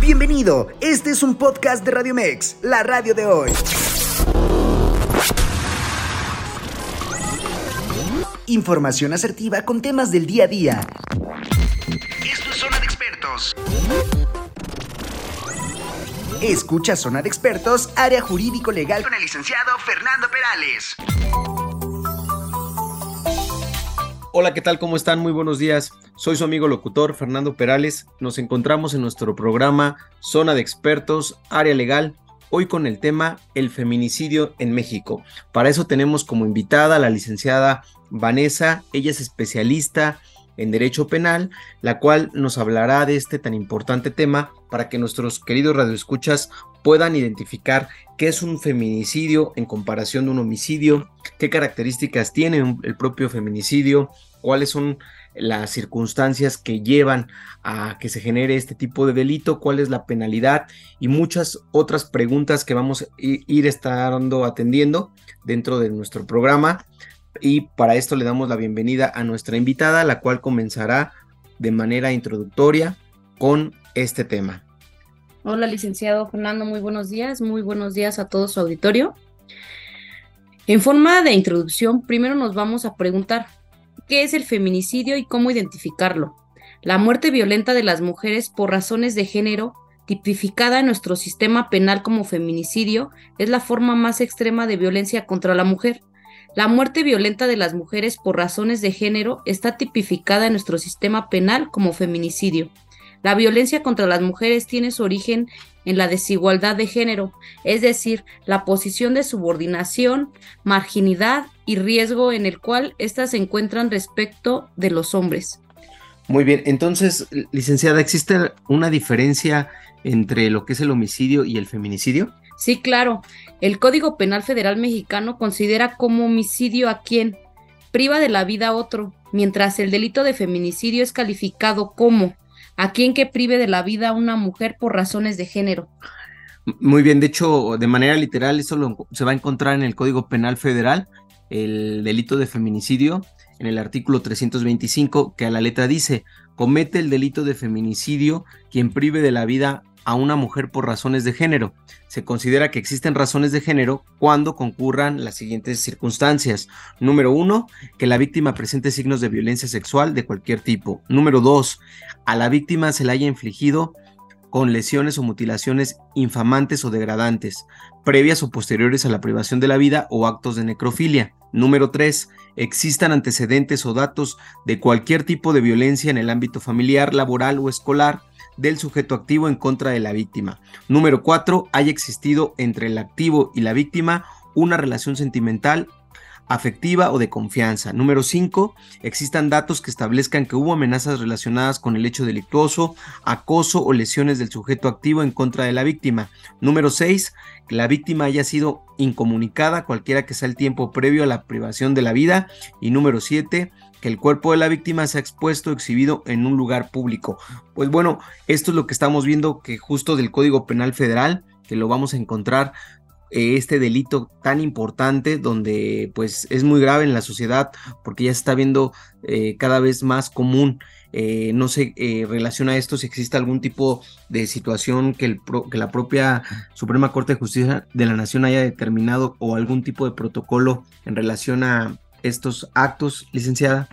Bienvenido, 0.00 0.68
este 0.80 1.10
es 1.10 1.22
un 1.22 1.36
podcast 1.36 1.82
de 1.84 1.90
Radio 1.90 2.14
Mex, 2.14 2.58
la 2.62 2.82
radio 2.82 3.14
de 3.14 3.24
hoy. 3.26 3.50
Información 8.46 9.14
asertiva 9.14 9.62
con 9.62 9.80
temas 9.80 10.10
del 10.10 10.26
día 10.26 10.44
a 10.44 10.46
día. 10.46 10.86
Esto 12.30 12.50
es 12.50 12.56
Zona 12.56 12.78
de 12.80 12.84
Expertos. 12.84 13.56
Escucha 16.42 16.96
Zona 16.96 17.22
de 17.22 17.28
Expertos, 17.28 17.90
área 17.96 18.20
jurídico 18.20 18.70
legal 18.70 19.02
con 19.02 19.14
el 19.14 19.22
licenciado 19.22 19.78
Fernando 19.78 20.30
Perales. 20.30 20.94
Hola, 24.38 24.52
¿qué 24.52 24.60
tal? 24.60 24.78
¿Cómo 24.78 24.96
están? 24.96 25.20
Muy 25.20 25.32
buenos 25.32 25.58
días. 25.58 25.92
Soy 26.14 26.36
su 26.36 26.44
amigo 26.44 26.68
locutor 26.68 27.14
Fernando 27.14 27.56
Perales. 27.56 28.04
Nos 28.20 28.36
encontramos 28.36 28.92
en 28.92 29.00
nuestro 29.00 29.34
programa 29.34 29.96
Zona 30.20 30.52
de 30.52 30.60
Expertos, 30.60 31.40
Área 31.48 31.74
Legal, 31.74 32.18
hoy 32.50 32.66
con 32.66 32.86
el 32.86 32.98
tema 32.98 33.38
El 33.54 33.70
feminicidio 33.70 34.52
en 34.58 34.72
México. 34.72 35.22
Para 35.52 35.70
eso 35.70 35.86
tenemos 35.86 36.22
como 36.22 36.44
invitada 36.44 36.96
a 36.96 36.98
la 36.98 37.08
licenciada 37.08 37.82
Vanessa. 38.10 38.84
Ella 38.92 39.10
es 39.10 39.22
especialista 39.22 40.20
en 40.58 40.70
Derecho 40.70 41.06
Penal, 41.06 41.48
la 41.80 41.98
cual 41.98 42.30
nos 42.34 42.58
hablará 42.58 43.06
de 43.06 43.16
este 43.16 43.38
tan 43.38 43.54
importante 43.54 44.10
tema 44.10 44.52
para 44.70 44.90
que 44.90 44.98
nuestros 44.98 45.40
queridos 45.40 45.76
radioescuchas 45.76 46.50
puedan 46.82 47.16
identificar 47.16 47.88
qué 48.16 48.28
es 48.28 48.42
un 48.42 48.60
feminicidio 48.60 49.52
en 49.56 49.64
comparación 49.64 50.26
de 50.26 50.30
un 50.30 50.38
homicidio, 50.38 51.10
qué 51.38 51.50
características 51.50 52.32
tiene 52.32 52.76
el 52.82 52.96
propio 52.96 53.28
feminicidio, 53.28 54.10
cuáles 54.46 54.70
son 54.70 54.98
las 55.34 55.70
circunstancias 55.70 56.56
que 56.56 56.80
llevan 56.80 57.26
a 57.64 57.98
que 57.98 58.08
se 58.08 58.20
genere 58.20 58.54
este 58.54 58.76
tipo 58.76 59.04
de 59.04 59.12
delito, 59.12 59.58
cuál 59.58 59.80
es 59.80 59.88
la 59.88 60.06
penalidad 60.06 60.68
y 61.00 61.08
muchas 61.08 61.58
otras 61.72 62.04
preguntas 62.04 62.64
que 62.64 62.72
vamos 62.72 63.02
a 63.02 63.06
ir 63.18 63.66
estando 63.66 64.44
atendiendo 64.44 65.10
dentro 65.44 65.80
de 65.80 65.90
nuestro 65.90 66.28
programa. 66.28 66.84
Y 67.40 67.62
para 67.76 67.96
esto 67.96 68.14
le 68.14 68.24
damos 68.24 68.48
la 68.48 68.54
bienvenida 68.54 69.10
a 69.12 69.24
nuestra 69.24 69.56
invitada, 69.56 70.04
la 70.04 70.20
cual 70.20 70.40
comenzará 70.40 71.12
de 71.58 71.72
manera 71.72 72.12
introductoria 72.12 72.96
con 73.38 73.74
este 73.96 74.22
tema. 74.22 74.62
Hola, 75.42 75.66
licenciado 75.66 76.28
Fernando, 76.28 76.64
muy 76.64 76.78
buenos 76.78 77.10
días, 77.10 77.40
muy 77.40 77.62
buenos 77.62 77.94
días 77.94 78.20
a 78.20 78.28
todo 78.28 78.46
su 78.46 78.60
auditorio. 78.60 79.12
En 80.68 80.80
forma 80.80 81.22
de 81.22 81.32
introducción, 81.32 82.02
primero 82.02 82.36
nos 82.36 82.54
vamos 82.54 82.84
a 82.84 82.94
preguntar, 82.94 83.48
¿qué 84.06 84.22
es 84.22 84.34
el 84.34 84.44
feminicidio 84.44 85.16
y 85.16 85.24
cómo 85.24 85.50
identificarlo? 85.50 86.36
La 86.82 86.98
muerte 86.98 87.30
violenta 87.30 87.74
de 87.74 87.82
las 87.82 88.00
mujeres 88.00 88.50
por 88.50 88.70
razones 88.70 89.14
de 89.14 89.24
género, 89.24 89.74
tipificada 90.06 90.80
en 90.80 90.86
nuestro 90.86 91.16
sistema 91.16 91.68
penal 91.68 92.02
como 92.02 92.24
feminicidio, 92.24 93.10
es 93.38 93.48
la 93.48 93.60
forma 93.60 93.96
más 93.96 94.20
extrema 94.20 94.66
de 94.66 94.76
violencia 94.76 95.26
contra 95.26 95.54
la 95.54 95.64
mujer. 95.64 96.02
La 96.54 96.68
muerte 96.68 97.02
violenta 97.02 97.46
de 97.46 97.56
las 97.56 97.74
mujeres 97.74 98.16
por 98.16 98.36
razones 98.36 98.80
de 98.80 98.92
género 98.92 99.42
está 99.44 99.76
tipificada 99.76 100.46
en 100.46 100.52
nuestro 100.52 100.78
sistema 100.78 101.28
penal 101.28 101.70
como 101.70 101.92
feminicidio. 101.92 102.70
La 103.22 103.34
violencia 103.34 103.82
contra 103.82 104.06
las 104.06 104.20
mujeres 104.20 104.66
tiene 104.66 104.90
su 104.90 105.02
origen 105.02 105.48
en 105.84 105.96
la 105.96 106.08
desigualdad 106.08 106.76
de 106.76 106.86
género, 106.86 107.32
es 107.64 107.80
decir, 107.80 108.24
la 108.44 108.64
posición 108.64 109.14
de 109.14 109.22
subordinación, 109.22 110.30
marginidad 110.64 111.46
y 111.64 111.76
riesgo 111.76 112.32
en 112.32 112.44
el 112.44 112.58
cual 112.58 112.94
éstas 112.98 113.30
se 113.30 113.36
encuentran 113.36 113.90
respecto 113.90 114.68
de 114.76 114.90
los 114.90 115.14
hombres. 115.14 115.60
Muy 116.28 116.42
bien, 116.44 116.62
entonces, 116.66 117.28
licenciada, 117.52 118.00
¿existe 118.00 118.52
una 118.68 118.90
diferencia 118.90 119.68
entre 120.02 120.50
lo 120.50 120.64
que 120.64 120.72
es 120.72 120.80
el 120.80 120.90
homicidio 120.90 121.44
y 121.44 121.56
el 121.56 121.66
feminicidio? 121.66 122.32
Sí, 122.56 122.80
claro. 122.80 123.22
El 123.60 123.78
Código 123.78 124.16
Penal 124.16 124.42
Federal 124.42 124.76
Mexicano 124.76 125.38
considera 125.38 125.96
como 125.96 126.26
homicidio 126.26 126.88
a 126.88 127.02
quien 127.02 127.36
priva 127.92 128.18
de 128.18 128.28
la 128.28 128.44
vida 128.44 128.68
a 128.68 128.72
otro, 128.74 129.14
mientras 129.32 129.78
el 129.78 129.90
delito 129.90 130.24
de 130.24 130.34
feminicidio 130.34 131.02
es 131.02 131.12
calificado 131.12 131.92
como 131.92 132.34
a 132.76 132.92
quien 132.92 133.14
que 133.14 133.26
prive 133.26 133.58
de 133.58 133.68
la 133.68 133.82
vida 133.82 134.10
a 134.10 134.12
una 134.12 134.36
mujer 134.36 134.76
por 134.78 134.94
razones 134.94 135.36
de 135.36 135.46
género. 135.46 135.88
Muy 136.80 137.02
bien, 137.02 137.20
de 137.20 137.26
hecho, 137.26 137.76
de 137.78 137.86
manera 137.86 138.14
literal, 138.16 138.58
eso 138.58 139.08
se 139.12 139.24
va 139.24 139.30
a 139.30 139.34
encontrar 139.34 139.74
en 139.74 139.82
el 139.82 139.94
Código 139.94 140.28
Penal 140.28 140.56
Federal, 140.56 141.08
el 141.48 142.02
delito 142.02 142.36
de 142.36 142.46
feminicidio, 142.46 143.22
en 143.58 143.68
el 143.68 143.78
artículo 143.78 144.20
325, 144.20 145.34
que 145.36 145.46
a 145.46 145.50
la 145.50 145.60
letra 145.60 145.86
dice, 145.86 146.24
comete 146.56 146.98
el 146.98 147.08
delito 147.08 147.44
de 147.44 147.54
feminicidio 147.54 148.44
quien 148.70 148.92
prive 148.92 149.22
de 149.22 149.30
la 149.30 149.44
vida 149.44 149.82
a 150.06 150.14
una 150.14 150.36
mujer 150.36 150.70
por 150.70 150.86
razones 150.86 151.24
de 151.24 151.32
género. 151.32 151.74
Se 152.06 152.24
considera 152.24 152.70
que 152.70 152.78
existen 152.78 153.16
razones 153.16 153.50
de 153.50 153.60
género 153.60 154.04
cuando 154.20 154.54
concurran 154.54 155.24
las 155.24 155.34
siguientes 155.34 155.80
circunstancias. 155.80 156.68
Número 157.00 157.32
uno, 157.32 157.66
que 157.98 158.06
la 158.06 158.16
víctima 158.16 158.54
presente 158.54 158.92
signos 158.92 159.20
de 159.20 159.28
violencia 159.28 159.68
sexual 159.68 160.14
de 160.14 160.24
cualquier 160.24 160.60
tipo. 160.60 161.02
Número 161.08 161.40
dos, 161.40 161.80
a 162.24 162.36
la 162.36 162.48
víctima 162.48 162.92
se 162.92 163.04
le 163.04 163.12
haya 163.12 163.26
infligido 163.26 163.94
con 164.48 164.72
lesiones 164.72 165.18
o 165.18 165.24
mutilaciones 165.24 165.98
infamantes 166.14 166.84
o 166.84 166.90
degradantes, 166.90 167.66
previas 168.04 168.44
o 168.44 168.50
posteriores 168.50 169.04
a 169.04 169.08
la 169.08 169.20
privación 169.20 169.58
de 169.58 169.66
la 169.66 169.76
vida 169.76 170.06
o 170.08 170.28
actos 170.28 170.54
de 170.54 170.64
necrofilia. 170.64 171.34
Número 171.52 171.90
3. 171.90 172.28
Existan 172.54 173.10
antecedentes 173.10 173.84
o 173.84 173.92
datos 173.92 174.38
de 174.66 174.78
cualquier 174.78 175.24
tipo 175.24 175.52
de 175.52 175.60
violencia 175.60 176.12
en 176.12 176.16
el 176.16 176.30
ámbito 176.30 176.60
familiar, 176.60 177.12
laboral 177.12 177.58
o 177.58 177.68
escolar 177.68 178.22
del 178.56 178.78
sujeto 178.78 179.14
activo 179.14 179.48
en 179.48 179.56
contra 179.56 179.90
de 179.90 180.00
la 180.00 180.12
víctima. 180.12 180.60
Número 180.88 181.22
4. 181.22 181.68
Haya 181.72 181.90
existido 181.90 182.54
entre 182.58 182.86
el 182.88 182.98
activo 182.98 183.52
y 183.54 183.60
la 183.60 183.72
víctima 183.72 184.24
una 184.54 184.76
relación 184.76 185.16
sentimental 185.16 185.88
afectiva 186.48 187.10
o 187.10 187.18
de 187.18 187.28
confianza. 187.28 187.92
Número 187.92 188.22
5. 188.22 188.74
Existan 189.02 189.50
datos 189.50 189.80
que 189.80 189.90
establezcan 189.90 190.46
que 190.46 190.56
hubo 190.56 190.72
amenazas 190.72 191.20
relacionadas 191.20 191.80
con 191.80 191.96
el 191.96 192.06
hecho 192.06 192.24
delictuoso, 192.24 192.94
acoso 193.24 193.84
o 193.84 193.92
lesiones 193.92 194.38
del 194.38 194.50
sujeto 194.50 194.88
activo 194.88 195.22
en 195.22 195.32
contra 195.32 195.64
de 195.64 195.72
la 195.72 195.82
víctima. 195.82 196.30
Número 196.60 196.90
6. 196.90 197.34
Que 197.68 197.74
la 197.74 197.88
víctima 197.88 198.26
haya 198.26 198.44
sido 198.44 198.84
incomunicada 198.96 199.84
cualquiera 199.84 200.24
que 200.24 200.34
sea 200.34 200.48
el 200.48 200.56
tiempo 200.56 200.92
previo 200.92 201.24
a 201.24 201.26
la 201.26 201.44
privación 201.44 201.94
de 201.94 202.02
la 202.02 202.12
vida. 202.12 202.48
Y 202.80 202.90
número 202.90 203.20
7 203.20 203.72
que 204.00 204.08
el 204.08 204.18
cuerpo 204.18 204.52
de 204.52 204.58
la 204.58 204.68
víctima 204.68 205.06
sea 205.06 205.20
expuesto 205.20 205.72
exhibido 205.72 206.22
en 206.26 206.46
un 206.46 206.56
lugar 206.56 206.90
público. 206.90 207.38
Pues 207.74 207.88
bueno, 207.88 208.18
esto 208.46 208.70
es 208.70 208.74
lo 208.74 208.86
que 208.86 208.94
estamos 208.94 209.24
viendo 209.24 209.60
que 209.60 209.78
justo 209.78 210.16
del 210.16 210.30
Código 210.30 210.66
Penal 210.66 210.94
Federal, 210.94 211.44
que 211.66 211.76
lo 211.76 211.88
vamos 211.88 212.14
a 212.14 212.16
encontrar 212.16 212.72
eh, 213.30 213.56
este 213.56 213.80
delito 213.80 214.30
tan 214.42 214.60
importante 214.60 215.36
donde 215.36 216.12
pues 216.14 216.46
es 216.48 216.62
muy 216.62 216.80
grave 216.80 217.02
en 217.02 217.12
la 217.12 217.22
sociedad 217.22 217.72
porque 218.04 218.24
ya 218.24 218.32
se 218.32 218.38
está 218.38 218.54
viendo 218.54 218.92
eh, 219.24 219.56
cada 219.56 219.80
vez 219.80 220.02
más 220.02 220.30
común. 220.30 220.78
Eh, 221.12 221.52
no 221.54 221.68
se 221.68 221.94
relaciona 222.28 222.72
a 222.72 222.76
esto 222.76 222.98
si 222.98 223.06
existe 223.06 223.36
algún 223.36 223.60
tipo 223.60 224.02
de 224.28 224.46
situación 224.46 225.14
que 225.14 225.38
la 225.72 225.90
propia 225.90 226.42
Suprema 226.74 227.10
Corte 227.10 227.32
de 227.32 227.38
Justicia 227.38 227.86
de 227.94 228.06
la 228.06 228.14
Nación 228.14 228.44
haya 228.44 228.60
determinado 228.60 229.34
o 229.38 229.56
algún 229.56 229.82
tipo 229.82 230.04
de 230.04 230.14
protocolo 230.14 230.84
en 231.04 231.16
relación 231.16 231.62
a 231.62 231.98
estos 232.26 232.70
actos, 232.74 233.26
licenciada? 233.32 233.88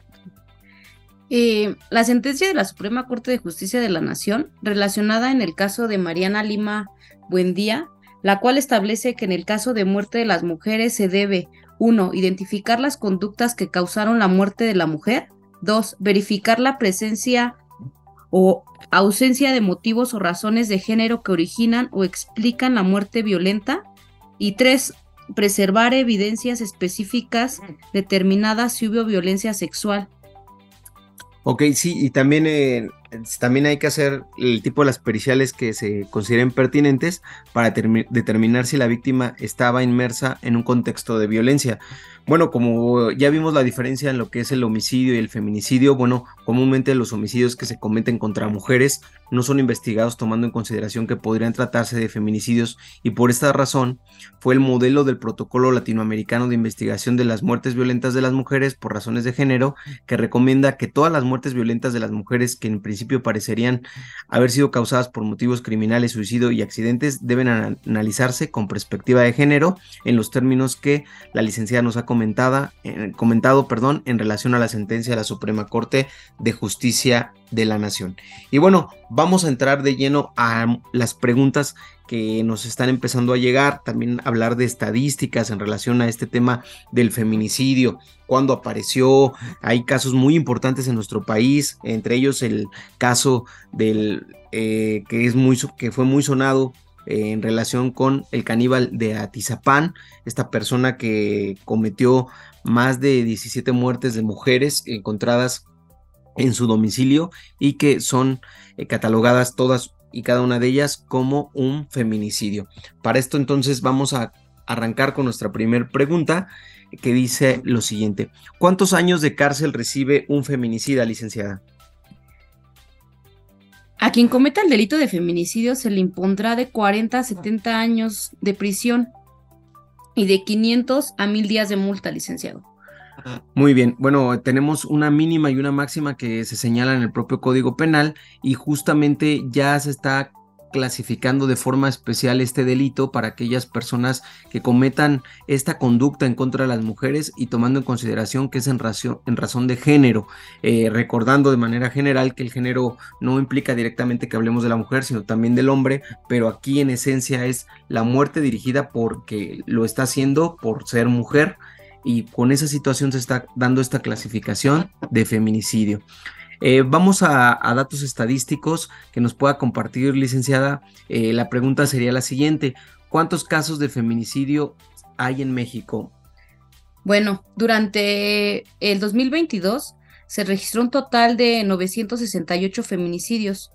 Eh, 1.30 1.76
la 1.90 2.04
sentencia 2.04 2.48
de 2.48 2.54
la 2.54 2.66
Suprema 2.66 3.08
Corte 3.08 3.32
de 3.32 3.40
Justicia 3.40 3.80
de 3.80 3.90
la 3.90 4.02
Nación, 4.02 4.52
relacionada 4.62 5.32
en 5.32 5.42
el 5.42 5.56
caso 5.56 5.88
de 5.88 5.98
Mariana 5.98 6.44
Lima 6.44 6.92
Buendía, 7.30 7.88
la 8.22 8.40
cual 8.40 8.58
establece 8.58 9.16
que 9.16 9.26
en 9.26 9.32
el 9.32 9.46
caso 9.46 9.74
de 9.74 9.86
muerte 9.86 10.20
de 10.20 10.26
las 10.26 10.44
mujeres 10.44 10.94
se 10.94 11.08
debe 11.10 11.50
1. 11.80 12.12
Identificar 12.14 12.80
las 12.80 12.98
conductas 12.98 13.56
que 13.56 13.70
causaron 13.70 14.20
la 14.20 14.28
muerte 14.28 14.64
de 14.64 14.76
la 14.76 14.88
mujer. 14.88 15.28
2. 15.62 15.98
Verificar 16.00 16.60
la 16.60 16.78
presencia 16.78 17.56
o 18.30 18.64
ausencia 18.92 19.52
de 19.52 19.62
motivos 19.62 20.14
o 20.14 20.20
razones 20.20 20.70
de 20.70 20.80
género 20.80 21.22
que 21.24 21.32
originan 21.32 21.90
o 21.92 22.04
explican 22.04 22.76
la 22.76 22.84
muerte 22.84 23.24
violenta. 23.24 23.84
Y 24.38 24.54
3 24.54 24.94
preservar 25.36 25.94
evidencias 25.94 26.62
específicas 26.62 27.62
determinadas 27.94 28.74
si 28.74 28.88
hubo 28.88 29.06
violencia 29.06 29.54
sexual. 29.54 30.08
Ok, 31.44 31.64
sí, 31.74 31.94
y 31.98 32.10
también 32.10 32.46
eh, 32.48 32.88
también 33.40 33.66
hay 33.66 33.78
que 33.78 33.88
hacer 33.88 34.24
el 34.38 34.62
tipo 34.62 34.82
de 34.82 34.88
las 34.88 35.00
periciales 35.00 35.54
que 35.54 35.74
se 35.74 36.08
consideren 36.10 36.52
pertinentes 36.52 37.22
para 37.52 37.72
determinar 37.72 38.66
si 38.66 38.78
la 38.78 38.88
víctima 38.88 39.36
estaba 39.40 39.84
inmersa 39.84 40.40
en 40.42 40.56
un 40.56 40.64
contexto 40.64 41.20
de 41.20 41.28
violencia. 41.28 41.80
Bueno, 42.26 42.52
como 42.52 43.12
ya 43.12 43.30
vimos 43.30 43.54
la 43.54 43.64
diferencia 43.64 44.10
en 44.10 44.18
lo 44.18 44.30
que 44.30 44.40
es 44.40 44.54
el 44.54 44.64
homicidio 44.64 45.14
y 45.14 45.18
el 45.18 45.28
feminicidio, 45.28 45.96
bueno, 45.96 46.24
comúnmente 46.46 46.96
los 46.96 47.12
homicidios 47.12 47.58
que 47.58 47.66
se 47.66 47.78
cometen 47.78 48.18
contra 48.18 48.48
mujeres 48.48 49.02
no 49.30 49.44
son 49.44 49.60
investigados 49.60 50.16
tomando 50.16 50.48
en 50.48 50.54
consideración 50.54 51.06
que 51.06 51.18
podrían 51.18 51.52
tratarse 51.52 52.00
de 52.00 52.08
feminicidios 52.08 52.78
y 53.02 53.10
por 53.10 53.30
esta 53.30 53.52
razón 53.52 54.00
fue 54.40 54.54
el 54.54 54.62
modelo 54.62 55.04
del 55.04 55.18
protocolo 55.18 55.74
latinoamericano 55.74 56.48
de 56.48 56.56
investigación 56.56 57.18
de 57.18 57.26
las 57.26 57.44
muertes 57.44 57.76
violentas 57.76 58.14
de 58.14 58.22
las 58.22 58.32
mujeres 58.32 58.76
por 58.76 58.94
razones 58.94 59.26
de 59.26 59.34
género 59.34 59.76
que 60.06 60.16
recomienda 60.16 60.78
que 60.78 60.88
todas 60.88 61.12
las 61.12 61.26
muertes 61.26 61.54
violentas 61.54 61.92
de 61.92 62.00
las 62.00 62.12
mujeres 62.12 62.56
que 62.56 62.70
en 62.70 62.82
principio 62.82 63.22
parecerían 63.22 63.82
haber 64.30 64.50
sido 64.50 64.72
causadas 64.72 65.10
por 65.10 65.24
motivos 65.24 65.62
criminales, 65.62 66.14
suicidio 66.14 66.52
y 66.52 66.62
accidentes 66.62 67.26
deben 67.26 67.50
analizarse 67.50 68.50
con 68.50 68.70
perspectiva 68.70 69.24
de 69.24 69.34
género 69.34 69.78
en 70.06 70.16
los 70.16 70.32
términos 70.32 70.78
que 70.78 71.04
la 71.34 71.42
licenciada 71.42 71.82
nos 71.82 71.98
ha 71.98 72.06
comentada, 72.14 72.74
comentado 73.16 73.68
perdón, 73.68 74.04
en 74.06 74.20
relación 74.20 74.54
a 74.54 74.60
la 74.60 74.68
sentencia 74.68 75.14
de 75.14 75.16
la 75.16 75.24
Suprema 75.24 75.66
Corte 75.66 76.06
de 76.38 76.52
Justicia 76.52 77.34
de 77.50 77.66
la 77.66 77.80
Nación. 77.80 78.16
Y 78.52 78.60
bueno, 78.60 78.90
vamos 79.10 79.46
a 79.46 79.48
entrar 79.48 79.82
de 79.82 79.96
lleno 79.96 80.32
a 80.38 80.78
las 80.92 81.16
preguntas 81.16 81.74
que 82.08 82.44
nos 82.44 82.68
están 82.68 82.90
empezando 82.90 83.34
a 83.34 83.38
llegar, 83.38 83.82
también 83.84 84.22
hablar 84.26 84.58
de 84.58 84.66
estadísticas 84.66 85.50
en 85.50 85.58
relación 85.58 86.02
a 86.02 86.08
este 86.08 86.28
tema 86.28 86.64
del 86.92 87.12
feminicidio, 87.12 87.98
cuándo 88.28 88.54
apareció, 88.54 89.34
hay 89.64 89.86
casos 89.86 90.14
muy 90.14 90.36
importantes 90.36 90.88
en 90.88 90.94
nuestro 90.94 91.24
país, 91.24 91.80
entre 91.84 92.14
ellos 92.14 92.44
el 92.44 92.68
caso 93.00 93.46
del 93.72 94.28
eh, 94.52 95.04
que 95.10 95.26
es 95.26 95.34
muy 95.34 95.58
que 95.80 95.92
fue 95.92 96.06
muy 96.06 96.22
sonado 96.22 96.74
en 97.06 97.42
relación 97.42 97.92
con 97.92 98.26
el 98.32 98.44
caníbal 98.44 98.90
de 98.94 99.16
Atizapán, 99.16 99.94
esta 100.26 100.50
persona 100.50 100.98
que 100.98 101.58
cometió 101.66 102.28
más 102.64 103.00
de 103.00 103.24
17 103.24 103.72
muertes 103.72 104.14
de 104.14 104.22
mujeres 104.22 104.84
encontradas 104.86 105.66
en 106.38 106.54
su 106.54 106.68
domicilio 106.68 107.32
y 107.60 107.74
que 107.74 108.00
son 108.00 108.40
eh, 108.78 108.88
catalogadas 108.88 109.56
todas 109.56 109.94
y 110.12 110.22
cada 110.22 110.42
una 110.42 110.60
de 110.60 110.68
ellas 110.68 111.04
como 111.08 111.52
un 111.54 111.88
feminicidio. 111.90 112.68
Para 113.02 113.20
esto 113.20 113.38
entonces 113.38 113.82
vamos 113.82 114.14
a 114.14 114.32
arrancar 114.66 115.14
con 115.14 115.26
nuestra 115.26 115.52
primera 115.52 115.90
pregunta 115.90 116.48
que 117.02 117.14
dice 117.14 117.62
lo 117.64 117.82
siguiente. 117.82 118.30
¿Cuántos 118.60 118.94
años 118.94 119.22
de 119.22 119.36
cárcel 119.36 119.74
recibe 119.74 120.26
un 120.30 120.46
feminicida, 120.46 121.06
licenciada? 121.06 121.62
A 124.04 124.12
quien 124.12 124.28
cometa 124.28 124.62
el 124.62 124.70
delito 124.70 124.98
de 124.98 125.08
feminicidio 125.08 125.76
se 125.76 125.90
le 125.90 126.02
impondrá 126.02 126.58
de 126.58 126.68
40 126.68 127.20
a 127.20 127.24
70 127.24 127.80
años 127.80 128.32
de 128.42 128.54
prisión 128.54 129.08
y 130.14 130.26
de 130.26 130.44
500 130.44 131.14
a 131.18 131.26
1000 131.26 131.48
días 131.48 131.70
de 131.70 131.78
multa, 131.78 132.12
licenciado. 132.12 132.66
Muy 133.56 133.74
bien, 133.74 133.96
bueno, 134.00 134.42
tenemos 134.42 134.84
una 134.84 135.10
mínima 135.10 135.52
y 135.52 135.56
una 135.56 135.72
máxima 135.72 136.18
que 136.18 136.44
se 136.44 136.58
señala 136.58 136.96
en 136.96 137.02
el 137.02 137.14
propio 137.14 137.40
Código 137.40 137.78
Penal 137.78 138.16
y 138.42 138.56
justamente 138.56 139.42
ya 139.48 139.80
se 139.80 139.92
está 139.92 140.34
clasificando 140.74 141.48
de 141.48 141.56
forma 141.56 141.88
especial 141.88 142.42
este 142.42 142.66
delito 142.66 143.14
para 143.14 143.30
aquellas 143.30 143.66
personas 143.66 144.24
que 144.52 144.62
cometan 144.62 145.24
esta 145.48 145.78
conducta 145.78 146.26
en 146.26 146.36
contra 146.36 146.64
de 146.64 146.68
las 146.68 146.84
mujeres 146.84 147.32
y 147.38 147.48
tomando 147.48 147.80
en 147.80 147.86
consideración 147.86 148.50
que 148.50 148.58
es 148.58 148.68
en, 148.68 148.80
razón 148.80 149.68
de 149.68 149.78
género, 149.78 150.28
eh, 150.64 150.90
recordando 150.92 151.52
de 151.52 151.58
manera 151.58 151.90
general 151.90 152.36
que 152.36 152.44
el 152.44 152.52
género 152.52 152.98
no 153.22 153.40
implica 153.40 153.76
directamente 153.76 154.28
que 154.28 154.36
hablemos 154.36 154.64
de 154.64 154.70
la 154.70 154.76
mujer, 154.76 155.06
sino 155.06 155.24
también 155.24 155.56
del 155.56 155.70
hombre, 155.70 156.02
pero 156.28 156.50
aquí 156.50 156.82
en 156.82 156.90
esencia 156.90 157.46
es 157.46 157.68
la 157.88 158.04
muerte 158.04 158.42
dirigida 158.42 158.90
porque 158.90 159.62
lo 159.66 159.86
está 159.86 160.04
haciendo 160.04 160.58
por 160.58 160.86
ser 160.86 161.08
mujer 161.08 161.56
y 162.04 162.24
con 162.24 162.52
esa 162.52 162.68
situación 162.68 163.12
se 163.12 163.20
está 163.20 163.46
dando 163.56 163.80
esta 163.80 164.00
clasificación 164.00 164.92
de 165.10 165.24
feminicidio. 165.24 166.02
Eh, 166.66 166.82
vamos 166.82 167.24
a, 167.24 167.60
datos 167.76 168.04
estadísticos 168.04 168.90
que 169.12 169.20
nos 169.20 169.34
pueda 169.34 169.58
compartir, 169.58 170.16
licenciada. 170.16 170.82
Eh, 171.10 171.34
la 171.34 171.50
pregunta 171.50 171.86
sería 171.88 172.14
la 172.14 172.22
siguiente. 172.22 172.74
¿Cuántos 173.10 173.44
casos 173.44 173.80
de 173.80 173.90
feminicidio 173.90 174.78
hay 175.18 175.42
en 175.42 175.54
México? 175.54 176.10
Bueno, 177.04 177.44
durante 177.58 178.64
el 178.80 179.02
2022 179.02 179.96
se 180.26 180.46
registró 180.46 180.84
un 180.84 180.90
total 180.90 181.36
de 181.36 181.66
968 181.66 182.82
feminicidios, 182.82 183.74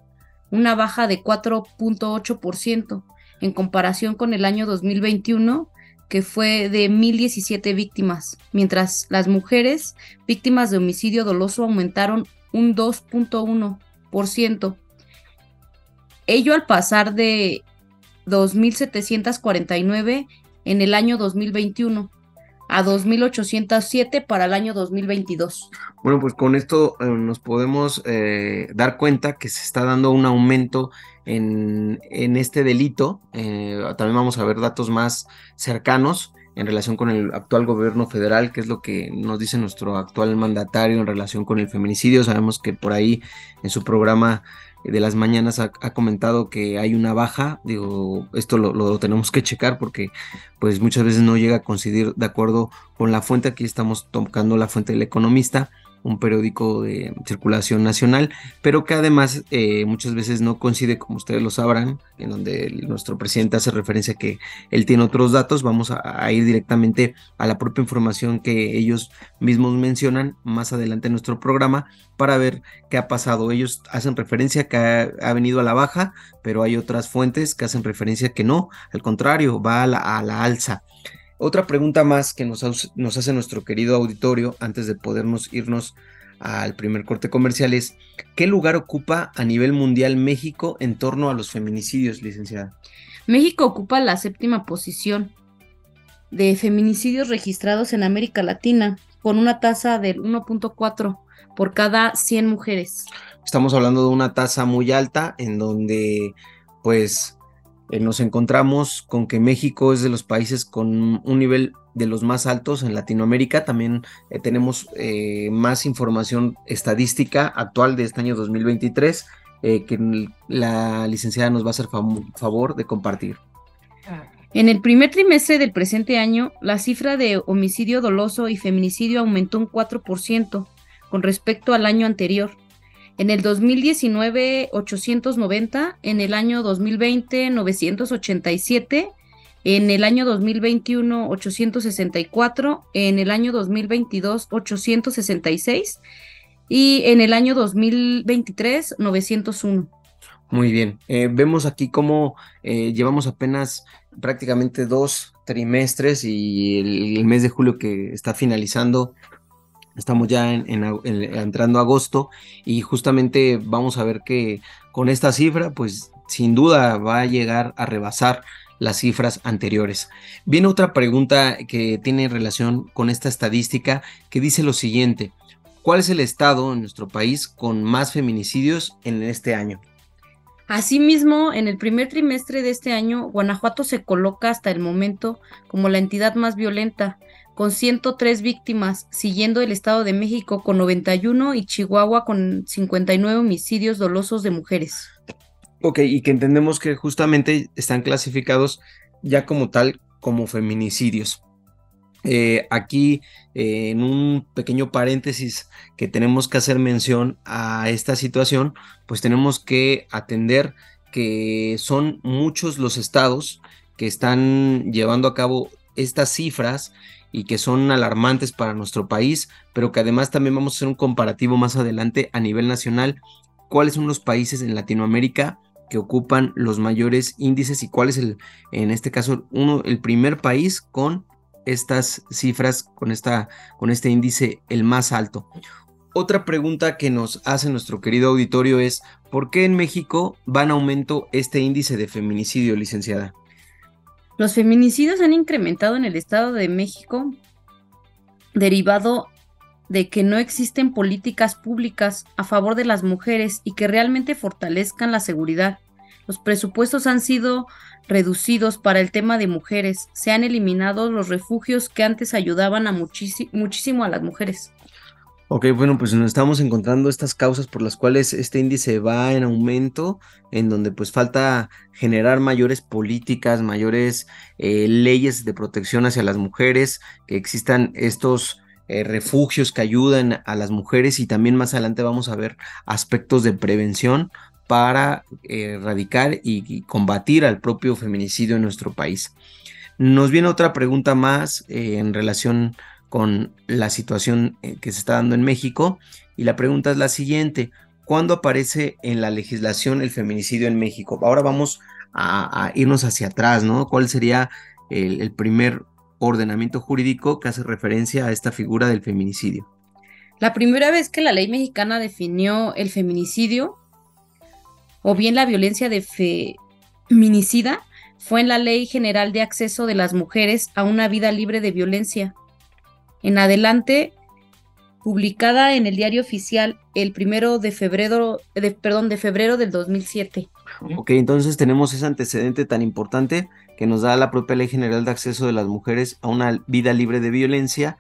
una 0.51 0.75
baja 0.75 1.07
de 1.07 1.23
4.8% 1.23 3.03
en 3.43 3.53
comparación 3.53 4.15
con 4.15 4.33
el 4.33 4.47
año 4.47 4.65
2021 4.65 5.69
que 6.09 6.23
fue 6.23 6.71
de 6.71 6.89
1.017 6.91 7.75
víctimas, 7.75 8.39
mientras 8.53 9.07
las 9.11 9.29
mujeres 9.29 9.95
víctimas 10.27 10.71
de 10.71 10.79
homicidio 10.79 11.23
doloso 11.23 11.65
aumentaron 11.65 12.27
un 12.53 12.75
2.1%. 12.75 14.77
Ello 16.27 16.55
al 16.55 16.67
pasar 16.67 17.15
de 17.15 17.63
2.749 18.27 20.27
en 20.65 20.83
el 20.83 20.95
año 20.95 21.17
2021 21.17 22.11
a 22.69 22.85
2.807 22.85 24.27
para 24.27 24.45
el 24.45 24.53
año 24.53 24.75
2022. 24.75 25.71
Bueno, 26.03 26.21
pues 26.21 26.35
con 26.35 26.55
esto 26.55 26.97
eh, 27.01 27.07
nos 27.07 27.39
podemos 27.39 28.03
eh, 28.05 28.69
dar 28.75 28.99
cuenta 28.99 29.39
que 29.39 29.49
se 29.49 29.65
está 29.65 29.85
dando 29.85 30.11
un 30.11 30.27
aumento 30.27 30.91
en, 31.25 31.99
en 32.11 32.37
este 32.37 32.65
delito. 32.65 33.23
Eh, 33.33 33.83
también 33.97 34.17
vamos 34.17 34.37
a 34.37 34.45
ver 34.45 34.61
datos 34.61 34.91
más 34.91 35.27
cercanos 35.57 36.35
en 36.59 36.67
relación 36.67 36.97
con 36.97 37.09
el 37.09 37.33
actual 37.33 37.67
gobierno 37.67 38.09
federal, 38.09 38.51
que 38.51 38.61
es 38.61 38.67
lo 38.67 38.83
que 38.83 39.11
nos 39.13 39.39
dice 39.39 39.59
nuestro 39.59 39.97
actual 39.97 40.35
mandatario 40.35 40.99
en 40.99 41.07
relación 41.07 41.45
con 41.45 41.61
el 41.61 41.69
feminicidio. 41.69 42.25
Sabemos 42.25 42.59
que 42.59 42.73
por 42.73 42.93
ahí 42.93 43.23
en 43.63 43.71
su 43.71 43.85
programa 43.85 44.43
de 44.83 44.99
las 44.99 45.15
mañanas 45.15 45.61
ha, 45.61 45.71
comentado 45.71 46.51
que 46.51 46.81
hay 46.81 46.97
una 46.97 47.13
baja, 47.13 47.61
digo, 47.65 48.27
esto 48.33 48.59
lo, 48.59 48.73
lo, 48.73 48.99
tenemos 48.99 49.31
que 49.31 49.43
checar 49.43 49.79
porque 49.79 50.11
pues 50.59 50.81
muchas 50.81 51.05
veces 51.05 51.23
no 51.23 51.37
llega 51.37 51.57
a 51.57 51.63
coincidir 51.63 52.13
de 52.17 52.27
acuerdo 52.27 52.71
con 52.97 53.13
la 53.13 53.23
fuente, 53.23 53.49
aquí 53.49 53.65
estamos 53.65 54.09
tocando 54.11 54.57
la 54.57 54.67
fuente 54.67 54.93
del 54.93 55.03
economista, 55.03 55.71
un 56.03 56.19
periódico 56.19 56.83
de 56.83 57.15
circulación 57.27 57.83
nacional, 57.83 58.31
pero 58.63 58.85
que 58.85 58.95
además 58.95 59.45
eh, 59.51 59.85
muchas 59.85 60.15
veces 60.15 60.41
no 60.41 60.59
coincide, 60.59 60.99
como 60.99 61.17
ustedes 61.17 61.43
lo 61.43 61.51
sabrán, 61.51 62.01
en 62.19 62.31
donde 62.31 62.71
nuestro 62.87 63.19
presidente 63.19 63.57
hace 63.57 63.71
referencia 63.71 64.15
a 64.15 64.17
que 64.17 64.39
él 64.71 64.87
tiene 64.87 65.03
otros 65.03 65.33
datos, 65.33 65.63
vamos 65.63 65.91
a, 65.91 66.33
ir 66.33 66.45
directamente 66.45 67.15
a 67.39 67.47
la 67.47 67.59
propia 67.59 67.83
información 67.83 68.41
que 68.41 68.77
ellos 68.77 69.11
mismos 69.41 69.75
mencionan 69.75 70.37
más 70.45 70.73
adelante 70.73 71.09
en 71.09 71.13
nuestro 71.13 71.41
programa 71.41 71.87
para 72.17 72.39
ver 72.39 72.63
qué 72.91 72.99
ha 72.99 73.09
pasado. 73.09 73.51
Ellos 73.51 73.83
hacen 73.91 74.17
referencia 74.17 74.69
que 74.69 74.77
ha, 74.77 75.33
venido 75.33 75.61
a 75.61 75.63
la 75.63 75.75
baja, 75.75 76.13
pero 76.43 76.63
hay 76.63 76.77
otras 76.77 77.09
fuentes 77.09 77.55
que 77.55 77.65
hacen 77.65 77.85
referencia 77.85 78.31
que 78.31 78.45
no, 78.45 78.69
al 78.93 79.03
contrario, 79.03 79.61
va 79.63 79.85
a 79.85 79.87
la 79.87 80.43
alza. 80.43 80.83
Otra 81.39 81.69
pregunta 81.69 82.03
más 82.03 82.35
que 82.35 82.45
nos, 82.45 82.65
hace 82.65 83.33
nuestro 83.33 83.65
querido 83.65 83.95
auditorio 83.95 84.57
antes 84.59 84.89
de 84.89 84.97
podernos 84.97 85.53
irnos 85.53 85.95
al 86.41 86.75
primer 86.75 87.05
corte 87.05 87.31
comercial 87.31 87.75
es, 87.75 87.97
¿qué 88.37 88.49
lugar 88.49 88.75
ocupa 88.75 89.33
a 89.37 89.45
nivel 89.45 89.73
mundial 89.73 90.17
México 90.17 90.77
en 90.81 90.97
torno 90.97 91.31
a 91.31 91.35
los 91.35 91.51
feminicidios, 91.51 92.23
licenciada? 92.23 92.77
México 93.29 93.65
ocupa 93.65 94.01
la 94.01 94.17
séptima 94.17 94.67
posición 94.67 95.33
de 96.33 96.57
feminicidios 96.57 97.29
registrados 97.29 97.93
en 97.93 98.03
América 98.03 98.43
Latina, 98.43 98.99
con 99.23 99.39
una 99.39 99.61
tasa 99.61 99.99
del 99.99 100.21
1.4 100.21 101.19
por 101.57 101.75
cada 101.75 102.15
100 102.15 102.47
mujeres. 102.47 103.07
Estamos 103.45 103.75
hablando 103.75 104.03
de 104.03 104.09
una 104.09 104.35
tasa 104.35 104.65
muy 104.65 104.93
alta 104.93 105.35
en 105.39 105.59
donde 105.59 106.35
pues 106.83 107.38
eh, 107.91 108.01
nos 108.01 108.21
encontramos 108.21 109.03
con 109.03 109.27
que 109.27 109.41
México 109.41 109.93
es 109.93 110.03
de 110.03 110.09
los 110.09 110.23
países 110.23 110.65
con 110.65 111.21
un 111.25 111.39
nivel 111.39 111.73
de 111.95 112.07
los 112.07 112.23
más 112.23 112.47
altos 112.47 112.83
en 112.83 112.95
Latinoamérica. 112.95 113.65
También 113.65 114.05
eh, 114.31 114.39
tenemos 114.39 114.89
eh, 114.97 115.49
más 115.51 115.87
información 115.87 116.57
estadística 116.67 117.47
actual 117.47 117.97
de 117.97 118.05
este 118.05 118.21
año 118.21 118.37
2023 118.37 119.27
que 119.61 120.29
la 120.47 121.09
licenciada 121.09 121.51
nos 121.51 121.65
va 121.65 121.69
a 121.69 121.71
hacer 121.71 121.89
favor 121.89 122.77
de 122.77 122.85
compartir. 122.85 123.39
En 124.55 124.69
el 124.69 124.81
primer 124.81 125.11
trimestre 125.11 125.59
del 125.59 125.73
presente 125.73 126.17
año, 126.17 126.53
la 126.61 126.79
cifra 126.79 127.17
de 127.17 127.43
homicidio 127.45 128.01
doloso 128.01 128.49
y 128.49 128.57
feminicidio 128.57 129.19
aumentó 129.19 129.59
un 129.59 129.69
4% 129.69 130.67
con 131.11 131.23
respecto 131.25 131.75
al 131.75 131.87
año 131.87 132.07
anterior 132.07 132.53
en 133.19 133.31
el 133.31 133.43
2019, 133.43 134.71
890. 134.73 135.99
En 136.03 136.21
el 136.21 136.35
año 136.35 136.63
2020, 136.63 137.51
987. 137.51 139.09
En 139.65 139.91
el 139.91 140.05
año 140.05 140.25
2021, 140.25 141.29
864. 141.29 142.85
En 142.95 143.19
el 143.19 143.31
año 143.31 143.53
2022, 143.53 144.49
866. 144.51 146.01
y 146.71 147.03
en 147.07 147.21
el 147.21 147.33
año 147.33 147.55
2023 147.55 148.97
901. 148.99 149.89
Muy 150.51 150.73
bien, 150.73 150.99
eh, 151.09 151.29
vemos 151.31 151.67
aquí 151.67 151.91
cómo 151.91 152.35
eh, 152.63 152.95
llevamos 152.95 153.27
apenas 153.27 153.85
prácticamente 154.19 154.87
dos 154.87 155.35
trimestres 155.45 156.25
y 156.25 157.17
el, 157.17 157.25
mes 157.25 157.43
de 157.43 157.49
julio 157.51 157.79
que 157.79 158.13
está 158.13 158.35
finalizando, 158.35 159.15
estamos 159.99 160.29
ya 160.29 160.55
en, 160.55 160.85
entrando 161.05 161.79
agosto 161.79 162.31
y 162.65 162.81
justamente 162.81 163.61
vamos 163.63 163.99
a 163.99 164.05
ver 164.05 164.23
que 164.25 164.63
con 164.93 165.09
esta 165.09 165.33
cifra, 165.33 165.73
pues 165.73 166.11
sin 166.29 166.55
duda 166.55 166.99
va 166.99 167.21
a 167.21 167.27
llegar 167.27 167.75
a 167.77 167.85
rebasar 167.85 168.43
las 168.79 168.99
cifras 168.99 169.41
anteriores. 169.43 170.09
Viene 170.45 170.69
otra 170.69 170.93
pregunta 170.93 171.59
que 171.67 171.99
tiene 171.99 172.29
relación 172.29 172.89
con 172.95 173.11
esta 173.11 173.29
estadística 173.29 174.03
que 174.31 174.41
dice 174.41 174.63
lo 174.63 174.73
siguiente, 174.73 175.33
¿cuál 175.83 176.01
es 176.01 176.09
el 176.09 176.21
estado 176.21 176.73
en 176.73 176.81
nuestro 176.81 177.09
país 177.09 177.49
con 177.49 177.83
más 177.83 178.13
feminicidios 178.13 178.97
en 179.05 179.23
este 179.23 179.55
año? 179.55 179.81
Asimismo, 180.69 181.55
en 181.55 181.67
el 181.67 181.79
primer 181.79 182.09
trimestre 182.09 182.61
de 182.61 182.69
este 182.69 182.93
año, 182.93 183.31
Guanajuato 183.31 183.85
se 183.85 184.05
coloca 184.05 184.51
hasta 184.51 184.71
el 184.71 184.81
momento 184.81 185.41
como 185.67 185.89
la 185.89 185.97
entidad 185.97 186.35
más 186.35 186.57
violenta, 186.57 187.19
con 187.59 187.73
103 187.73 188.43
víctimas, 188.43 189.09
siguiendo 189.11 189.61
el 189.61 189.73
Estado 189.73 190.05
de 190.05 190.13
México 190.13 190.63
con 190.63 190.79
91 190.79 191.55
y 191.55 191.67
Chihuahua 191.67 192.25
con 192.25 192.63
59 192.69 193.37
homicidios 193.37 193.99
dolosos 193.99 194.45
de 194.45 194.53
mujeres. 194.53 195.09
Ok, 195.83 195.99
y 196.05 196.21
que 196.21 196.31
entendemos 196.31 196.79
que 196.79 196.95
justamente 196.95 197.69
están 197.75 198.03
clasificados 198.03 198.79
ya 199.25 199.45
como 199.45 199.71
tal 199.71 200.01
como 200.21 200.47
feminicidios. 200.47 201.43
Eh, 202.23 202.69
aquí, 202.71 203.23
eh, 203.57 203.91
en 203.91 204.05
un 204.05 204.47
pequeño 204.55 204.93
paréntesis 204.93 205.69
que 205.97 206.07
tenemos 206.07 206.47
que 206.47 206.59
hacer 206.59 206.79
mención 206.79 207.39
a 207.45 207.91
esta 207.91 208.15
situación, 208.15 208.75
pues 209.05 209.21
tenemos 209.21 209.59
que 209.59 210.07
atender 210.13 210.75
que 211.11 211.75
son 211.81 212.21
muchos 212.23 212.79
los 212.79 212.99
estados 212.99 213.61
que 213.97 214.07
están 214.07 214.93
llevando 214.93 215.27
a 215.27 215.35
cabo 215.35 215.71
estas 215.97 216.33
cifras 216.33 216.93
y 217.39 217.45
que 217.45 217.57
son 217.57 217.91
alarmantes 217.91 218.53
para 218.53 218.75
nuestro 218.75 219.07
país, 219.07 219.49
pero 219.73 219.93
que 219.93 220.01
además 220.01 220.31
también 220.31 220.55
vamos 220.55 220.75
a 220.75 220.77
hacer 220.77 220.89
un 220.89 220.95
comparativo 220.95 221.57
más 221.57 221.77
adelante 221.77 222.31
a 222.33 222.41
nivel 222.41 222.67
nacional, 222.67 223.21
cuáles 223.69 223.95
son 223.95 224.09
los 224.09 224.19
países 224.19 224.61
en 224.63 224.75
Latinoamérica 224.75 225.61
que 225.89 225.99
ocupan 225.99 226.53
los 226.57 226.79
mayores 226.79 227.35
índices 227.39 227.83
y 227.83 227.89
cuál 227.89 228.09
es 228.09 228.19
el, 228.19 228.39
en 228.73 228.91
este 228.91 229.11
caso, 229.11 229.47
uno, 229.53 229.83
el 229.85 230.01
primer 230.01 230.39
país 230.39 230.81
con 230.81 231.25
estas 231.65 232.23
cifras, 232.31 232.83
con, 232.83 233.13
esta, 233.13 233.49
con 233.79 233.91
este 233.91 234.11
índice 234.11 234.61
el 234.69 234.85
más 234.85 235.13
alto. 235.13 235.49
Otra 236.15 236.45
pregunta 236.45 236.97
que 236.97 237.11
nos 237.11 237.41
hace 237.45 237.71
nuestro 237.71 238.01
querido 238.01 238.31
auditorio 238.31 238.81
es, 238.81 239.03
¿por 239.31 239.51
qué 239.51 239.65
en 239.65 239.77
México 239.77 240.37
va 240.49 240.65
en 240.65 240.73
aumento 240.73 241.29
este 241.33 241.61
índice 241.61 241.97
de 241.97 242.09
feminicidio, 242.09 242.75
licenciada? 242.75 243.35
Los 244.39 244.55
feminicidios 244.55 245.21
han 245.21 245.33
incrementado 245.33 245.97
en 245.97 246.05
el 246.05 246.15
Estado 246.15 246.53
de 246.53 246.69
México 246.69 247.35
derivado 248.55 249.27
de 249.89 250.09
que 250.09 250.23
no 250.23 250.39
existen 250.39 250.95
políticas 250.95 251.57
públicas 251.57 252.25
a 252.37 252.45
favor 252.45 252.77
de 252.77 252.85
las 252.85 253.03
mujeres 253.03 253.61
y 253.65 253.75
que 253.75 253.89
realmente 253.89 254.37
fortalezcan 254.37 255.11
la 255.11 255.19
seguridad. 255.19 255.79
Los 256.29 256.39
presupuestos 256.39 257.07
han 257.09 257.21
sido 257.21 257.67
reducidos 258.07 258.79
para 258.79 259.01
el 259.01 259.11
tema 259.11 259.39
de 259.39 259.49
mujeres. 259.49 260.09
Se 260.13 260.31
han 260.31 260.45
eliminado 260.45 261.11
los 261.11 261.29
refugios 261.29 261.89
que 261.89 262.05
antes 262.05 262.33
ayudaban 262.33 262.87
a 262.87 262.93
muchísimo 262.93 264.05
a 264.05 264.09
las 264.09 264.23
mujeres. 264.23 264.73
Ok, 265.51 265.65
bueno, 265.75 265.97
pues 265.97 266.13
nos 266.13 266.27
estamos 266.27 266.61
encontrando 266.61 267.09
estas 267.09 267.35
causas 267.35 267.67
por 267.67 267.81
las 267.81 267.97
cuales 267.97 268.35
este 268.35 268.59
índice 268.59 268.99
va 268.99 269.33
en 269.33 269.45
aumento, 269.45 270.21
en 270.53 270.69
donde 270.69 270.91
pues 270.91 271.11
falta 271.11 271.71
generar 271.93 272.39
mayores 272.39 272.83
políticas, 272.83 273.63
mayores 273.63 274.27
eh, 274.59 274.87
leyes 274.89 275.47
de 275.47 275.55
protección 275.55 276.05
hacia 276.05 276.23
las 276.23 276.37
mujeres, 276.37 277.01
que 277.27 277.37
existan 277.37 277.93
estos 277.95 278.61
eh, 278.89 279.05
refugios 279.05 279.73
que 279.73 279.81
ayuden 279.81 280.41
a 280.45 280.55
las 280.55 280.71
mujeres 280.71 281.19
y 281.19 281.27
también 281.27 281.57
más 281.57 281.73
adelante 281.73 282.03
vamos 282.03 282.29
a 282.29 282.37
ver 282.37 282.59
aspectos 282.85 283.43
de 283.43 283.55
prevención 283.55 284.31
para 284.67 285.25
eh, 285.45 285.79
erradicar 285.81 286.41
y, 286.45 286.83
combatir 286.83 287.47
al 287.47 287.59
propio 287.61 287.97
feminicidio 287.97 288.57
en 288.57 288.63
nuestro 288.63 288.93
país. 288.93 289.33
Nos 289.97 290.31
viene 290.31 290.49
otra 290.49 290.75
pregunta 290.75 291.15
más 291.15 291.65
en 291.69 292.13
relación 292.13 292.77
con 293.09 293.53
la 293.67 293.91
situación 293.91 294.57
eh, 294.63 294.77
que 294.81 294.93
se 294.93 294.99
está 294.99 295.15
dando 295.15 295.35
en 295.35 295.43
México 295.43 295.99
y 296.37 296.45
la 296.45 296.57
pregunta 296.57 296.91
es 296.91 296.97
la 296.97 297.09
siguiente, 297.09 297.71
¿cuándo 298.05 298.35
aparece 298.35 298.97
en 299.03 299.21
la 299.21 299.31
legislación 299.31 300.03
el 300.03 300.11
feminicidio 300.11 300.69
en 300.69 300.79
México? 300.79 301.19
Ahora 301.23 301.43
vamos 301.43 301.81
a, 302.13 302.73
irnos 302.75 303.05
hacia 303.05 303.29
atrás, 303.29 303.65
¿no? 303.65 303.87
¿Cuál 303.87 304.09
sería 304.09 304.51
el 304.91 305.31
primer 305.33 305.83
ordenamiento 306.19 306.81
jurídico 306.81 307.41
que 307.41 307.49
hace 307.49 307.63
referencia 307.63 308.27
a 308.27 308.33
esta 308.33 308.53
figura 308.53 308.89
del 308.89 309.03
feminicidio? 309.03 309.69
La 310.41 310.53
primera 310.55 310.91
vez 310.91 311.09
que 311.09 311.21
la 311.21 311.33
ley 311.33 311.49
mexicana 311.49 311.99
definió 311.99 312.75
el 312.75 312.91
feminicidio 312.91 313.77
o 315.03 315.15
bien 315.15 315.35
la 315.35 315.47
violencia 315.47 315.89
de 315.89 316.03
feminicida 317.09 317.83
fue 318.19 318.41
en 318.41 318.49
la 318.49 318.59
Ley 318.59 318.87
General 318.87 319.33
de 319.33 319.43
Acceso 319.43 319.87
de 319.87 319.95
las 319.95 320.13
Mujeres 320.13 320.71
a 320.75 320.83
una 320.85 321.09
vida 321.09 321.33
libre 321.33 321.61
de 321.61 321.71
violencia. 321.71 322.35
En 323.23 323.39
adelante, 323.39 324.13
publicada 325.03 325.75
en 325.75 325.87
el 325.87 325.97
diario 325.97 326.21
oficial 326.21 326.79
el 326.95 327.13
primero 327.13 327.59
de 327.59 327.73
febrero, 327.73 328.41
de, 328.55 328.73
perdón, 328.73 329.09
de 329.09 329.17
febrero 329.17 329.57
del 329.57 329.71
2007. 329.71 330.49
Ok, 330.97 331.11
entonces 331.11 331.57
tenemos 331.57 331.95
ese 331.95 332.07
antecedente 332.07 332.65
tan 332.65 332.83
importante 332.83 333.49
que 333.77 333.87
nos 333.87 334.03
da 334.03 334.17
la 334.17 334.31
propia 334.31 334.57
Ley 334.57 334.69
General 334.69 335.05
de 335.05 335.11
Acceso 335.11 335.47
de 335.47 335.53
las 335.53 335.67
Mujeres 335.67 336.19
a 336.21 336.29
una 336.29 336.63
vida 336.67 336.93
libre 336.93 337.21
de 337.21 337.31
violencia 337.31 337.97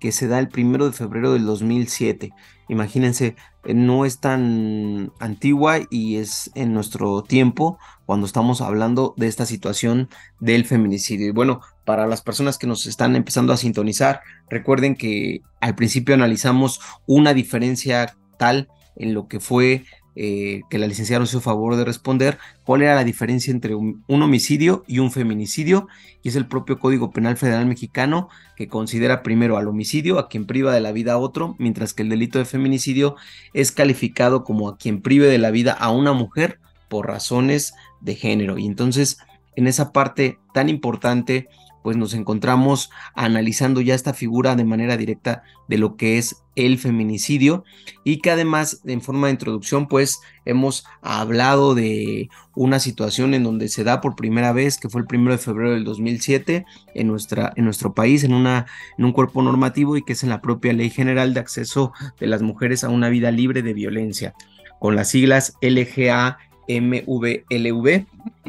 que 0.00 0.12
se 0.12 0.26
da 0.26 0.38
el 0.38 0.48
primero 0.48 0.86
de 0.86 0.92
febrero 0.92 1.32
del 1.32 1.44
2007. 1.44 2.32
Imagínense, 2.68 3.36
eh, 3.64 3.74
no 3.74 4.04
es 4.04 4.18
tan 4.18 5.12
antigua 5.20 5.78
y 5.90 6.16
es 6.16 6.50
en 6.54 6.72
nuestro 6.72 7.22
tiempo 7.22 7.78
cuando 8.06 8.26
estamos 8.26 8.60
hablando 8.62 9.14
de 9.16 9.28
esta 9.28 9.46
situación 9.46 10.08
del 10.40 10.64
feminicidio. 10.64 11.28
Y 11.28 11.32
bueno, 11.32 11.60
para 11.84 12.06
las 12.06 12.22
personas 12.22 12.58
que 12.58 12.66
nos 12.66 12.86
están 12.86 13.14
empezando 13.14 13.52
a 13.52 13.58
sintonizar, 13.58 14.22
recuerden 14.48 14.96
que 14.96 15.42
al 15.60 15.74
principio 15.74 16.14
analizamos 16.14 16.80
una 17.06 17.34
diferencia 17.34 18.16
tal 18.38 18.68
en 18.96 19.14
lo 19.14 19.28
que 19.28 19.40
fue 19.40 19.84
eh, 20.16 20.62
que 20.68 20.78
la 20.78 20.86
licenciada 20.86 21.20
nos 21.20 21.30
hizo 21.30 21.40
favor 21.40 21.76
de 21.76 21.84
responder 21.84 22.38
cuál 22.64 22.82
era 22.82 22.94
la 22.94 23.04
diferencia 23.04 23.52
entre 23.52 23.74
un, 23.74 24.04
homicidio 24.08 24.84
y 24.86 24.98
un 24.98 25.12
feminicidio, 25.12 25.88
y 26.22 26.28
es 26.28 26.36
el 26.36 26.46
propio 26.46 26.78
Código 26.78 27.10
Penal 27.10 27.36
Federal 27.36 27.66
Mexicano 27.66 28.28
que 28.56 28.68
considera 28.68 29.22
primero 29.22 29.56
al 29.56 29.68
homicidio, 29.68 30.18
a 30.18 30.28
quien 30.28 30.46
priva 30.46 30.74
de 30.74 30.80
la 30.80 30.92
vida 30.92 31.12
a 31.12 31.18
otro, 31.18 31.54
mientras 31.58 31.94
que 31.94 32.02
el 32.02 32.08
delito 32.08 32.38
de 32.38 32.44
feminicidio 32.44 33.16
es 33.54 33.72
calificado 33.72 34.44
como 34.44 34.68
a 34.68 34.76
quien 34.76 35.00
prive 35.00 35.28
de 35.28 35.38
la 35.38 35.50
vida 35.50 35.72
a 35.72 35.90
una 35.90 36.12
mujer 36.12 36.58
por 36.88 37.06
razones 37.06 37.74
de 38.00 38.16
género. 38.16 38.58
Y 38.58 38.66
entonces, 38.66 39.18
en 39.56 39.66
esa 39.66 39.92
parte 39.92 40.38
tan 40.52 40.68
importante, 40.68 41.48
pues 41.82 41.96
nos 41.96 42.14
encontramos 42.14 42.90
analizando 43.14 43.80
ya 43.80 43.94
esta 43.94 44.12
figura 44.14 44.56
de 44.56 44.64
manera 44.64 44.96
directa 44.96 45.42
de 45.68 45.78
lo 45.78 45.96
que 45.96 46.18
es 46.18 46.42
el 46.56 46.78
feminicidio 46.78 47.64
y 48.04 48.18
que 48.18 48.30
además 48.30 48.80
en 48.84 49.00
forma 49.00 49.28
de 49.28 49.32
introducción 49.32 49.88
pues 49.88 50.20
hemos 50.44 50.84
hablado 51.00 51.74
de 51.74 52.28
una 52.54 52.80
situación 52.80 53.34
en 53.34 53.44
donde 53.44 53.68
se 53.68 53.84
da 53.84 54.00
por 54.00 54.16
primera 54.16 54.52
vez 54.52 54.78
que 54.78 54.88
fue 54.88 55.00
el 55.00 55.06
primero 55.06 55.32
de 55.32 55.38
febrero 55.38 55.72
del 55.72 55.84
2007 55.84 56.66
en, 56.94 57.06
nuestra, 57.06 57.52
en 57.56 57.64
nuestro 57.64 57.94
país 57.94 58.24
en, 58.24 58.34
una, 58.34 58.66
en 58.98 59.04
un 59.04 59.12
cuerpo 59.12 59.42
normativo 59.42 59.96
y 59.96 60.02
que 60.02 60.12
es 60.12 60.22
en 60.22 60.28
la 60.28 60.42
propia 60.42 60.72
Ley 60.72 60.90
General 60.90 61.32
de 61.34 61.40
Acceso 61.40 61.92
de 62.18 62.26
las 62.26 62.42
Mujeres 62.42 62.84
a 62.84 62.90
una 62.90 63.08
vida 63.08 63.30
libre 63.30 63.62
de 63.62 63.72
violencia 63.72 64.34
con 64.80 64.96
las 64.96 65.08
siglas 65.10 65.54
LGAMVLV 65.62 66.36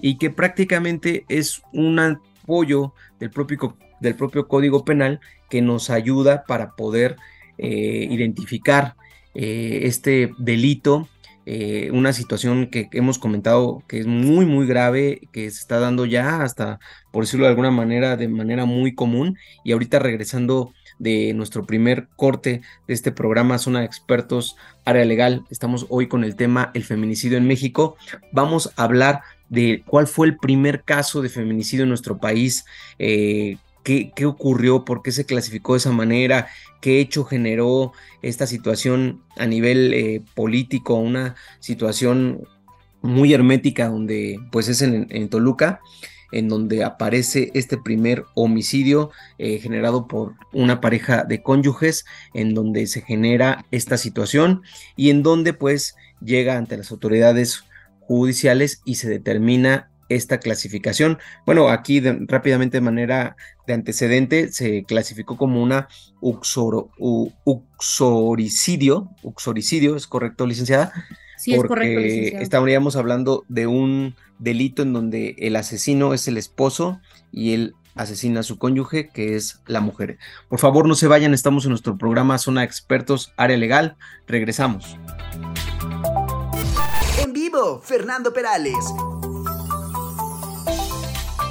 y 0.01 0.17
que 0.17 0.29
prácticamente 0.29 1.25
es 1.29 1.61
una 1.71 2.19
apoyo 2.51 2.93
del 3.21 3.29
propio, 3.29 3.77
del 4.01 4.15
propio 4.15 4.47
Código 4.47 4.83
Penal 4.83 5.21
que 5.49 5.61
nos 5.61 5.89
ayuda 5.89 6.43
para 6.47 6.75
poder 6.75 7.15
eh, 7.57 8.07
identificar 8.09 8.95
eh, 9.35 9.81
este 9.83 10.33
delito, 10.39 11.07
eh, 11.45 11.91
una 11.93 12.13
situación 12.13 12.67
que 12.67 12.89
hemos 12.93 13.19
comentado 13.19 13.83
que 13.87 13.99
es 13.99 14.07
muy, 14.07 14.45
muy 14.45 14.65
grave, 14.65 15.21
que 15.31 15.49
se 15.51 15.59
está 15.59 15.79
dando 15.79 16.05
ya 16.05 16.41
hasta, 16.41 16.79
por 17.11 17.23
decirlo 17.23 17.45
de 17.45 17.51
alguna 17.51 17.69
manera, 17.69 18.17
de 18.17 18.27
manera 18.27 18.65
muy 18.65 18.95
común. 18.95 19.37
Y 19.63 19.71
ahorita 19.71 19.99
regresando 19.99 20.73
de 20.97 21.33
nuestro 21.35 21.65
primer 21.65 22.07
corte 22.15 22.61
de 22.87 22.93
este 22.93 23.11
programa 23.11 23.59
Zona 23.59 23.79
de 23.79 23.85
Expertos 23.85 24.55
Área 24.83 25.05
Legal, 25.05 25.45
estamos 25.51 25.85
hoy 25.89 26.07
con 26.07 26.23
el 26.23 26.35
tema 26.35 26.71
el 26.73 26.83
feminicidio 26.83 27.37
en 27.37 27.47
México. 27.47 27.97
Vamos 28.31 28.73
a 28.77 28.83
hablar 28.83 29.21
de 29.51 29.83
cuál 29.85 30.07
fue 30.07 30.27
el 30.27 30.37
primer 30.37 30.83
caso 30.83 31.21
de 31.21 31.27
feminicidio 31.27 31.83
en 31.83 31.89
nuestro 31.89 32.17
país, 32.17 32.63
eh, 32.97 33.57
qué, 33.83 34.13
qué 34.15 34.25
ocurrió, 34.25 34.85
por 34.85 35.03
qué 35.03 35.11
se 35.11 35.25
clasificó 35.25 35.73
de 35.73 35.79
esa 35.79 35.91
manera, 35.91 36.47
qué 36.79 37.01
hecho 37.01 37.25
generó 37.25 37.91
esta 38.21 38.47
situación 38.47 39.21
a 39.35 39.45
nivel 39.45 39.93
eh, 39.93 40.21
político, 40.35 40.95
una 40.95 41.35
situación 41.59 42.47
muy 43.01 43.33
hermética 43.33 43.89
donde 43.89 44.39
pues 44.51 44.69
es 44.69 44.81
en, 44.81 45.27
Toluca 45.27 45.81
en 46.31 46.47
donde 46.47 46.85
aparece 46.85 47.51
este 47.53 47.77
primer 47.77 48.23
homicidio 48.35 49.11
eh, 49.37 49.59
generado 49.59 50.07
por 50.07 50.35
una 50.53 50.79
pareja 50.79 51.25
de 51.25 51.43
cónyuges, 51.43 52.05
en 52.33 52.53
donde 52.53 52.87
se 52.87 53.01
genera 53.01 53.65
esta 53.69 53.97
situación 53.97 54.61
y 54.95 55.09
en 55.09 55.23
donde 55.23 55.51
pues 55.51 55.95
llega 56.21 56.55
ante 56.55 56.77
las 56.77 56.89
autoridades 56.91 57.65
judiciales 58.17 58.81
y 58.83 58.95
se 58.95 59.07
determina 59.09 59.89
esta 60.09 60.39
clasificación. 60.39 61.19
Bueno, 61.45 61.69
aquí 61.69 62.01
rápidamente 62.01 62.77
de 62.77 62.81
manera 62.81 63.37
de 63.65 63.73
antecedente 63.73 64.51
se 64.51 64.83
clasificó 64.83 65.37
como 65.37 65.63
una 65.63 65.87
uxoricidio, 66.19 69.09
uxoricidio, 69.23 69.95
¿es 69.95 70.07
correcto, 70.07 70.45
licenciada? 70.45 70.91
Sí, 71.37 71.53
es 71.53 71.63
correcto, 71.63 72.01
licenciada. 72.01 72.43
Estaríamos 72.43 72.97
hablando 72.97 73.45
de 73.47 73.67
un 73.67 74.15
delito 74.39 74.81
en 74.81 74.91
donde 74.91 75.37
el 75.39 75.55
asesino 75.55 76.13
es 76.13 76.27
el 76.27 76.35
esposo 76.35 76.99
y 77.31 77.53
él 77.53 77.75
asesina 77.95 78.41
a 78.41 78.43
su 78.43 78.57
cónyuge, 78.57 79.07
que 79.07 79.37
es 79.37 79.61
la 79.67 79.79
mujer. 79.79 80.17
Por 80.49 80.59
favor, 80.59 80.85
no 80.85 80.95
se 80.95 81.07
vayan, 81.07 81.33
estamos 81.33 81.63
en 81.63 81.69
nuestro 81.69 81.97
programa 81.97 82.37
Zona 82.37 82.65
Expertos, 82.65 83.31
Área 83.37 83.55
Legal. 83.55 83.95
Regresamos. 84.27 84.97
Fernando 87.83 88.33
Perales. 88.33 88.75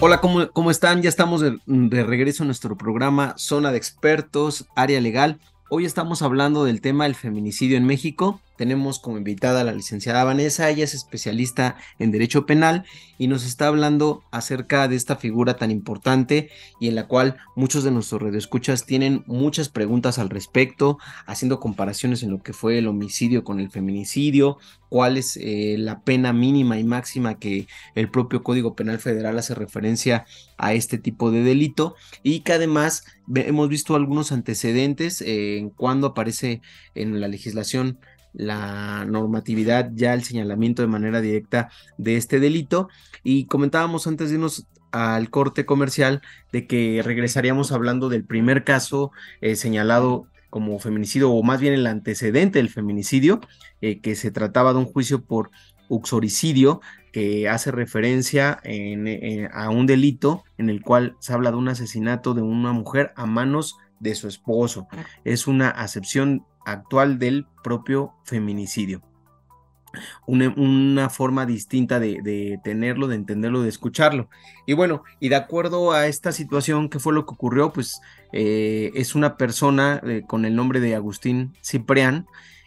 Hola, 0.00 0.20
¿cómo, 0.20 0.50
¿cómo, 0.50 0.70
están? 0.70 1.02
Ya 1.02 1.08
estamos 1.08 1.40
de, 1.40 1.58
de, 1.66 2.02
regreso 2.02 2.42
a 2.42 2.46
nuestro 2.46 2.76
programa 2.76 3.34
Zona 3.36 3.70
de 3.70 3.78
Expertos, 3.78 4.66
Área 4.74 5.00
Legal. 5.00 5.38
Hoy 5.68 5.84
estamos 5.84 6.22
hablando 6.22 6.64
del 6.64 6.80
tema 6.80 7.04
del 7.04 7.14
feminicidio 7.14 7.76
en 7.76 7.86
México 7.86 8.40
tenemos 8.60 8.98
como 8.98 9.16
invitada 9.16 9.62
a 9.62 9.64
la 9.64 9.72
licenciada 9.72 10.22
Vanessa, 10.22 10.68
ella 10.68 10.84
es 10.84 10.92
especialista 10.92 11.76
en 11.98 12.10
Derecho 12.10 12.44
Penal 12.44 12.84
y 13.16 13.26
nos 13.26 13.46
está 13.46 13.68
hablando 13.68 14.22
acerca 14.32 14.86
de 14.86 14.96
esta 14.96 15.16
figura 15.16 15.56
tan 15.56 15.70
importante 15.70 16.50
y 16.78 16.88
en 16.88 16.94
la 16.94 17.06
cual 17.06 17.38
muchos 17.56 17.84
de 17.84 17.90
nuestros 17.90 18.20
radioescuchas 18.20 18.84
tienen 18.84 19.24
muchas 19.26 19.70
preguntas 19.70 20.18
al 20.18 20.28
respecto, 20.28 20.98
haciendo 21.24 21.58
comparaciones 21.58 22.22
en 22.22 22.32
lo 22.32 22.42
que 22.42 22.52
fue 22.52 22.76
el 22.76 22.86
homicidio 22.86 23.44
con 23.44 23.60
el 23.60 23.70
feminicidio, 23.70 24.58
cuál 24.90 25.16
es 25.16 25.38
eh, 25.38 25.76
la 25.78 26.02
pena 26.02 26.34
mínima 26.34 26.78
y 26.78 26.84
máxima 26.84 27.38
que 27.38 27.66
el 27.94 28.10
propio 28.10 28.42
Código 28.42 28.74
Penal 28.74 28.98
Federal 28.98 29.38
hace 29.38 29.54
referencia 29.54 30.26
a 30.58 30.74
este 30.74 30.98
tipo 30.98 31.30
de 31.30 31.42
delito 31.42 31.94
y 32.22 32.40
que 32.40 32.52
además 32.52 33.04
hemos 33.34 33.70
visto 33.70 33.94
algunos 33.94 34.32
antecedentes 34.32 35.22
eh, 35.22 35.56
en 35.56 35.70
cuando 35.70 36.08
aparece 36.08 36.60
en 36.94 37.20
la 37.20 37.28
legislación 37.28 37.98
la 38.32 39.04
normatividad, 39.04 39.90
ya 39.94 40.14
el 40.14 40.24
señalamiento 40.24 40.82
de 40.82 40.88
manera 40.88 41.20
directa 41.20 41.70
de 41.98 42.16
este 42.16 42.40
delito. 42.40 42.88
Y 43.22 43.46
comentábamos 43.46 44.06
antes 44.06 44.28
de 44.28 44.36
irnos 44.36 44.66
al 44.92 45.30
corte 45.30 45.66
comercial 45.66 46.20
de 46.52 46.66
que 46.66 47.02
regresaríamos 47.04 47.72
hablando 47.72 48.08
del 48.08 48.24
primer 48.24 48.64
caso 48.64 49.12
eh, 49.40 49.56
señalado 49.56 50.26
como 50.48 50.78
feminicidio, 50.80 51.30
o 51.30 51.42
más 51.42 51.60
bien 51.60 51.74
el 51.74 51.86
antecedente 51.86 52.58
del 52.58 52.70
feminicidio, 52.70 53.40
eh, 53.80 54.00
que 54.00 54.16
se 54.16 54.32
trataba 54.32 54.72
de 54.72 54.80
un 54.80 54.86
juicio 54.86 55.24
por 55.24 55.50
uxoricidio, 55.88 56.80
que 57.12 57.48
hace 57.48 57.70
referencia 57.70 58.60
eh, 58.64 59.48
a 59.52 59.70
un 59.70 59.86
delito 59.86 60.44
en 60.58 60.70
el 60.70 60.82
cual 60.82 61.16
se 61.20 61.32
habla 61.32 61.50
de 61.50 61.56
un 61.56 61.68
asesinato 61.68 62.34
de 62.34 62.42
una 62.42 62.72
mujer 62.72 63.12
a 63.16 63.26
manos 63.26 63.76
de 64.00 64.14
su 64.14 64.28
esposo. 64.28 64.88
Es 65.24 65.46
una 65.46 65.68
acepción 65.70 66.44
actual 66.70 67.18
del 67.18 67.46
propio 67.62 68.14
feminicidio. 68.24 69.02
Una, 70.26 71.10
forma 71.10 71.46
distinta 71.46 71.98
de, 71.98 72.60
tenerlo, 72.62 73.08
de 73.08 73.16
entenderlo, 73.16 73.62
de 73.62 73.68
escucharlo. 73.68 74.28
Y 74.66 74.74
bueno, 74.74 75.02
y 75.18 75.30
de 75.30 75.36
acuerdo 75.36 75.92
a 75.92 76.06
esta 76.06 76.30
situación, 76.30 76.88
¿qué 76.88 77.00
fue 77.00 77.12
lo 77.12 77.26
que 77.26 77.34
ocurrió? 77.34 77.72
Pues 77.72 78.00
eh, 78.32 78.92
es 78.94 79.16
una 79.16 79.36
persona 79.36 80.00
eh, 80.04 80.22
con 80.26 80.44
el 80.44 80.54
nombre 80.54 80.78
de 80.78 80.94
Agustín 80.94 81.56
Ciprián. 81.62 82.26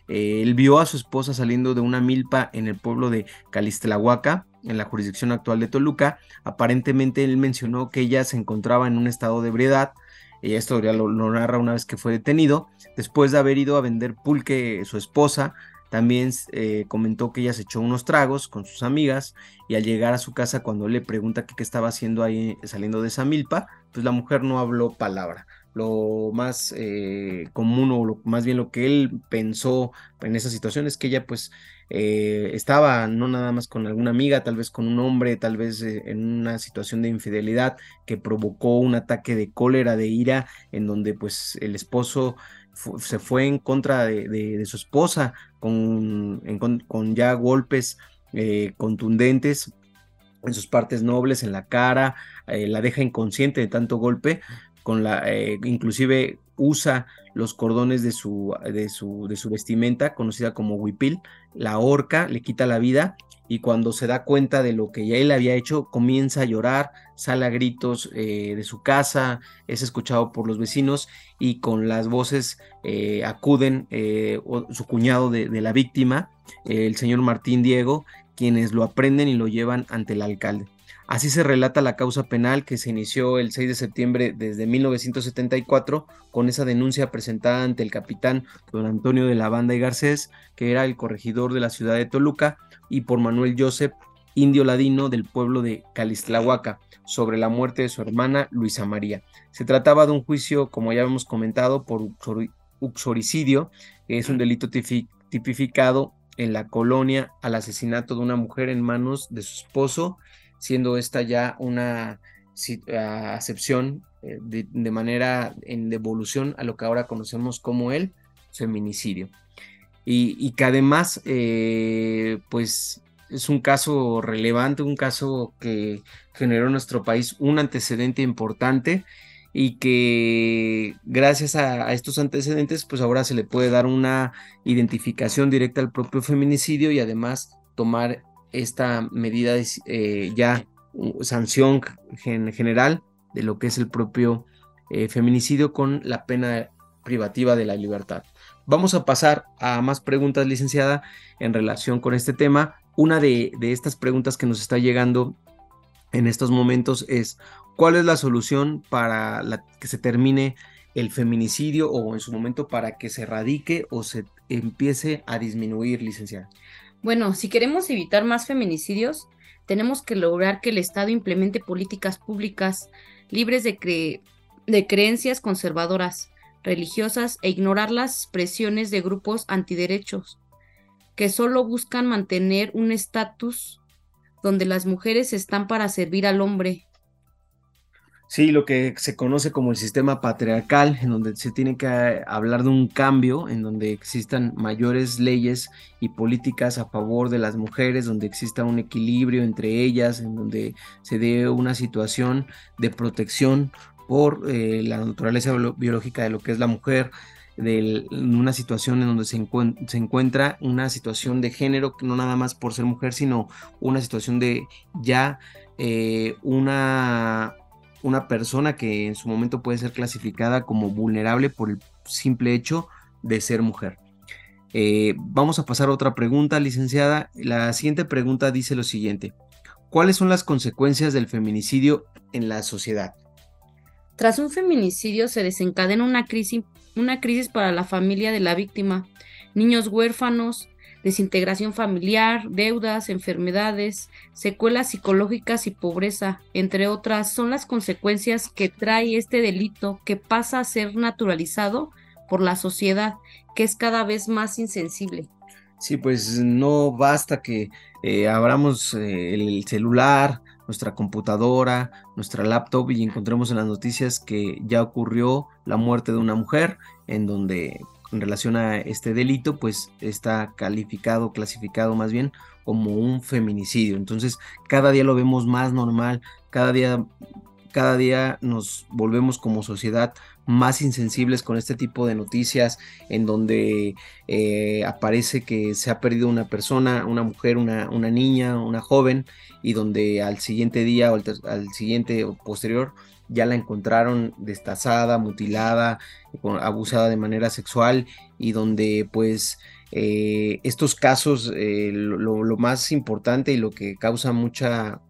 Eh, 0.10 0.42
él 0.42 0.54
vio 0.54 0.80
a 0.80 0.86
su 0.86 0.98
esposa 0.98 1.34
saliendo 1.34 1.74
de 1.74 1.82
una 1.82 2.02
milpa 2.02 2.50
en 2.52 2.68
el 2.68 2.76
pueblo 2.76 3.10
de 3.10 3.26
Calistlahuaca, 3.52 4.46
en 4.64 4.78
la 4.78 4.86
jurisdicción 4.86 5.32
actual 5.32 5.62
de 5.62 5.70
Toluca. 5.70 6.20
Aparentemente 6.44 7.24
él 7.24 7.38
mencionó 7.38 7.90
que 7.90 8.02
ella 8.02 8.26
se 8.26 8.36
encontraba 8.36 8.88
en 8.88 8.98
un 8.98 9.08
estado 9.08 9.42
de 9.42 9.48
ebriedad 9.48 9.94
y 10.44 10.56
esto 10.56 10.82
ya 10.82 10.92
lo, 10.92 11.10
narra 11.10 11.58
una 11.58 11.72
vez 11.72 11.86
que 11.86 11.96
fue 11.96 12.12
detenido, 12.12 12.68
después 12.98 13.32
de 13.32 13.40
haber 13.40 13.58
ido 13.58 13.78
a 13.78 13.82
vender 13.82 14.14
pulque 14.14 14.84
su 14.84 14.98
esposa, 14.98 15.54
también 15.90 16.32
eh, 16.52 16.84
comentó 16.90 17.32
que 17.32 17.42
ella 17.42 17.54
se 17.54 17.62
echó 17.62 17.80
unos 17.80 18.04
tragos 18.04 18.50
con 18.50 18.66
sus 18.66 18.84
amigas 18.84 19.36
y 19.70 19.76
al 19.76 19.84
llegar 19.84 20.14
a 20.14 20.18
su 20.18 20.34
casa 20.34 20.62
cuando 20.62 20.90
le 20.90 21.02
pregunta 21.02 21.46
qué 21.46 21.64
estaba 21.64 21.88
haciendo 21.88 22.24
ahí 22.24 22.58
saliendo 22.64 23.02
de 23.02 23.08
esa 23.08 23.24
milpa, 23.24 23.68
pues 23.94 24.04
la 24.04 24.12
mujer 24.12 24.44
no 24.44 24.60
habló 24.60 24.94
palabra 24.94 25.48
lo 25.74 26.32
más 26.34 26.74
eh, 26.78 27.50
común 27.54 27.92
o 27.92 28.06
lo, 28.06 28.22
más 28.24 28.46
bien 28.46 28.58
lo 28.58 28.72
que 28.72 28.86
él 28.86 29.22
pensó 29.30 29.92
en 30.22 30.36
esa 30.36 30.50
situación 30.50 30.86
es 30.86 30.98
que 30.98 31.08
ella 31.08 31.26
pues 31.26 31.52
eh, 31.90 32.52
estaba 32.54 33.08
no 33.08 33.28
nada 33.28 33.52
más 33.52 33.68
con 33.68 33.88
alguna 33.88 34.12
amiga, 34.12 34.44
tal 34.44 34.56
vez 34.56 34.70
con 34.70 34.88
un 34.88 35.00
hombre, 35.00 35.36
tal 35.36 35.58
vez 35.58 35.82
eh, 35.82 36.04
en 36.06 36.24
una 36.42 36.60
situación 36.60 37.02
de 37.02 37.10
infidelidad 37.10 37.78
que 38.06 38.18
provocó 38.18 38.80
un 38.80 38.96
ataque 38.96 39.36
de 39.36 39.52
cólera, 39.52 39.96
de 39.96 40.08
ira, 40.08 40.48
en 40.72 40.88
donde 40.88 41.14
pues 41.14 41.58
el 41.62 41.76
esposo 41.76 42.36
se 43.00 43.20
fue 43.20 43.46
en 43.46 43.60
contra 43.60 44.06
de, 44.06 44.64
su 44.66 44.78
esposa 44.78 45.34
con, 45.60 46.42
con 46.88 47.16
ya 47.16 47.34
golpes 47.34 48.00
contundentes 48.78 49.72
en 50.44 50.54
sus 50.56 50.66
partes 50.66 51.04
nobles, 51.04 51.44
en 51.44 51.52
la 51.52 51.68
cara, 51.68 52.16
la 52.48 52.82
deja 52.82 53.04
inconsciente 53.04 53.62
de 53.62 53.68
tanto 53.68 53.98
golpe, 53.98 54.42
con 54.84 55.04
la, 55.04 55.24
eh, 55.26 55.60
inclusive 55.64 56.38
usa 56.56 57.08
los 57.34 57.54
cordones 57.54 58.04
de 58.04 58.12
su, 58.12 58.56
de 58.64 58.90
su, 58.90 59.28
de 59.28 59.36
su 59.36 59.50
vestimenta, 59.50 60.14
conocida 60.14 60.54
como 60.54 60.76
huipil, 60.76 61.20
la 61.56 61.80
horca, 61.80 62.28
le 62.28 62.42
quita 62.42 62.68
la 62.68 62.80
vida 62.80 63.18
y 63.48 63.60
cuando 63.60 63.92
se 63.92 64.08
da 64.08 64.24
cuenta 64.24 64.64
de 64.64 64.74
lo 64.74 64.92
que 64.92 65.06
ya 65.08 65.18
él 65.18 65.32
había 65.32 65.56
hecho, 65.56 65.90
comienza 65.90 66.42
a 66.42 66.46
llorar, 66.46 66.92
sale 67.16 67.46
a 67.46 67.50
gritos 67.50 68.10
eh, 68.14 68.54
de 68.56 68.64
su 68.64 68.84
casa, 68.84 69.42
es 69.68 69.82
escuchado 69.82 70.32
por 70.32 70.48
los 70.48 70.58
vecinos 70.60 71.10
y 71.40 71.60
con 71.60 71.88
las 71.88 72.08
voces 72.08 72.60
eh, 72.84 73.26
acuden 73.26 73.88
su 74.72 74.86
cuñado 74.86 75.30
de, 75.30 75.50
de 75.50 75.62
la 75.62 75.74
víctima, 75.74 76.30
el 76.66 76.96
señor 76.96 77.22
Martín 77.22 77.64
Diego, 77.64 78.06
quienes 78.36 78.74
lo 78.74 78.84
aprenden 78.84 79.28
y 79.28 79.34
lo 79.34 79.48
llevan 79.48 79.86
ante 79.90 80.14
el 80.14 80.22
alcalde. 80.22 80.68
Así 81.08 81.30
se 81.30 81.44
relata 81.44 81.82
la 81.82 81.96
causa 81.96 82.24
penal 82.24 82.64
que 82.64 82.78
se 82.78 82.90
inició 82.90 83.38
el 83.38 83.52
6 83.52 83.68
de 83.68 83.76
septiembre 83.76 84.34
desde 84.36 84.66
1974 84.66 86.08
con 86.32 86.48
esa 86.50 86.66
denuncia 86.66 87.12
presentada 87.12 87.64
ante 87.64 87.84
el 87.84 87.92
capitán 87.92 88.46
don 88.72 88.86
Antonio 88.86 89.28
de 89.28 89.36
la 89.36 89.50
Banda 89.50 89.76
y 89.76 89.80
Garcés, 89.80 90.32
que 90.56 90.72
era 90.72 90.86
el 90.86 90.96
corregidor 90.96 91.54
de 91.54 91.60
la 91.60 91.70
ciudad 91.70 91.96
de 91.96 92.06
Toluca, 92.06 92.58
y 92.90 93.02
por 93.02 93.20
Manuel 93.20 93.56
Joseph, 93.58 93.94
indio 94.34 94.64
ladino 94.64 95.10
del 95.10 95.26
pueblo 95.26 95.62
de 95.62 95.84
Calistlahuaca, 95.94 96.80
sobre 97.06 97.38
la 97.38 97.50
muerte 97.50 97.82
de 97.82 97.90
su 97.90 98.02
hermana 98.02 98.48
Luisa 98.52 98.86
María. 98.86 99.24
Se 99.52 99.66
trataba 99.66 100.06
de 100.06 100.14
un 100.14 100.24
juicio, 100.24 100.70
como 100.70 100.94
ya 100.94 101.02
hemos 101.02 101.26
comentado, 101.26 101.84
por 101.84 102.02
uxoricidio, 102.80 103.72
que 104.08 104.18
es 104.18 104.30
un 104.30 104.38
delito 104.38 104.70
tipificado 104.70 106.14
en 106.38 106.54
la 106.54 106.68
colonia 106.68 107.32
al 107.42 107.56
asesinato 107.56 108.16
de 108.16 108.22
una 108.22 108.36
mujer 108.36 108.70
en 108.70 108.82
manos 108.82 109.28
de 109.30 109.42
su 109.42 109.66
esposo 109.66 110.18
siendo 110.64 110.96
esta 110.96 111.22
ya 111.22 111.58
una 111.60 112.22
ah, 112.94 113.34
acepción 113.36 114.02
eh, 114.22 114.38
de, 114.42 114.92
manera 114.92 115.54
en 115.64 115.90
devolución 115.90 116.56
a 116.58 116.64
lo 116.64 116.78
que 116.78 116.86
ahora 116.86 117.06
conocemos 117.06 117.60
como 117.60 117.92
el 117.92 118.14
feminicidio. 118.54 119.28
Y, 120.06 120.52
que 120.52 120.64
además, 120.64 121.22
eh, 121.26 122.40
pues 122.50 123.02
es 123.30 123.50
un 123.50 123.60
caso 123.60 124.22
relevante, 124.22 124.84
un 124.84 124.96
caso 124.96 125.54
que 125.60 126.02
generó 126.34 126.68
en 126.68 126.72
nuestro 126.72 127.04
país 127.04 127.36
un 127.40 127.60
antecedente 127.60 128.22
importante 128.22 129.04
y 129.52 129.76
que 129.76 130.96
gracias 131.04 131.56
a, 131.56 131.92
estos 131.92 132.20
antecedentes, 132.20 132.86
pues 132.86 133.02
ahora 133.02 133.26
se 133.26 133.34
le 133.34 133.44
puede 133.44 133.70
dar 133.70 133.86
una 133.86 134.32
identificación 134.64 135.50
directa 135.50 135.82
al 135.82 135.92
propio 135.92 136.22
feminicidio 136.22 136.90
y 136.92 137.00
además 137.00 137.58
tomar 137.76 138.24
esta 138.54 139.08
medida 139.12 139.54
de 139.54 139.68
eh, 139.86 140.32
ya 140.36 140.66
sanción 141.22 141.82
general 142.18 143.02
de 143.34 143.44
lo 143.44 143.60
que 143.60 143.68
es 143.68 143.78
el 143.78 143.90
propio 143.90 144.46
eh, 144.92 145.10
feminicidio 145.10 145.74
con 145.74 146.02
la 146.04 146.26
pena 146.26 146.70
privativa 147.04 147.56
de 147.56 147.66
la 147.66 147.76
libertad. 147.76 148.24
Vamos 148.66 148.94
a 148.94 149.06
pasar 149.06 149.46
a 149.60 149.82
más 149.82 150.00
preguntas, 150.00 150.48
licenciada, 150.48 151.04
en 151.40 151.54
relación 151.54 152.00
con 152.00 152.14
este 152.14 152.32
tema. 152.32 152.76
Una 152.96 153.20
de, 153.20 153.52
estas 153.62 153.96
preguntas 153.96 154.38
que 154.38 154.46
nos 154.46 154.62
está 154.62 154.78
llegando 154.78 155.36
en 156.12 156.28
estos 156.28 156.52
momentos 156.52 157.06
es 157.10 157.38
¿Cuál 157.76 157.96
es 157.96 158.06
la 158.06 158.18
solución 158.18 158.84
para 158.90 159.42
que 159.80 159.88
se 159.88 159.98
termine 159.98 160.56
el 160.94 161.10
feminicidio 161.10 161.92
o 161.92 162.14
en 162.14 162.20
su 162.20 162.32
momento 162.32 162.68
para 162.68 162.98
que 162.98 163.10
se 163.10 163.24
erradique 163.24 163.88
o 163.90 164.04
se 164.04 164.26
empiece 164.48 165.24
a 165.26 165.40
disminuir, 165.40 166.02
licenciada? 166.04 166.50
Bueno, 167.04 167.34
si 167.34 167.50
queremos 167.50 167.90
evitar 167.90 168.24
más 168.24 168.48
feminicidios, 168.48 169.28
tenemos 169.66 170.02
que 170.02 170.16
lograr 170.16 170.62
que 170.62 170.70
el 170.70 170.78
Estado 170.78 171.10
implemente 171.10 171.60
políticas 171.60 172.18
públicas 172.18 172.90
libres 173.30 173.64
de, 173.64 173.78
creencias 174.88 175.42
conservadoras, 175.42 176.30
religiosas 176.64 177.38
e 177.42 177.50
ignorar 177.50 177.92
las 177.92 178.28
presiones 178.28 178.90
de 178.90 179.02
grupos 179.02 179.44
antiderechos 179.50 180.40
que 181.16 181.30
solo 181.30 181.64
buscan 181.66 182.08
mantener 182.08 182.72
un 182.74 182.92
estatus 182.92 183.82
donde 184.42 184.66
las 184.66 184.86
mujeres 184.86 185.34
están 185.34 185.68
para 185.68 185.90
servir 185.90 186.26
al 186.26 186.42
hombre 186.42 186.88
Sí, 188.28 188.52
lo 188.52 188.66
que 188.66 188.96
se 188.98 189.16
conoce 189.16 189.52
como 189.52 189.70
el 189.70 189.78
sistema 189.78 190.20
patriarcal, 190.20 190.98
en 191.02 191.12
donde 191.12 191.36
se 191.36 191.52
tiene 191.52 191.78
que 191.78 191.86
eh, 191.86 192.24
hablar 192.26 192.64
de 192.64 192.70
un 192.70 192.88
cambio, 192.88 193.48
en 193.48 193.62
donde 193.62 193.92
existan 193.92 194.54
mayores 194.56 195.20
leyes 195.20 195.70
y 196.00 196.10
políticas 196.10 196.80
a 196.80 196.86
favor 196.86 197.30
de 197.30 197.38
las 197.38 197.56
mujeres, 197.56 198.06
donde 198.06 198.26
exista 198.26 198.64
un 198.64 198.80
equilibrio 198.80 199.44
entre 199.44 199.84
ellas, 199.84 200.20
en 200.20 200.36
donde 200.36 200.74
se 201.04 201.20
dé 201.20 201.48
una 201.48 201.76
situación 201.76 202.48
de 202.80 202.90
protección 202.90 203.72
por 204.08 204.50
eh, 204.50 204.82
la 204.84 204.98
naturaleza 204.98 205.54
biológica 205.78 206.24
de 206.24 206.32
lo 206.32 206.40
que 206.40 206.54
es 206.54 206.60
la 206.60 206.68
mujer, 206.68 207.12
de 207.56 208.08
una 208.12 208.52
situación 208.52 209.02
en 209.02 209.10
donde 209.10 209.26
se, 209.26 209.48
se, 209.88 209.98
encuentra 209.98 210.58
una 210.60 210.90
situación 210.90 211.40
de 211.40 211.52
género, 211.52 211.96
no 212.02 212.16
nada 212.16 212.36
más 212.36 212.56
por 212.56 212.74
ser 212.74 212.86
mujer, 212.86 213.14
sino 213.14 213.48
una 213.80 214.02
situación 214.02 214.40
de 214.40 214.68
ya 215.04 215.38
eh, 215.78 216.36
una 216.42 217.56
una 218.04 218.28
persona 218.28 218.76
que 218.76 219.08
en 219.08 219.16
su 219.16 219.28
momento 219.28 219.64
puede 219.64 219.80
ser 219.80 219.92
clasificada 219.92 220.64
como 220.64 220.90
vulnerable 220.90 221.50
por 221.50 221.72
el 221.72 221.80
simple 222.06 222.54
hecho 222.54 222.88
de 223.24 223.42
ser 223.42 223.64
mujer. 223.64 223.98
Eh, 224.74 225.16
vamos 225.18 225.58
a 225.58 225.66
pasar 225.66 225.88
a 225.88 225.94
otra 225.94 226.14
pregunta, 226.14 226.60
licenciada. 226.60 227.32
La 227.34 227.72
siguiente 227.74 228.06
pregunta 228.06 228.52
dice 228.52 228.76
lo 228.76 228.84
siguiente. 228.84 229.34
¿Cuáles 229.90 230.18
son 230.18 230.30
las 230.30 230.44
consecuencias 230.44 231.14
del 231.14 231.28
feminicidio 231.28 232.06
en 232.34 232.50
la 232.50 232.62
sociedad? 232.62 233.14
Tras 234.16 234.38
un 234.38 234.50
feminicidio 234.50 235.28
se 235.28 235.44
desencadena 235.44 236.04
una 236.04 236.26
crisis, 236.26 236.64
una 236.96 237.22
crisis 237.22 237.50
para 237.50 237.72
la 237.72 237.84
familia 237.84 238.32
de 238.32 238.40
la 238.40 238.54
víctima. 238.54 239.08
Niños 239.56 239.88
huérfanos, 239.88 240.68
desintegración 241.04 241.74
familiar, 241.74 242.50
deudas, 242.50 243.10
enfermedades, 243.10 244.10
secuelas 244.34 244.90
psicológicas 244.90 245.68
y 245.68 245.72
pobreza, 245.72 246.42
entre 246.54 246.88
otras, 246.88 247.34
son 247.34 247.50
las 247.50 247.66
consecuencias 247.66 248.50
que 248.50 248.70
trae 248.70 249.18
este 249.18 249.42
delito 249.42 250.00
que 250.06 250.16
pasa 250.16 250.60
a 250.60 250.64
ser 250.64 250.96
naturalizado 250.96 251.92
por 252.30 252.42
la 252.42 252.56
sociedad, 252.56 253.16
que 253.56 253.64
es 253.64 253.76
cada 253.76 254.04
vez 254.04 254.28
más 254.28 254.58
insensible. 254.60 255.28
Sí, 255.80 255.98
pues 255.98 256.40
no 256.40 256.94
basta 256.94 257.42
que 257.42 257.70
eh, 258.04 258.30
abramos 258.30 258.94
eh, 258.94 259.34
el 259.34 259.66
celular, 259.68 260.42
nuestra 260.66 260.96
computadora, 260.96 261.92
nuestra 262.16 262.44
laptop 262.44 262.92
y 262.92 263.04
encontremos 263.04 263.52
en 263.52 263.58
las 263.58 263.66
noticias 263.66 264.20
que 264.20 264.62
ya 264.66 264.82
ocurrió 264.82 265.48
la 265.66 265.76
muerte 265.76 266.14
de 266.14 266.20
una 266.20 266.36
mujer 266.36 266.78
en 267.08 267.26
donde 267.26 267.82
en 268.14 268.22
relación 268.22 268.56
a 268.56 268.78
este 268.78 269.14
delito, 269.14 269.58
pues 269.58 269.92
está 270.00 270.54
calificado, 270.56 271.34
clasificado 271.34 271.96
más 271.96 272.12
bien 272.12 272.32
como 272.64 272.92
un 272.92 273.22
feminicidio. 273.22 273.98
Entonces, 273.98 274.38
cada 274.70 274.92
día 274.92 275.04
lo 275.04 275.16
vemos 275.16 275.46
más 275.46 275.74
normal, 275.74 276.22
cada 276.50 276.72
día, 276.72 277.06
cada 277.72 277.98
día 277.98 278.38
nos 278.42 278.86
volvemos 278.90 279.38
como 279.38 279.64
sociedad 279.64 280.14
más 280.46 280.82
insensibles 280.82 281.42
con 281.42 281.58
este 281.58 281.76
tipo 281.76 282.06
de 282.06 282.16
noticias 282.16 282.78
en 283.10 283.26
donde 283.26 283.96
eh, 284.28 284.84
aparece 284.86 285.44
que 285.44 285.74
se 285.74 285.90
ha 285.90 286.02
perdido 286.02 286.28
una 286.28 286.48
persona, 286.48 287.06
una 287.06 287.24
mujer, 287.24 287.58
una, 287.58 287.88
niña, 288.12 288.62
una 288.62 288.82
joven, 288.82 289.26
y 289.62 289.74
donde 289.74 290.22
al 290.22 290.40
siguiente 290.40 290.84
día 290.84 291.12
o 291.12 291.16
al, 291.16 291.24
al 291.44 291.70
siguiente 291.70 292.26
o 292.26 292.34
posterior 292.36 292.94
ya 293.30 293.46
la 293.46 293.56
encontraron 293.56 294.34
destazada, 294.38 295.18
mutilada, 295.18 296.00
abusada 296.62 297.10
de 297.10 297.18
manera 297.18 297.50
sexual 297.50 298.06
y 298.38 298.52
donde 298.52 299.08
pues 299.12 299.58
eh, 299.96 300.60
estos 300.64 300.96
casos, 300.96 301.52
eh, 301.56 301.92
lo, 301.94 302.58
más 302.58 302.92
importante 302.92 303.54
y 303.54 303.58
lo 303.58 303.70
que 303.70 303.96
causa 303.96 304.32
mucha 304.32 305.02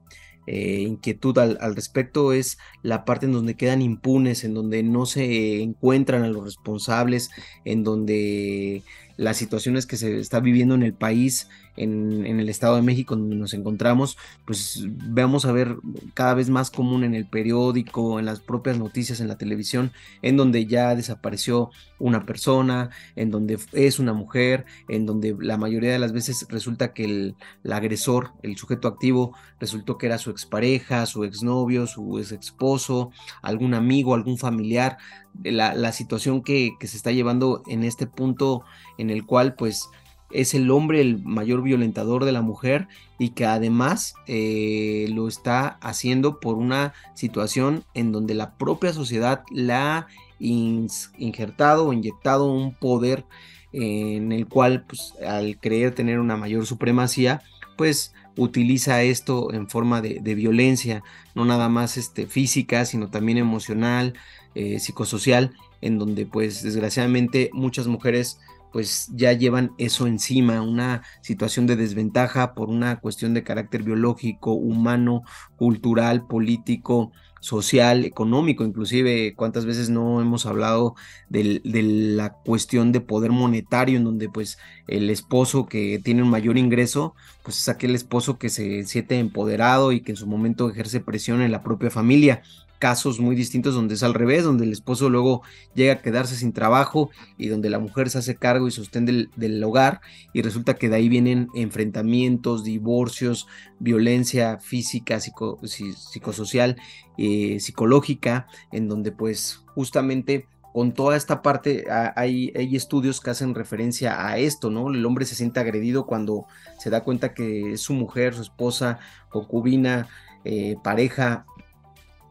eh, 0.45 0.81
inquietud 0.81 1.37
al, 1.37 1.57
al, 1.61 1.73
respecto 1.73 2.33
es 2.33 2.57
la 2.81 3.05
parte 3.05 3.25
en 3.25 3.31
donde 3.31 3.55
quedan 3.55 3.81
impunes, 3.81 4.43
en 4.43 4.53
donde 4.53 4.83
no 4.83 5.05
se 5.05 5.61
encuentran 5.61 6.23
a 6.23 6.27
los 6.27 6.43
responsables, 6.43 7.29
en 7.63 7.85
donde 7.85 8.83
las 9.17 9.37
situaciones 9.37 9.85
que 9.85 9.97
se 9.97 10.19
está 10.19 10.39
viviendo 10.39 10.75
en 10.75 10.83
el 10.83 10.93
país, 10.93 11.49
en, 11.75 12.25
el 12.25 12.49
Estado 12.49 12.75
de 12.75 12.81
México, 12.81 13.15
donde 13.15 13.35
nos 13.35 13.53
encontramos, 13.53 14.17
pues 14.45 14.85
vamos 14.87 15.45
a 15.45 15.51
ver 15.51 15.75
cada 16.13 16.33
vez 16.33 16.49
más 16.49 16.69
común 16.69 17.03
en 17.03 17.15
el 17.15 17.25
periódico, 17.25 18.19
en 18.19 18.25
las 18.25 18.39
propias 18.39 18.77
noticias, 18.77 19.19
en 19.19 19.27
la 19.27 19.37
televisión, 19.37 19.91
en 20.21 20.37
donde 20.37 20.65
ya 20.65 20.95
desapareció 20.95 21.71
una 21.99 22.25
persona, 22.25 22.89
en 23.15 23.31
donde 23.31 23.57
es 23.71 23.99
una 23.99 24.13
mujer, 24.13 24.65
en 24.87 25.05
donde 25.05 25.35
la 25.39 25.57
mayoría 25.57 25.91
de 25.91 25.99
las 25.99 26.11
veces 26.11 26.45
resulta 26.49 26.93
que 26.93 27.05
el, 27.05 27.35
agresor, 27.71 28.31
el 28.43 28.57
sujeto 28.57 28.87
activo, 28.87 29.35
resultó 29.59 29.97
que 29.97 30.07
era 30.07 30.17
su 30.17 30.29
expareja, 30.29 31.05
su 31.05 31.23
exnovio, 31.23 31.87
su 31.87 32.19
ex 32.19 32.33
esposo, 32.33 33.11
algún 33.41 33.73
amigo, 33.73 34.13
algún 34.15 34.37
familiar, 34.37 34.97
la, 35.43 35.91
situación 35.91 36.41
que, 36.43 36.75
se 36.81 36.97
está 36.97 37.11
llevando 37.11 37.63
en 37.67 37.83
este 37.83 38.07
punto 38.07 38.63
en 38.97 39.09
el 39.09 39.25
cual 39.25 39.55
pues 39.55 39.89
es 40.31 40.53
el 40.53 40.71
hombre 40.71 41.01
el 41.01 41.23
mayor 41.23 41.61
violentador 41.61 42.25
de 42.25 42.31
la 42.31 42.41
mujer 42.41 42.87
y 43.19 43.29
que 43.29 43.45
además 43.45 44.15
eh, 44.27 45.07
lo 45.09 45.27
está 45.27 45.77
haciendo 45.81 46.39
por 46.39 46.57
una 46.57 46.93
situación 47.13 47.83
en 47.93 48.11
donde 48.11 48.33
la 48.33 48.55
propia 48.55 48.93
sociedad 48.93 49.43
la 49.51 49.97
ha 49.97 50.07
injertado 50.39 51.87
o 51.87 51.93
inyectado 51.93 52.51
un 52.51 52.73
poder 52.73 53.25
en 53.71 54.31
el 54.31 54.47
cual 54.47 54.85
pues, 54.87 55.13
al 55.25 55.57
creer 55.59 55.95
tener 55.95 56.19
una 56.19 56.35
mayor 56.35 56.65
supremacía 56.65 57.41
pues 57.77 58.13
utiliza 58.37 59.03
esto 59.03 59.53
en 59.53 59.69
forma 59.69 60.01
de, 60.01 60.35
violencia, 60.35 61.03
no 61.35 61.45
nada 61.45 61.69
más 61.69 61.97
este, 61.97 62.25
física, 62.27 62.85
sino 62.85 63.09
también 63.09 63.37
emocional, 63.37 64.13
eh, 64.55 64.79
psicosocial, 64.79 65.53
en 65.81 65.97
donde 65.99 66.25
pues 66.25 66.63
desgraciadamente 66.63 67.49
muchas 67.53 67.87
mujeres 67.87 68.39
pues 68.73 69.07
ya 69.13 69.31
llevan 69.33 69.71
eso 69.77 70.07
encima, 70.07 70.61
una 70.61 71.03
situación 71.21 71.67
de 71.67 71.75
desventaja 71.75 72.55
por 72.55 72.69
una 72.69 72.99
cuestión 72.99 73.35
de 73.35 73.43
carácter 73.43 73.83
biológico, 73.83 74.53
humano, 74.53 75.21
cultural, 75.57 76.25
político, 76.25 77.11
social, 77.39 78.05
económico, 78.05 78.63
inclusive 78.63 79.35
cuántas 79.35 79.65
veces 79.65 79.89
no 79.89 80.21
hemos 80.21 80.45
hablado 80.45 80.95
de, 81.29 81.61
la 81.63 82.33
cuestión 82.33 82.93
de 82.93 83.01
poder 83.01 83.31
monetario, 83.31 83.97
en 83.97 84.05
donde 84.05 84.29
pues 84.29 84.57
el 84.87 85.09
esposo 85.09 85.67
que 85.67 85.99
tiene 86.01 86.23
un 86.23 86.29
mayor 86.29 86.57
ingreso, 86.57 87.15
pues 87.43 87.59
es 87.59 87.69
aquel 87.69 87.95
esposo 87.95 88.39
que 88.39 88.49
se 88.49 88.85
siente 88.85 89.19
empoderado 89.19 89.91
y 89.91 90.01
que 90.01 90.13
en 90.13 90.15
su 90.15 90.25
momento 90.25 90.69
ejerce 90.69 91.01
presión 91.01 91.41
en 91.41 91.51
la 91.51 91.63
propia 91.63 91.91
familia 91.91 92.41
casos 92.83 93.21
muy 93.21 93.33
distintos 93.33 93.75
donde 93.75 93.93
es 93.93 94.03
al 94.03 94.13
revés, 94.13 94.43
donde 94.43 94.65
el 94.65 94.73
esposo 94.73 95.09
luego 95.09 95.41
llega 95.73 95.93
a 95.93 96.01
quedarse 96.01 96.35
sin 96.35 96.51
trabajo 96.51 97.11
y 97.37 97.47
donde 97.47 97.69
la 97.69 97.79
mujer 97.79 98.09
se 98.09 98.17
hace 98.17 98.35
cargo 98.35 98.67
y 98.67 98.71
sostén 98.71 99.05
del, 99.05 99.63
hogar 99.63 100.01
y 100.33 100.41
resulta 100.41 100.73
que 100.73 100.89
de 100.89 100.97
ahí 100.97 101.07
vienen 101.07 101.47
enfrentamientos, 101.55 102.65
divorcios, 102.65 103.47
violencia 103.79 104.57
física, 104.59 105.21
psicosocial, 105.21 106.75
eh, 107.17 107.61
psicológica, 107.61 108.47
en 108.73 108.89
donde 108.89 109.13
pues 109.13 109.63
justamente 109.75 110.45
con 110.73 110.91
toda 110.91 111.15
esta 111.15 111.41
parte 111.41 111.85
hay, 111.89 112.51
hay, 112.53 112.75
estudios 112.75 113.21
que 113.21 113.29
hacen 113.29 113.55
referencia 113.55 114.27
a 114.27 114.39
esto, 114.39 114.69
¿no? 114.69 114.89
El 114.89 115.05
hombre 115.05 115.23
se 115.23 115.35
siente 115.35 115.61
agredido 115.61 116.05
cuando 116.05 116.47
se 116.79 116.89
da 116.89 117.01
cuenta 117.05 117.33
que 117.33 117.71
es 117.73 117.81
su 117.81 117.93
mujer, 117.93 118.33
su 118.33 118.41
esposa, 118.41 118.99
concubina, 119.29 120.09
eh, 120.45 120.75
pareja, 120.83 121.45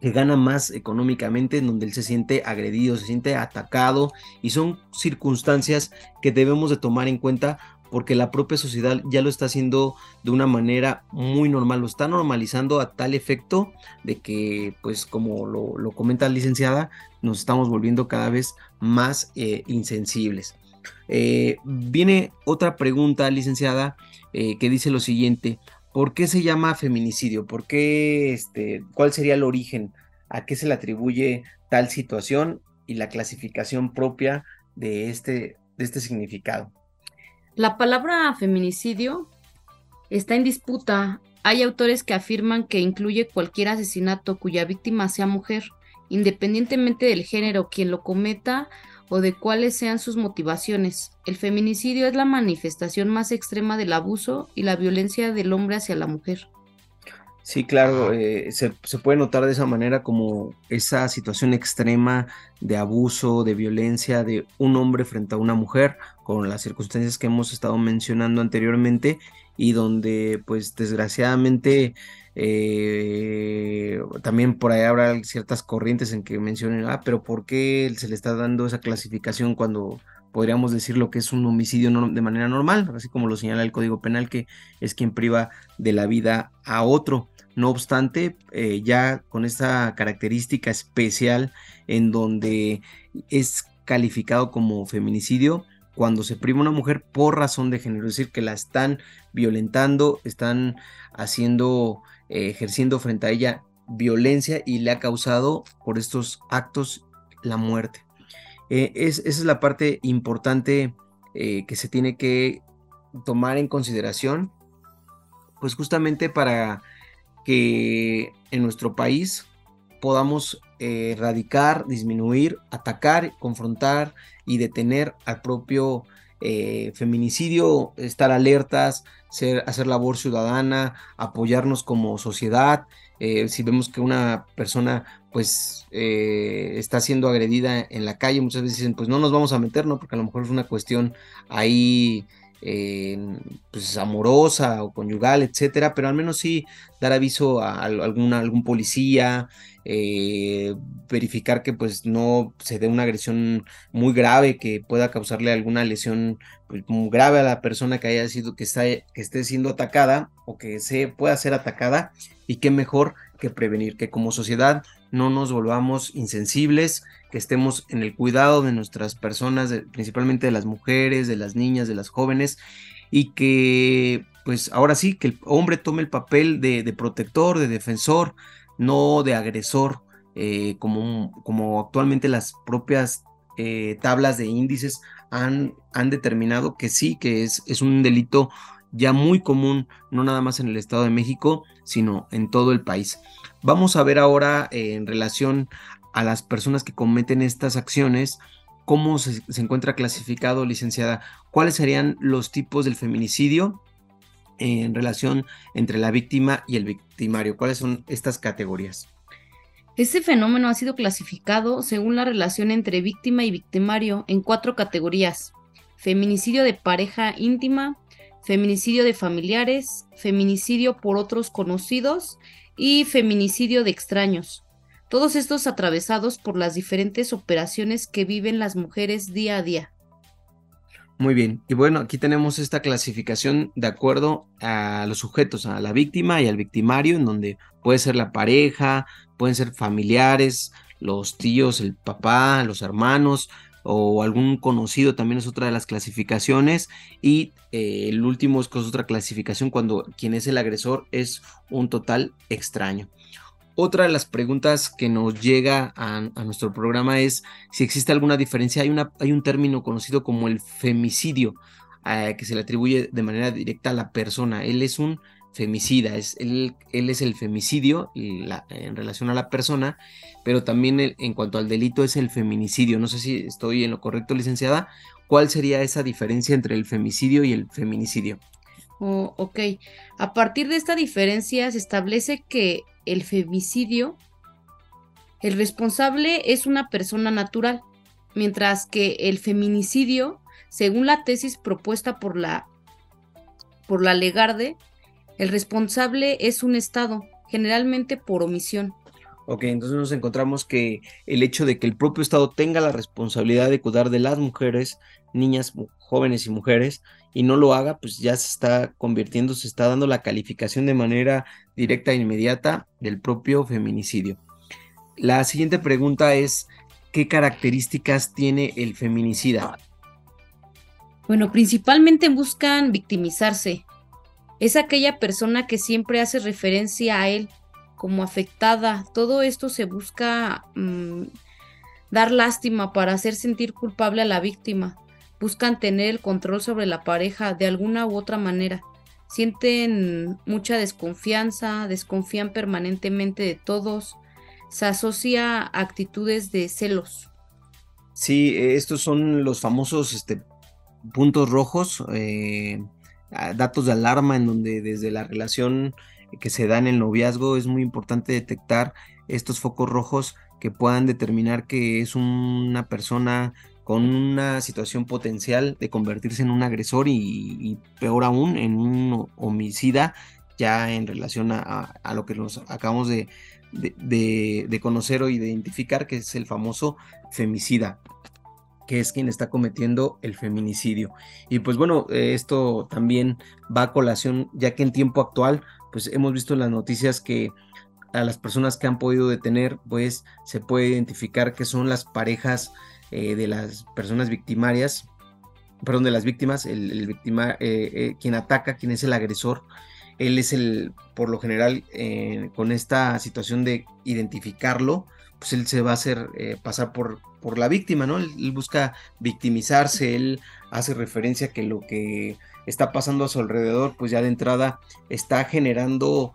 que 0.02 0.10
gana 0.10 0.36
más 0.36 0.72
económicamente, 0.72 1.58
en 1.58 1.68
donde 1.68 1.86
él 1.86 1.92
se 1.92 2.02
siente 2.02 2.42
agredido, 2.44 2.96
se 2.96 3.06
siente 3.06 3.36
atacado 3.36 4.12
y 4.42 4.50
son 4.50 4.80
circunstancias 4.90 5.92
que 6.20 6.32
debemos 6.32 6.70
de 6.70 6.76
tomar 6.76 7.06
en 7.06 7.18
cuenta 7.18 7.58
porque 7.88 8.16
la 8.16 8.32
propia 8.32 8.58
sociedad 8.58 9.00
ya 9.04 9.22
lo 9.22 9.28
está 9.28 9.44
haciendo 9.44 9.94
de 10.24 10.32
una 10.32 10.48
manera 10.48 11.04
muy 11.12 11.48
normal, 11.48 11.80
lo 11.80 11.86
está 11.86 12.08
normalizando 12.08 12.80
a 12.80 12.94
tal 12.94 13.14
efecto 13.14 13.70
de 14.02 14.18
que, 14.18 14.74
pues 14.82 15.06
como 15.06 15.46
lo, 15.46 15.90
comenta 15.92 16.28
la 16.28 16.34
licenciada, 16.34 16.90
nos 17.20 17.38
estamos 17.38 17.68
volviendo 17.68 18.08
cada 18.08 18.28
vez 18.28 18.54
más 18.80 19.30
eh, 19.36 19.62
insensibles. 19.66 20.56
Eh, 21.06 21.58
viene 21.64 22.32
otra 22.44 22.74
pregunta, 22.74 23.30
licenciada, 23.30 23.96
eh, 24.32 24.58
que 24.58 24.70
dice 24.70 24.90
lo 24.90 24.98
siguiente, 24.98 25.60
¿Por 25.92 26.14
qué 26.14 26.26
se 26.26 26.42
llama 26.42 26.74
feminicidio? 26.74 27.46
¿Por 27.46 27.66
qué, 27.66 28.33
este, 28.33 28.85
cuál 28.94 29.12
sería 29.12 29.35
el 29.35 29.42
origen 29.42 29.92
a 30.33 30.46
qué 30.46 30.57
se 30.57 30.66
le 30.66 30.74
atribuye 30.74 31.44
tal 31.70 31.90
situación 31.90 32.62
y 32.87 32.94
la 32.94 33.09
clasificación 33.09 33.92
propia 33.92 34.44
de 34.74 35.11
este, 35.11 35.57
de 35.76 35.85
este 35.85 36.00
significado. 36.00 36.72
La 37.55 37.76
palabra 37.76 38.35
feminicidio 38.35 39.28
está 40.11 40.35
en 40.35 40.44
disputa. 40.44 41.20
Hay 41.42 41.62
autores 41.62 42.02
que 42.02 42.14
afirman 42.14 42.66
que 42.66 42.81
incluye 42.81 43.28
cualquier 43.28 43.68
asesinato 43.68 44.38
cuya 44.38 44.64
víctima 44.64 45.09
sea 45.09 45.26
mujer, 45.26 45.64
independientemente 46.09 47.07
del 47.07 47.24
género 47.24 47.68
quien 47.68 47.90
lo 47.90 48.02
cometa 48.02 48.68
o 49.14 49.20
de 49.20 49.35
cuáles 49.35 49.77
sean 49.77 49.98
sus 49.98 50.16
motivaciones. 50.16 51.11
El 51.27 51.37
feminicidio 51.37 52.07
es 52.07 52.14
la 52.14 52.25
manifestación 52.25 53.11
más 53.11 53.31
extrema 53.31 53.77
del 53.77 53.92
abuso 53.92 54.48
y 54.55 54.62
la 54.62 54.75
violencia 54.75 55.35
del 55.35 55.53
hombre 55.53 55.77
hacia 55.77 55.96
la 55.96 56.07
mujer. 56.07 56.48
Sí, 57.42 57.64
claro, 57.64 58.12
eh, 58.12 58.52
se, 58.52 58.70
puede 59.02 59.18
notar 59.18 59.44
de 59.44 59.52
esa 59.52 59.66
manera 59.66 60.05
como 60.05 60.55
esa 60.68 61.09
situación 61.09 61.55
extrema 61.55 62.28
de 62.61 62.76
abuso, 62.76 63.42
de 63.42 63.55
violencia 63.55 64.22
de 64.22 64.46
un 64.59 64.76
hombre 64.76 65.05
frente 65.05 65.35
a 65.35 65.38
una 65.38 65.55
mujer, 65.55 65.96
con 66.22 66.48
las 66.48 66.62
circunstancias 66.62 67.18
que 67.18 67.26
hemos 67.26 67.52
estado 67.52 67.76
mencionando 67.78 68.40
anteriormente 68.40 69.18
y 69.57 69.72
donde 69.72 70.40
pues 70.46 70.76
desgraciadamente 70.76 71.94
eh, 72.37 74.00
también 74.22 74.59
por 74.59 74.70
ahí 74.72 74.83
habrá 74.83 75.22
ciertas 75.24 75.64
corrientes 75.64 76.12
en 76.12 76.22
que 76.22 76.38
mencionen, 76.38 76.87
ah, 76.87 77.00
pero 77.05 77.24
¿por 77.24 77.44
qué 77.44 77.92
se 77.96 78.09
le 78.09 78.14
está 78.14 78.35
dando 78.37 78.66
esa 78.66 78.81
clasificación 78.81 79.57
cuando 79.57 80.00
podríamos 80.33 80.72
decir 80.72 80.96
lo 80.96 81.11
que 81.11 81.18
es 81.18 81.33
un 81.33 81.44
homicidio 81.46 81.90
de 81.90 82.20
manera 82.22 82.48
normal, 82.48 82.90
así 82.96 83.09
como 83.09 83.28
lo 83.28 83.37
señala 83.37 83.62
el 83.62 83.70
Código 83.70 84.00
Penal, 84.00 84.28
que 84.28 84.46
es 84.81 84.94
quien 84.94 85.12
priva 85.12 85.50
de 85.78 85.92
la 85.92 86.07
vida 86.07 86.50
a 86.64 86.83
otro. 86.83 87.28
No 87.54 87.68
obstante, 87.68 88.36
eh, 88.50 88.82
ya 88.82 89.22
con 89.28 89.44
esta 89.44 89.94
característica 89.94 90.70
especial 90.70 91.52
en 91.86 92.10
donde 92.10 92.80
es 93.28 93.64
calificado 93.84 94.50
como 94.50 94.86
feminicidio 94.86 95.64
cuando 95.94 96.22
se 96.22 96.36
priva 96.36 96.60
una 96.60 96.70
mujer 96.70 97.02
por 97.02 97.38
razón 97.38 97.70
de 97.70 97.78
género, 97.78 98.06
es 98.06 98.16
decir, 98.16 98.32
que 98.32 98.40
la 98.40 98.54
están 98.54 99.00
violentando, 99.34 100.20
están 100.24 100.76
haciendo, 101.12 102.02
eh, 102.30 102.48
ejerciendo 102.48 102.98
frente 102.98 103.26
a 103.26 103.30
ella 103.30 103.62
violencia 103.86 104.62
y 104.64 104.78
le 104.78 104.90
ha 104.90 105.00
causado 105.00 105.64
por 105.84 105.98
estos 105.98 106.40
actos 106.48 107.04
la 107.42 107.58
muerte. 107.58 108.06
Eh, 108.70 108.92
esa 108.94 109.22
es 109.28 109.44
la 109.44 109.60
parte 109.60 109.98
importante 110.02 110.94
que 111.34 111.76
se 111.76 111.88
tiene 111.88 112.18
que 112.18 112.60
tomar 113.24 113.56
en 113.56 113.66
consideración, 113.66 114.52
pues 115.62 115.74
justamente 115.74 116.28
para 116.28 116.82
que 117.44 118.33
en 118.50 118.62
nuestro 118.62 118.94
país 118.96 119.46
podamos 120.00 120.61
eh, 120.78 121.12
erradicar, 121.16 121.87
disminuir, 121.87 122.59
atacar, 122.70 123.33
confrontar 123.38 124.14
y 124.46 124.59
detener 124.59 125.14
al 125.24 125.42
propio 125.42 126.05
feminicidio, 126.94 127.92
estar 127.96 128.33
alertas, 128.33 129.05
hacer 129.31 129.87
labor 129.87 130.16
ciudadana, 130.16 130.96
apoyarnos 131.16 131.85
como 131.85 132.18
sociedad. 132.18 132.88
si 133.20 133.62
vemos 133.62 133.88
que 133.88 134.00
una 134.00 134.46
persona 134.57 135.22
pues 135.33 135.87
eh, 135.90 136.74
está 136.76 137.00
siendo 137.00 137.28
agredida 137.28 137.87
en 137.88 138.05
la 138.05 138.18
calle, 138.18 138.40
muchas 138.40 138.62
veces 138.62 138.78
dicen, 138.78 138.94
pues 138.94 139.09
no 139.09 139.18
nos 139.18 139.33
vamos 139.33 139.52
a 139.52 139.59
meter, 139.59 139.87
¿no? 139.87 139.98
Porque 139.98 140.14
a 140.14 140.18
lo 140.18 140.24
mejor 140.24 140.44
es 140.44 140.50
una 140.50 140.68
cuestión 140.68 141.14
ahí, 141.48 142.26
pues 143.70 143.96
amorosa 143.96 144.85
o 144.85 144.92
conyugal, 144.92 145.42
etcétera, 145.42 145.94
pero 145.94 146.09
al 146.09 146.14
menos 146.14 146.38
sí 146.38 146.64
dar 147.01 147.12
aviso 147.12 147.61
a, 147.61 147.83
alguna, 147.83 148.38
algún 148.38 148.62
policía, 148.62 149.48
eh, 149.85 150.75
verificar 151.09 151.64
que 151.64 151.72
pues 151.72 152.07
no 152.07 152.55
se 152.59 152.79
dé 152.79 152.87
una 152.87 153.03
agresión 153.03 153.64
muy 153.90 154.12
grave 154.12 154.59
que 154.59 154.81
pueda 154.81 155.11
causarle 155.11 155.53
alguna 155.53 155.85
lesión 155.85 156.38
pues, 156.68 156.85
muy 156.87 157.11
grave 157.11 157.40
a 157.40 157.42
la 157.42 157.61
persona 157.61 157.98
que 157.98 158.07
haya 158.09 158.29
sido, 158.29 158.55
que, 158.55 158.62
está, 158.62 158.83
que 158.83 159.05
esté 159.16 159.42
siendo 159.42 159.70
atacada 159.70 160.31
o 160.46 160.57
que 160.57 160.79
se 160.79 161.09
pueda 161.09 161.37
ser 161.37 161.55
atacada 161.55 162.12
y 162.46 162.57
qué 162.57 162.70
mejor 162.70 163.14
que 163.40 163.51
prevenir, 163.51 163.96
que 163.96 164.09
como 164.09 164.31
sociedad 164.31 164.85
no 165.12 165.31
nos 165.31 165.53
volvamos 165.53 166.14
insensibles, 166.14 167.05
que 167.31 167.38
estemos 167.38 167.87
en 167.88 168.03
el 168.03 168.16
cuidado 168.16 168.62
de 168.62 168.72
nuestras 168.72 169.14
personas, 169.14 169.72
principalmente 169.92 170.46
de 170.46 170.53
las 170.53 170.64
mujeres, 170.64 171.29
de 171.29 171.37
las 171.37 171.55
niñas, 171.55 171.87
de 171.87 171.94
las 171.94 172.09
jóvenes, 172.09 172.59
y 173.11 173.31
que 173.31 174.25
pues 174.44 174.72
ahora 174.72 174.94
sí, 174.94 175.14
que 175.14 175.29
el 175.29 175.38
hombre 175.44 175.77
tome 175.77 176.03
el 176.03 176.09
papel 176.09 176.61
de, 176.61 176.92
protector, 176.96 177.59
de 177.59 177.68
defensor, 177.68 178.35
no 178.79 179.22
de 179.22 179.35
agresor, 179.35 180.01
eh, 180.35 180.77
como, 180.79 181.31
como 181.44 181.79
actualmente 181.79 182.29
las 182.29 182.55
propias 182.66 183.22
eh, 183.59 183.98
tablas 184.01 184.38
de 184.38 184.46
índices 184.46 185.01
han, 185.31 185.75
han, 185.92 186.11
determinado 186.11 186.77
que 186.77 186.88
sí, 186.88 187.16
que 187.20 187.44
es, 187.44 187.62
es 187.66 187.83
un 187.83 188.03
delito 188.03 188.51
ya 188.92 189.12
muy 189.12 189.40
común, 189.40 189.88
no 190.11 190.22
nada 190.22 190.40
más 190.40 190.61
en 190.61 190.68
el 190.68 190.76
Estado 190.76 191.05
de 191.05 191.11
México, 191.11 191.64
sino 191.85 192.28
en 192.31 192.50
todo 192.50 192.72
el 192.72 192.83
país. 192.83 193.18
Vamos 193.62 193.96
a 193.96 194.02
ver 194.02 194.18
ahora 194.18 194.68
eh, 194.70 194.94
en 194.94 195.07
relación 195.07 195.68
a 196.12 196.22
las 196.22 196.42
personas 196.42 196.85
que 196.85 196.92
cometen 196.92 197.42
estas 197.42 197.76
acciones, 197.76 198.38
cómo 198.85 199.18
se, 199.18 199.42
encuentra 199.57 199.94
clasificado, 199.94 200.66
licenciada, 200.66 201.22
cuáles 201.50 201.74
serían 201.74 202.16
los 202.20 202.52
tipos 202.52 202.85
del 202.85 202.96
feminicidio 202.96 203.81
en 204.59 204.94
relación 204.94 205.46
entre 205.74 205.98
la 205.98 206.11
víctima 206.11 206.62
y 206.68 206.76
el 206.76 206.85
victimario, 206.85 207.57
cuáles 207.57 207.78
son 207.78 208.05
estas 208.09 208.38
categorías. 208.38 209.09
Este 209.96 210.22
fenómeno 210.22 210.68
ha 210.68 210.74
sido 210.74 210.94
clasificado 210.94 211.83
según 211.83 212.16
la 212.16 212.24
relación 212.24 212.70
entre 212.70 213.00
víctima 213.00 213.44
y 213.44 213.50
victimario 213.50 214.24
en 214.26 214.40
cuatro 214.40 214.74
categorías. 214.74 215.52
Feminicidio 215.96 216.64
de 216.64 216.74
pareja 216.74 217.35
íntima, 217.37 217.98
feminicidio 218.44 219.05
de 219.05 219.14
familiares, 219.14 220.07
feminicidio 220.16 220.96
por 220.96 221.16
otros 221.16 221.50
conocidos 221.50 222.38
y 222.76 223.05
feminicidio 223.05 223.85
de 223.85 223.90
extraños. 223.90 224.64
Todos 225.09 225.37
estos 225.37 225.66
atravesados 225.66 226.38
por 226.38 226.57
las 226.57 226.74
diferentes 226.74 227.33
operaciones 227.33 228.07
que 228.07 228.24
viven 228.24 228.59
las 228.59 228.76
mujeres 228.76 229.33
día 229.33 229.59
a 229.59 229.62
día. 229.62 229.92
Muy 231.18 231.35
bien, 231.35 231.62
y 231.68 231.74
bueno, 231.74 232.00
aquí 232.00 232.18
tenemos 232.18 232.59
esta 232.59 232.81
clasificación 232.81 233.70
de 233.76 233.87
acuerdo 233.87 234.48
a 234.61 235.05
los 235.07 235.18
sujetos, 235.18 235.66
a 235.66 235.81
la 235.81 235.92
víctima 235.92 236.40
y 236.40 236.48
al 236.48 236.57
victimario, 236.57 237.16
en 237.16 237.24
donde 237.24 237.59
puede 237.83 237.98
ser 237.98 238.16
la 238.16 238.33
pareja, 238.33 239.07
pueden 239.37 239.55
ser 239.55 239.72
familiares, 239.72 240.72
los 240.98 241.37
tíos, 241.37 241.81
el 241.81 241.94
papá, 241.94 242.64
los 242.64 242.83
hermanos, 242.83 243.50
o 243.83 244.23
algún 244.23 244.57
conocido 244.57 245.14
también 245.14 245.38
es 245.38 245.47
otra 245.47 245.66
de 245.66 245.73
las 245.73 245.87
clasificaciones 245.87 246.88
y 247.21 247.53
eh, 247.73 248.09
el 248.09 248.25
último 248.25 248.61
es 248.61 248.68
otra 248.75 249.07
clasificación 249.07 249.71
cuando 249.71 250.05
quien 250.16 250.35
es 250.35 250.47
el 250.47 250.59
agresor 250.59 251.07
es 251.12 251.42
un 251.71 251.88
total 251.88 252.33
extraño. 252.49 253.09
Otra 253.75 254.05
de 254.05 254.11
las 254.11 254.27
preguntas 254.27 254.90
que 254.90 255.09
nos 255.09 255.40
llega 255.40 255.95
a, 255.97 256.21
nuestro 256.45 256.75
programa 256.75 257.21
es 257.21 257.42
si 257.71 257.85
existe 257.85 258.12
alguna 258.12 258.37
diferencia. 258.37 258.83
Hay, 258.83 258.90
una, 258.90 259.12
hay 259.18 259.33
un 259.33 259.42
término 259.42 259.83
conocido 259.83 260.23
como 260.23 260.47
el 260.47 260.61
femicidio 260.61 261.55
eh, 262.05 262.35
que 262.37 262.45
se 262.45 262.55
le 262.55 262.61
atribuye 262.61 263.09
de 263.11 263.23
manera 263.23 263.51
directa 263.51 263.90
a 263.90 263.95
la 263.95 264.12
persona. 264.12 264.62
Él 264.64 264.83
es 264.83 264.99
un 264.99 265.21
femicida, 265.52 266.16
es, 266.16 266.36
él, 266.38 266.74
él 266.92 267.10
es 267.10 267.22
el 267.22 267.34
femicidio 267.34 268.10
en 268.14 268.96
relación 268.96 269.30
a 269.30 269.34
la 269.34 269.50
persona, 269.50 269.98
pero 270.44 270.64
también 270.64 271.14
en 271.18 271.34
cuanto 271.34 271.58
al 271.58 271.68
delito 271.68 272.04
es 272.04 272.16
el 272.16 272.30
feminicidio. 272.30 272.98
No 272.98 273.06
sé 273.06 273.18
si 273.18 273.36
estoy 273.36 273.84
en 273.84 273.90
lo 273.90 274.00
correcto, 274.00 274.34
licenciada. 274.34 274.88
¿Cuál 275.28 275.50
sería 275.50 275.82
esa 275.82 276.02
diferencia 276.02 276.54
entre 276.54 276.74
el 276.74 276.84
femicidio 276.84 277.44
y 277.44 277.52
el 277.52 277.68
feminicidio? 277.70 278.38
Oh, 279.00 279.34
ok, 279.36 279.58
a 280.18 280.32
partir 280.32 280.68
de 280.68 280.76
esta 280.76 280.94
diferencia 280.94 281.70
se 281.72 281.78
establece 281.78 282.44
que 282.48 282.82
el 283.04 283.24
femicidio, 283.24 284.16
el 285.40 285.56
responsable 285.56 286.52
es 286.52 286.66
una 286.66 286.88
persona 286.88 287.32
natural, 287.32 287.80
mientras 288.36 288.86
que 288.86 289.16
el 289.18 289.38
feminicidio, 289.38 290.40
según 290.68 291.06
la 291.06 291.24
tesis 291.24 291.56
propuesta 291.56 292.20
por 292.20 292.36
la, 292.36 292.68
por 293.88 294.04
la 294.04 294.14
Legarde, 294.14 294.76
el 295.38 295.49
responsable 295.49 296.37
es 296.40 296.62
un 296.62 296.77
Estado, 296.77 297.23
generalmente 297.49 298.16
por 298.16 298.42
omisión. 298.42 298.95
Ok, 299.47 299.64
entonces 299.64 299.99
nos 299.99 300.12
encontramos 300.12 300.64
que 300.64 301.01
el 301.27 301.42
hecho 301.42 301.66
de 301.66 301.79
que 301.79 301.87
el 301.87 301.97
propio 301.97 302.23
Estado 302.23 302.51
tenga 302.51 302.81
la 302.81 302.92
responsabilidad 302.92 303.71
de 303.71 303.81
cuidar 303.81 304.11
de 304.11 304.21
las 304.21 304.38
mujeres, 304.38 304.99
niñas, 305.35 305.73
jóvenes 305.99 306.47
y 306.47 306.51
mujeres, 306.51 307.03
y 307.35 307.42
no 307.42 307.57
lo 307.57 307.75
haga, 307.75 307.99
pues 307.99 308.18
ya 308.18 308.37
se 308.37 308.47
está 308.47 308.92
convirtiendo, 308.99 309.55
se 309.55 309.66
está 309.66 309.88
dando 309.88 310.07
la 310.07 310.23
calificación 310.23 310.87
de 310.87 310.95
manera 310.95 311.45
directa 311.75 312.12
e 312.12 312.16
inmediata 312.16 312.87
del 313.01 313.21
propio 313.21 313.64
feminicidio. 313.64 314.38
La 315.16 315.42
siguiente 315.45 315.79
pregunta 315.79 316.35
es, 316.35 316.68
¿qué 317.11 317.29
características 317.29 318.35
tiene 318.35 318.73
el 318.77 318.95
feminicida? 318.95 319.79
Bueno, 321.27 321.51
principalmente 321.51 322.29
buscan 322.29 322.92
victimizarse, 322.92 323.85
es 324.62 324.77
aquella 324.77 325.18
persona 325.18 325.66
que 325.66 325.77
siempre 325.77 326.20
hace 326.20 326.38
referencia 326.38 327.20
a 327.20 327.29
él 327.29 327.48
como 327.96 328.22
afectada. 328.22 329.05
Todo 329.12 329.42
esto 329.42 329.68
se 329.68 329.87
busca 329.87 330.66
mm, 330.77 331.25
dar 332.12 332.31
lástima 332.31 332.92
para 332.92 333.12
hacer 333.12 333.35
sentir 333.35 333.75
culpable 333.75 334.22
a 334.22 334.25
la 334.25 334.38
víctima. 334.38 334.96
Buscan 335.40 335.81
tener 335.81 336.11
el 336.11 336.20
control 336.20 336.61
sobre 336.61 336.87
la 336.87 337.03
pareja 337.03 337.55
de 337.55 337.66
alguna 337.66 338.07
u 338.07 338.14
otra 338.14 338.38
manera. 338.38 338.83
Sienten 339.29 340.38
mucha 340.46 340.79
desconfianza, 340.79 341.88
desconfían 341.88 342.53
permanentemente 342.53 343.42
de 343.42 343.57
todos. 343.57 344.14
Se 344.70 344.87
asocia 344.87 345.59
a 345.59 345.81
actitudes 345.81 346.53
de 346.53 346.68
celos. 346.68 347.31
Sí, 348.14 348.57
estos 348.57 349.01
son 349.01 349.42
los 349.42 349.59
famosos 349.59 350.12
este, 350.12 350.40
puntos 351.12 351.51
rojos, 351.51 352.05
eh, 352.12 352.81
datos 353.55 353.87
de 353.87 353.92
alarma 353.92 354.37
en 354.37 354.47
donde 354.47 354.81
desde 354.81 355.11
la 355.11 355.25
relación 355.25 355.95
que 356.40 356.51
se 356.51 356.66
da 356.66 356.79
en 356.79 356.87
el 356.87 356.99
noviazgo 356.99 357.57
es 357.57 357.66
muy 357.66 357.83
importante 357.83 358.33
detectar 358.33 358.95
estos 359.29 359.61
focos 359.61 359.88
rojos 359.88 360.37
que 360.61 360.71
puedan 360.71 361.07
determinar 361.07 361.66
que 361.66 362.01
es 362.01 362.14
una 362.14 362.88
persona 362.88 363.53
con 363.85 364.05
una 364.05 364.61
situación 364.61 365.07
potencial 365.07 365.77
de 365.81 365.90
convertirse 365.90 366.42
en 366.42 366.51
un 366.51 366.62
agresor 366.62 367.07
y, 367.09 367.79
peor 367.99 368.25
aún 368.25 368.57
en 368.57 368.77
un 368.77 369.29
homicida 369.37 370.14
ya 370.57 370.92
en 370.92 371.07
relación 371.07 371.51
a, 371.51 371.92
lo 372.14 372.25
que 372.25 372.35
nos 372.35 372.59
acabamos 372.68 373.09
de, 373.09 373.29
de, 373.73 374.81
conocer 374.81 375.23
o 375.23 375.29
identificar 375.29 376.07
que 376.07 376.16
es 376.16 376.35
el 376.37 376.47
famoso 376.47 376.97
femicida 377.33 377.99
que 378.92 379.00
es 379.00 379.11
quien 379.11 379.31
está 379.31 379.48
cometiendo 379.48 380.18
el 380.20 380.35
feminicidio. 380.35 381.14
Y 381.48 381.61
pues 381.61 381.78
bueno, 381.78 382.07
esto 382.11 382.87
también 382.90 383.38
va 383.74 383.85
a 383.85 383.92
colación, 383.94 384.50
ya 384.52 384.74
que 384.74 384.83
en 384.83 384.92
tiempo 384.92 385.22
actual, 385.22 385.62
pues 385.92 386.09
hemos 386.09 386.35
visto 386.35 386.52
en 386.52 386.61
las 386.61 386.68
noticias 386.68 387.22
que 387.22 387.48
a 388.12 388.22
las 388.22 388.37
personas 388.37 388.76
que 388.76 388.87
han 388.87 388.98
podido 388.98 389.31
detener, 389.31 389.78
pues 389.88 390.26
se 390.44 390.61
puede 390.61 390.88
identificar 390.88 391.55
que 391.55 391.64
son 391.64 391.88
las 391.88 392.05
parejas 392.05 392.74
eh, 393.11 393.35
de 393.35 393.48
las 393.48 393.87
personas 393.96 394.28
victimarias, 394.28 395.09
perdón, 395.87 396.02
de 396.02 396.11
las 396.11 396.26
víctimas, 396.26 396.66
el, 396.66 397.12
eh, 397.12 397.57
eh, 397.61 398.16
quien 398.20 398.35
ataca, 398.35 398.76
quien 398.76 398.92
es 398.92 399.02
el 399.05 399.14
agresor, 399.14 399.62
él 400.18 400.38
es 400.38 400.52
el, 400.52 400.92
por 401.14 401.31
lo 401.31 401.38
general, 401.38 401.83
con 402.55 402.72
esta 402.72 403.18
situación 403.20 403.64
de 403.64 403.87
identificarlo, 404.05 405.07
pues 405.38 405.55
él 405.55 405.66
se 405.66 405.81
va 405.81 405.92
a 405.92 405.94
hacer 405.94 406.28
pasar 406.62 406.92
por, 406.92 407.20
por 407.42 407.59
la 407.59 407.68
víctima, 407.68 408.07
¿no? 408.07 408.18
Él, 408.18 408.52
busca 408.52 408.94
victimizarse, 409.18 410.16
él 410.16 410.40
hace 410.70 410.94
referencia 410.94 411.52
que 411.52 411.62
lo 411.62 411.81
que 411.81 412.38
está 412.66 412.92
pasando 412.92 413.24
a 413.24 413.28
su 413.28 413.40
alrededor, 413.40 413.96
pues 413.98 414.11
ya 414.11 414.22
de 414.22 414.28
entrada 414.28 414.81
está 415.11 415.44
generando 415.44 416.35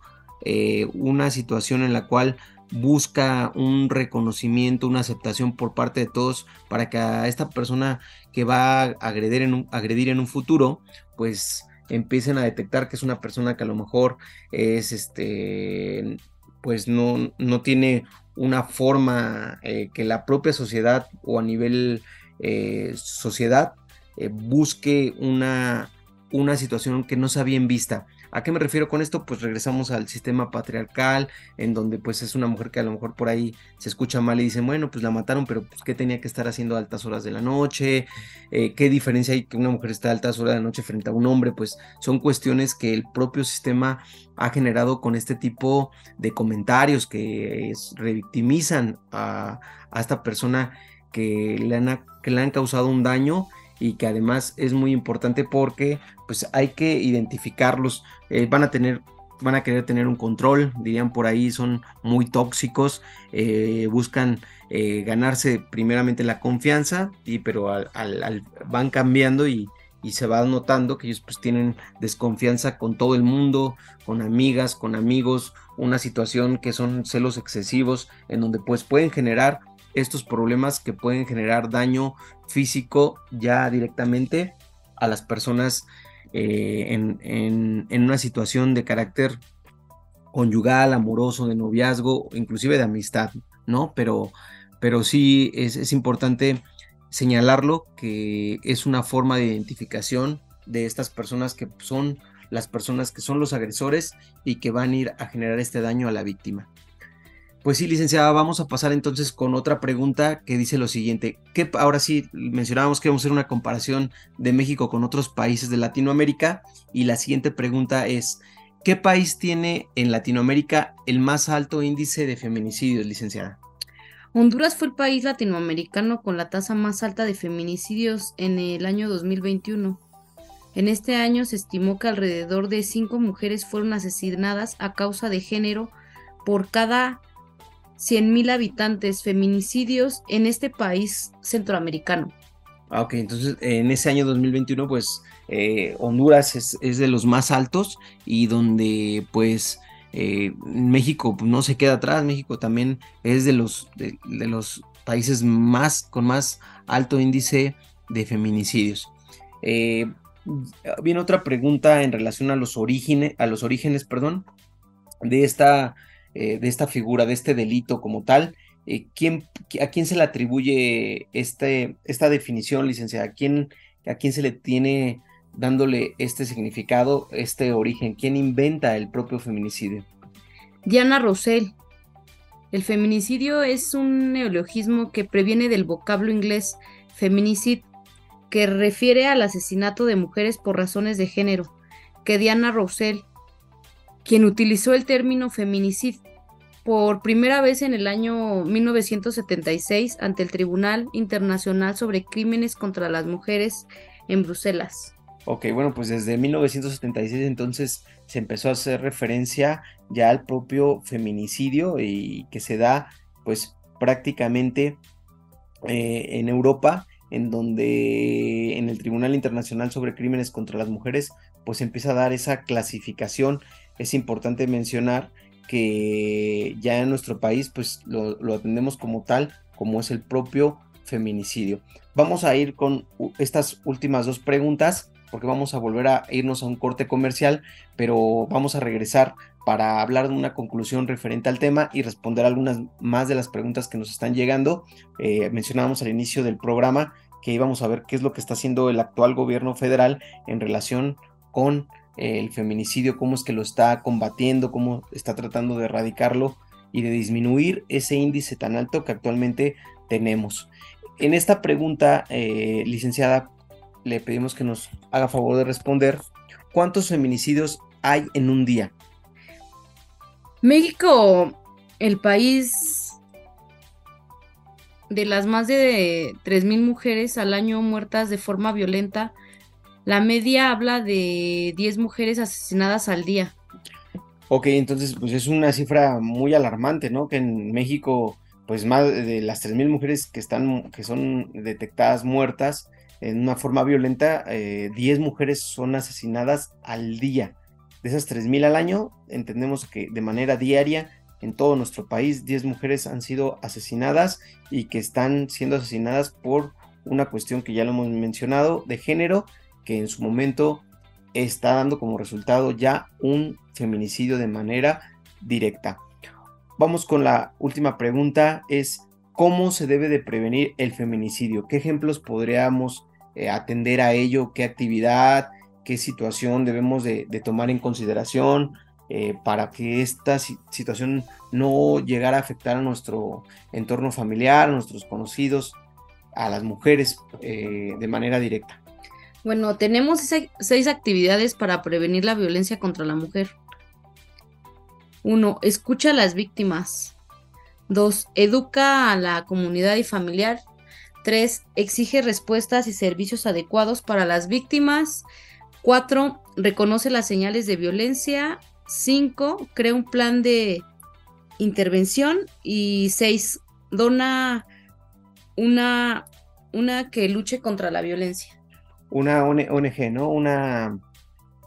una 0.93 1.31
situación 1.31 1.81
en 1.81 1.91
la 1.91 2.07
cual 2.07 2.37
busca 2.71 3.51
un 3.55 3.89
reconocimiento, 3.89 4.87
una 4.87 4.99
aceptación 4.99 5.55
por 5.55 5.73
parte 5.73 6.01
de 6.01 6.05
todos 6.07 6.47
para 6.67 6.89
que 6.89 6.97
a 6.97 7.27
esta 7.27 7.49
persona 7.49 7.99
que 8.33 8.43
va 8.43 8.83
a 8.83 8.95
agredir 8.99 9.41
en 9.41 9.53
un, 9.53 9.67
agredir 9.71 10.09
en 10.09 10.19
un 10.19 10.27
futuro, 10.27 10.81
pues 11.15 11.65
empiecen 11.89 12.37
a 12.37 12.43
detectar 12.43 12.89
que 12.89 12.97
es 12.97 13.03
una 13.03 13.21
persona 13.21 13.55
que 13.55 13.63
a 13.63 13.67
lo 13.67 13.75
mejor 13.75 14.17
es 14.51 14.91
este 14.91 16.17
pues 16.61 16.87
no, 16.87 17.33
no 17.37 17.61
tiene 17.61 18.05
una 18.35 18.63
forma 18.63 19.59
eh, 19.63 19.89
que 19.93 20.05
la 20.05 20.25
propia 20.25 20.53
sociedad 20.53 21.07
o 21.23 21.39
a 21.39 21.43
nivel 21.43 22.03
eh, 22.39 22.93
sociedad 22.95 23.73
eh, 24.15 24.29
busque 24.31 25.13
una, 25.17 25.89
una 26.31 26.55
situación 26.55 27.03
que 27.03 27.17
no 27.17 27.29
sea 27.29 27.43
bien 27.43 27.67
vista. 27.67 28.05
¿A 28.37 28.43
qué 28.43 28.51
me 28.51 28.59
refiero 28.59 28.87
con 28.87 29.01
esto? 29.01 29.25
Pues 29.25 29.41
regresamos 29.41 29.89
al 29.89 30.07
sistema 30.07 30.51
patriarcal, 30.51 31.27
en 31.57 31.73
donde 31.73 31.97
pues 31.97 32.21
es 32.21 32.35
una 32.35 32.45
mujer 32.45 32.69
que 32.69 32.79
a 32.79 32.83
lo 32.83 32.91
mejor 32.91 33.15
por 33.15 33.29
ahí 33.29 33.55
se 33.79 33.89
escucha 33.89 34.21
mal 34.21 34.39
y 34.39 34.43
dicen, 34.43 34.67
bueno, 34.67 34.91
pues 34.91 35.03
la 35.03 35.09
mataron, 35.09 35.47
pero 35.47 35.63
pues 35.63 35.81
qué 35.81 35.95
tenía 35.95 36.21
que 36.21 36.27
estar 36.27 36.47
haciendo 36.47 36.75
a 36.75 36.77
altas 36.77 37.03
horas 37.07 37.23
de 37.23 37.31
la 37.31 37.41
noche, 37.41 38.05
eh, 38.51 38.75
qué 38.75 38.91
diferencia 38.91 39.33
hay 39.33 39.45
que 39.45 39.57
una 39.57 39.69
mujer 39.69 39.89
esté 39.89 40.09
a 40.09 40.11
altas 40.11 40.37
horas 40.37 40.53
de 40.53 40.59
la 40.59 40.63
noche 40.63 40.83
frente 40.83 41.09
a 41.09 41.13
un 41.13 41.25
hombre, 41.25 41.51
pues 41.51 41.79
son 41.99 42.19
cuestiones 42.19 42.75
que 42.75 42.93
el 42.93 43.05
propio 43.11 43.43
sistema 43.43 44.03
ha 44.35 44.51
generado 44.51 45.01
con 45.01 45.15
este 45.15 45.33
tipo 45.33 45.89
de 46.19 46.29
comentarios 46.29 47.07
que 47.07 47.73
revictimizan 47.95 48.99
a, 49.11 49.59
a 49.89 49.99
esta 49.99 50.21
persona 50.21 50.77
que 51.11 51.57
le, 51.57 51.75
han, 51.75 52.05
que 52.21 52.29
le 52.29 52.41
han 52.41 52.51
causado 52.51 52.85
un 52.85 53.01
daño 53.01 53.47
y 53.79 53.93
que 53.93 54.07
además 54.07 54.53
es 54.57 54.73
muy 54.73 54.91
importante 54.91 55.43
porque 55.43 55.99
pues 56.25 56.47
hay 56.53 56.69
que 56.69 56.99
identificarlos, 56.99 58.03
eh, 58.29 58.47
van 58.49 58.63
a 58.63 58.71
tener 58.71 59.01
van 59.41 59.55
a 59.55 59.63
querer 59.63 59.85
tener 59.85 60.07
un 60.07 60.15
control, 60.15 60.73
dirían 60.79 61.13
por 61.13 61.27
ahí, 61.27 61.51
son 61.51 61.81
muy 62.03 62.25
tóxicos, 62.25 63.01
eh, 63.31 63.87
buscan 63.89 64.39
eh, 64.69 65.03
ganarse 65.05 65.63
primeramente 65.71 66.23
la 66.23 66.39
confianza, 66.39 67.11
y, 67.23 67.39
pero 67.39 67.69
al, 67.69 68.43
van 68.65 68.89
cambiando 68.89 69.47
y, 69.47 69.67
y, 70.01 70.11
se 70.11 70.27
va 70.27 70.43
notando 70.45 70.97
que 70.97 71.07
ellos 71.07 71.21
pues 71.21 71.39
tienen 71.39 71.75
desconfianza 72.01 72.77
con 72.77 72.97
todo 72.97 73.15
el 73.15 73.23
mundo, 73.23 73.75
con 74.05 74.21
amigas, 74.21 74.75
con 74.75 74.95
amigos, 74.95 75.53
una 75.77 75.99
situación 75.99 76.57
que 76.57 76.73
son 76.73 77.05
celos 77.05 77.37
excesivos, 77.37 78.09
en 78.27 78.41
donde 78.41 78.59
pues 78.59 78.83
pueden 78.83 79.11
generar 79.11 79.59
estos 79.99 80.23
problemas 80.23 80.79
que 80.79 80.93
pueden 80.93 81.25
generar 81.25 81.69
daño 81.69 82.15
físico 82.47 83.19
ya 83.31 83.69
directamente 83.69 84.53
a 84.95 85.07
las 85.07 85.21
personas 85.21 85.85
eh, 86.33 86.93
en, 86.93 87.87
una 87.89 88.17
situación 88.17 88.73
de 88.73 88.83
carácter 88.83 89.39
conyugal, 90.31 90.93
amoroso, 90.93 91.47
de 91.47 91.55
noviazgo, 91.55 92.29
inclusive 92.33 92.77
de 92.77 92.83
amistad, 92.83 93.31
¿no? 93.65 93.93
Pero, 93.95 94.31
pero 94.79 95.03
sí 95.03 95.51
es, 95.55 95.75
es 95.75 95.91
importante 95.93 96.61
señalarlo 97.09 97.85
que 97.95 98.59
es 98.63 98.85
una 98.85 99.03
forma 99.03 99.37
de 99.37 99.45
identificación 99.45 100.41
de 100.65 100.85
estas 100.85 101.09
personas 101.09 101.53
que 101.53 101.67
son 101.79 102.19
las 102.49 102.67
personas 102.67 103.11
que 103.11 103.21
son 103.21 103.39
los 103.39 103.53
agresores 103.53 104.13
y 104.43 104.55
que 104.55 104.71
van 104.71 104.91
a 104.91 104.95
ir 104.95 105.13
a 105.17 105.27
generar 105.27 105.59
este 105.59 105.81
daño 105.81 106.07
a 106.07 106.11
la 106.11 106.23
víctima. 106.23 106.69
Pues 107.63 107.79
sí, 107.79 107.87
licenciada, 107.87 108.31
vamos 108.31 108.59
a 108.59 108.67
pasar 108.67 108.93
entonces 108.93 109.31
con 109.33 109.53
otra 109.53 109.79
pregunta 109.79 110.41
que 110.45 110.57
dice 110.57 110.77
lo 110.77 110.87
siguiente. 110.87 111.39
¿Qué, 111.53 111.69
ahora 111.73 111.99
sí, 111.99 112.29
mencionábamos 112.31 113.01
que 113.01 113.09
vamos 113.09 113.21
a 113.21 113.23
hacer 113.23 113.31
una 113.31 113.47
comparación 113.47 114.11
de 114.37 114.53
México 114.53 114.89
con 114.89 115.03
otros 115.03 115.27
países 115.29 115.69
de 115.69 115.77
Latinoamérica 115.77 116.61
y 116.93 117.03
la 117.03 117.17
siguiente 117.17 117.51
pregunta 117.51 118.07
es, 118.07 118.39
¿qué 118.85 118.95
país 118.95 119.37
tiene 119.37 119.87
en 119.95 120.11
Latinoamérica 120.11 120.95
el 121.07 121.19
más 121.19 121.49
alto 121.49 121.83
índice 121.83 122.25
de 122.25 122.37
feminicidios, 122.37 123.05
licenciada? 123.05 123.59
Honduras 124.33 124.75
fue 124.75 124.89
el 124.89 124.93
país 124.93 125.23
latinoamericano 125.23 126.21
con 126.21 126.37
la 126.37 126.49
tasa 126.49 126.75
más 126.75 127.01
alta 127.01 127.25
de 127.25 127.33
feminicidios 127.33 128.33
en 128.37 128.59
el 128.59 128.85
año 128.85 129.09
2021. 129.09 129.99
En 130.75 130.87
este 130.87 131.15
año 131.15 131.43
se 131.43 131.55
estimó 131.55 131.97
que 131.97 132.07
alrededor 132.07 132.69
de 132.69 132.83
cinco 132.83 133.19
mujeres 133.19 133.65
fueron 133.65 133.93
asesinadas 133.93 134.75
a 134.77 134.93
causa 134.93 135.27
de 135.27 135.41
género 135.41 135.89
por 136.45 136.69
cada 136.69 137.19
100.000 137.97 138.51
habitantes, 138.51 139.23
feminicidios 139.23 140.23
en 140.29 140.45
este 140.45 140.69
país 140.69 141.31
centroamericano. 141.41 142.31
Ah, 142.89 143.01
ok, 143.01 143.15
entonces 143.15 143.57
en 143.59 143.91
ese 143.91 144.09
año 144.09 144.25
2021, 144.25 144.87
pues 144.87 145.21
eh, 145.49 145.95
Honduras 145.99 146.55
es, 146.55 146.97
de 146.97 147.07
los 147.07 147.25
más 147.25 147.51
altos 147.51 147.97
y 148.25 148.47
donde 148.47 149.25
pues 149.31 149.79
eh, 150.13 150.53
México 150.65 151.35
pues, 151.35 151.49
no 151.49 151.61
se 151.61 151.75
queda 151.75 151.93
atrás, 151.93 152.23
México 152.23 152.59
también 152.59 152.99
es 153.23 153.43
de 153.45 153.53
los, 153.53 153.89
de, 153.95 154.17
los 154.25 154.81
países 155.03 155.43
más 155.43 156.03
con 156.03 156.25
más 156.25 156.59
alto 156.85 157.19
índice 157.19 157.75
de 158.09 158.25
feminicidios. 158.25 159.11
Eh, 159.61 160.09
viene 161.03 161.19
otra 161.19 161.43
pregunta 161.43 162.03
en 162.03 162.13
relación 162.13 162.51
a 162.51 162.55
los 162.55 162.77
orígenes, 162.77 163.35
a 163.37 163.47
los 163.47 163.63
orígenes, 163.63 164.05
perdón, 164.05 164.45
de 165.21 165.43
esta 165.43 165.95
eh, 166.39 166.59
de 166.59 166.67
esta 166.67 166.85
figura, 166.85 167.25
de 167.25 167.33
este 167.33 167.55
delito 167.55 167.99
como 167.99 168.23
tal. 168.23 168.55
Eh, 168.85 169.07
¿A 169.81 169.87
quién 169.87 170.05
se 170.05 170.15
le 170.15 170.21
atribuye 170.21 171.27
este, 171.33 171.95
esta 172.05 172.29
definición, 172.29 172.85
licenciada? 172.85 173.25
¿A 173.25 173.31
quién, 173.31 173.69
¿A 174.05 174.15
quién 174.15 174.33
se 174.33 174.43
le 174.43 174.51
tiene 174.51 175.19
dándole 175.55 176.13
este 176.19 176.45
significado, 176.45 177.27
este 177.31 177.73
origen? 177.73 178.13
¿Quién 178.13 178.37
inventa 178.37 178.95
el 178.95 179.09
propio 179.09 179.39
feminicidio? 179.39 180.05
Diana 180.85 181.17
Rosell. 181.17 181.73
El 182.71 182.83
feminicidio 182.83 183.63
es 183.63 183.95
un 183.95 184.31
neologismo 184.31 185.11
que 185.11 185.25
previene 185.25 185.69
del 185.69 185.85
vocablo 185.85 186.31
inglés 186.31 186.77
feminicide, 187.15 187.83
que 188.51 188.67
refiere 188.67 189.25
al 189.25 189.41
asesinato 189.41 190.05
de 190.05 190.17
mujeres 190.17 190.59
por 190.59 190.77
razones 190.77 191.17
de 191.17 191.25
género, 191.25 191.73
que 192.25 192.37
Diana 192.37 192.71
Rosell, 192.71 193.23
quien 194.27 194.45
utilizó 194.45 194.93
el 194.93 195.05
término 195.05 195.49
feminicide 195.49 196.19
por 196.83 197.21
primera 197.21 197.61
vez 197.61 197.81
en 197.81 197.93
el 197.93 198.07
año 198.07 198.63
1976 198.65 200.17
ante 200.19 200.43
el 200.43 200.51
Tribunal 200.51 201.07
Internacional 201.13 201.95
sobre 201.97 202.23
Crímenes 202.23 202.75
contra 202.75 203.09
las 203.09 203.25
Mujeres 203.25 203.87
en 204.27 204.43
Bruselas. 204.43 205.13
Ok, 205.45 205.67
bueno, 205.73 205.93
pues 205.93 206.09
desde 206.09 206.37
1976 206.37 207.41
entonces 207.45 208.05
se 208.25 208.39
empezó 208.39 208.69
a 208.69 208.73
hacer 208.73 209.01
referencia 209.01 209.81
ya 210.09 210.29
al 210.29 210.45
propio 210.45 211.01
feminicidio 211.05 211.99
y 211.99 212.45
que 212.51 212.59
se 212.59 212.77
da 212.77 213.07
pues 213.45 213.77
prácticamente 213.99 214.97
eh, 215.87 216.25
en 216.31 216.49
Europa, 216.49 217.07
en 217.31 217.49
donde 217.49 218.77
en 218.77 218.89
el 218.89 218.97
Tribunal 218.97 219.35
Internacional 219.35 219.91
sobre 219.91 220.15
Crímenes 220.15 220.51
contra 220.51 220.77
las 220.77 220.89
Mujeres 220.89 221.31
pues 221.67 221.81
empieza 221.81 222.11
a 222.11 222.13
dar 222.15 222.31
esa 222.31 222.61
clasificación. 222.61 223.59
Es 223.97 224.13
importante 224.13 224.67
mencionar 224.67 225.31
que 225.67 226.75
ya 226.79 226.99
en 226.99 227.09
nuestro 227.09 227.39
país 227.39 227.69
pues 227.69 228.01
lo, 228.05 228.37
atendemos 228.53 228.97
como 228.97 229.23
tal, 229.23 229.53
como 229.75 229.99
es 229.99 230.11
el 230.11 230.21
propio 230.21 230.77
feminicidio. 231.03 231.81
Vamos 232.15 232.43
a 232.43 232.55
ir 232.55 232.75
con 232.75 233.05
estas 233.37 233.81
últimas 233.85 234.25
dos 234.25 234.39
preguntas 234.39 235.11
porque 235.29 235.47
vamos 235.47 235.73
a 235.73 235.79
volver 235.79 236.07
a 236.07 236.23
irnos 236.31 236.63
a 236.63 236.67
un 236.67 236.77
corte 236.77 237.07
comercial, 237.07 237.61
pero 237.97 238.47
vamos 238.49 238.75
a 238.75 238.79
regresar 238.79 239.35
para 239.65 240.01
hablar 240.01 240.29
de 240.29 240.33
una 240.33 240.53
conclusión 240.53 241.09
referente 241.09 241.49
al 241.49 241.59
tema 241.59 241.89
y 241.91 242.01
responder 242.01 242.45
algunas 242.45 242.79
más 243.01 243.27
de 243.27 243.35
las 243.35 243.49
preguntas 243.49 243.89
que 243.89 243.97
nos 243.97 244.09
están 244.09 244.33
llegando. 244.33 244.85
Eh, 245.19 245.49
mencionábamos 245.49 246.01
al 246.01 246.07
inicio 246.07 246.43
del 246.45 246.57
programa 246.57 247.13
que 247.41 247.51
íbamos 247.51 247.81
a 247.81 247.87
ver 247.87 248.03
qué 248.07 248.15
es 248.15 248.21
lo 248.21 248.31
que 248.31 248.39
está 248.39 248.53
haciendo 248.53 248.89
el 248.89 248.99
actual 248.99 249.35
gobierno 249.35 249.75
federal 249.75 250.23
en 250.47 250.61
relación 250.61 251.17
con 251.51 251.87
el 252.17 252.51
feminicidio, 252.51 253.17
cómo 253.17 253.35
es 253.35 253.43
que 253.43 253.53
lo 253.53 253.61
está 253.61 254.01
combatiendo, 254.01 254.71
cómo 254.71 255.03
está 255.11 255.35
tratando 255.35 255.77
de 255.77 255.85
erradicarlo 255.85 256.57
y 256.91 257.01
de 257.01 257.09
disminuir 257.09 257.85
ese 257.89 258.15
índice 258.15 258.55
tan 258.55 258.75
alto 258.75 259.03
que 259.03 259.11
actualmente 259.11 259.75
tenemos. 260.09 260.69
En 261.19 261.33
esta 261.33 261.61
pregunta, 261.61 262.25
eh, 262.29 262.83
licenciada, 262.85 263.49
le 264.03 264.19
pedimos 264.19 264.55
que 264.55 264.63
nos 264.63 264.89
haga 265.11 265.27
favor 265.27 265.57
de 265.57 265.63
responder 265.63 266.19
cuántos 266.71 267.09
feminicidios 267.09 267.79
hay 268.01 268.27
en 268.33 268.49
un 268.49 268.65
día. 268.65 268.91
México, 270.61 271.51
el 271.99 272.19
país 272.19 273.13
de 275.09 275.25
las 275.25 275.45
más 275.45 275.67
de 275.67 276.33
3.000 276.43 276.81
mujeres 276.81 277.37
al 277.37 277.53
año 277.53 277.81
muertas 277.81 278.29
de 278.29 278.37
forma 278.37 278.71
violenta, 278.71 279.33
la 280.07 280.21
media 280.21 280.71
habla 280.71 281.01
de 281.01 281.73
10 281.75 281.97
mujeres 281.97 282.39
asesinadas 282.39 283.09
al 283.09 283.25
día. 283.25 283.53
Ok, 284.47 284.67
entonces 284.67 285.17
pues 285.19 285.33
es 285.33 285.47
una 285.47 285.73
cifra 285.73 286.21
muy 286.21 286.53
alarmante, 286.53 287.09
¿no? 287.09 287.27
Que 287.27 287.35
en 287.35 287.73
México, 287.73 288.37
pues 288.67 288.85
más 288.85 289.05
de 289.05 289.41
las 289.41 289.65
3.000 289.65 289.89
mujeres 289.89 290.27
que 290.27 290.39
están, 290.39 290.91
que 290.91 291.03
son 291.03 291.51
detectadas 291.51 292.23
muertas, 292.23 292.89
en 293.19 293.41
una 293.41 293.57
forma 293.57 293.83
violenta, 293.83 294.45
10 294.45 294.47
eh, 294.95 295.19
mujeres 295.19 295.59
son 295.59 295.93
asesinadas 295.93 296.71
al 296.83 297.19
día. 297.19 297.57
De 298.01 298.07
esas 298.07 298.31
3.000 298.31 298.63
al 298.63 298.77
año, 298.77 299.11
entendemos 299.27 299.85
que 299.85 300.07
de 300.09 300.21
manera 300.21 300.55
diaria 300.55 301.09
en 301.41 301.51
todo 301.51 301.75
nuestro 301.75 302.07
país 302.07 302.45
10 302.45 302.63
mujeres 302.63 303.07
han 303.07 303.21
sido 303.21 303.59
asesinadas 303.61 304.39
y 304.71 304.85
que 304.85 304.99
están 304.99 305.49
siendo 305.49 305.75
asesinadas 305.75 306.29
por 306.29 306.71
una 307.03 307.25
cuestión 307.25 307.61
que 307.61 307.73
ya 307.73 307.83
lo 307.83 307.89
hemos 307.89 308.07
mencionado 308.07 308.85
de 308.87 308.97
género, 308.97 309.45
que 309.87 309.97
en 309.97 310.09
su 310.09 310.21
momento 310.21 310.83
está 311.33 311.75
dando 311.75 311.97
como 311.97 312.17
resultado 312.17 312.71
ya 312.71 313.07
un 313.21 313.57
feminicidio 313.73 314.37
de 314.37 314.47
manera 314.47 315.01
directa. 315.39 315.97
Vamos 316.77 317.05
con 317.05 317.23
la 317.23 317.53
última 317.57 317.97
pregunta, 317.97 318.63
es 318.67 318.99
¿cómo 319.31 319.71
se 319.71 319.87
debe 319.87 320.09
de 320.09 320.19
prevenir 320.19 320.73
el 320.77 320.91
feminicidio? 320.91 321.69
¿Qué 321.69 321.77
ejemplos 321.77 322.19
podríamos 322.19 323.05
eh, 323.33 323.49
atender 323.49 324.01
a 324.01 324.11
ello, 324.11 324.51
qué 324.53 324.65
actividad, 324.65 325.51
qué 325.85 325.97
situación 325.97 326.65
debemos 326.65 327.05
de, 327.05 327.25
tomar 327.45 327.69
en 327.69 327.79
consideración 327.79 328.73
eh, 329.07 329.35
para 329.45 329.71
que 329.71 330.01
esta 330.01 330.37
situación 330.37 331.23
no 331.53 331.99
llegara 331.99 332.35
a 332.35 332.41
afectar 332.41 332.75
a 332.75 332.81
nuestro 332.81 333.43
entorno 333.71 334.11
familiar, 334.11 334.67
a 334.67 334.73
nuestros 334.73 335.05
conocidos, 335.05 335.71
a 336.35 336.49
las 336.49 336.63
mujeres 336.63 337.19
eh, 337.39 337.93
de 337.97 338.07
manera 338.09 338.41
directa. 338.41 338.81
Bueno, 339.47 339.77
tenemos 339.77 340.19
seis 340.59 340.87
actividades 340.87 341.55
para 341.55 341.81
prevenir 341.81 342.25
la 342.25 342.35
violencia 342.35 342.79
contra 342.79 343.05
la 343.05 343.15
mujer. 343.15 343.51
Uno, 345.23 345.57
escucha 345.61 346.09
a 346.09 346.13
las 346.13 346.33
víctimas. 346.33 347.15
Dos, 347.87 348.27
educa 348.35 349.09
a 349.09 349.15
la 349.15 349.45
comunidad 349.45 349.95
y 349.95 350.03
familiar 350.03 350.59
3. 351.23 351.63
Exige 351.77 352.21
respuestas 352.21 352.87
y 352.87 352.91
servicios 352.91 353.45
adecuados 353.45 354.01
para 354.01 354.25
las 354.25 354.49
víctimas. 354.49 355.23
4. 355.81 356.43
Reconoce 356.57 357.09
las 357.09 357.25
señales 357.25 357.67
de 357.67 357.77
violencia. 357.77 358.59
5. 358.89 359.69
Crea 359.73 359.93
un 359.93 360.03
plan 360.03 360.41
de 360.41 360.83
intervención. 361.57 362.39
Y 362.63 363.11
6. 363.11 363.61
Dona 363.91 364.67
una, 365.55 366.25
una 366.73 367.09
que 367.09 367.29
luche 367.29 367.61
contra 367.61 367.91
la 367.91 368.01
violencia. 368.01 368.56
Una 369.09 369.43
ONG, 369.43 370.11
¿no? 370.11 370.29
Una, 370.29 370.99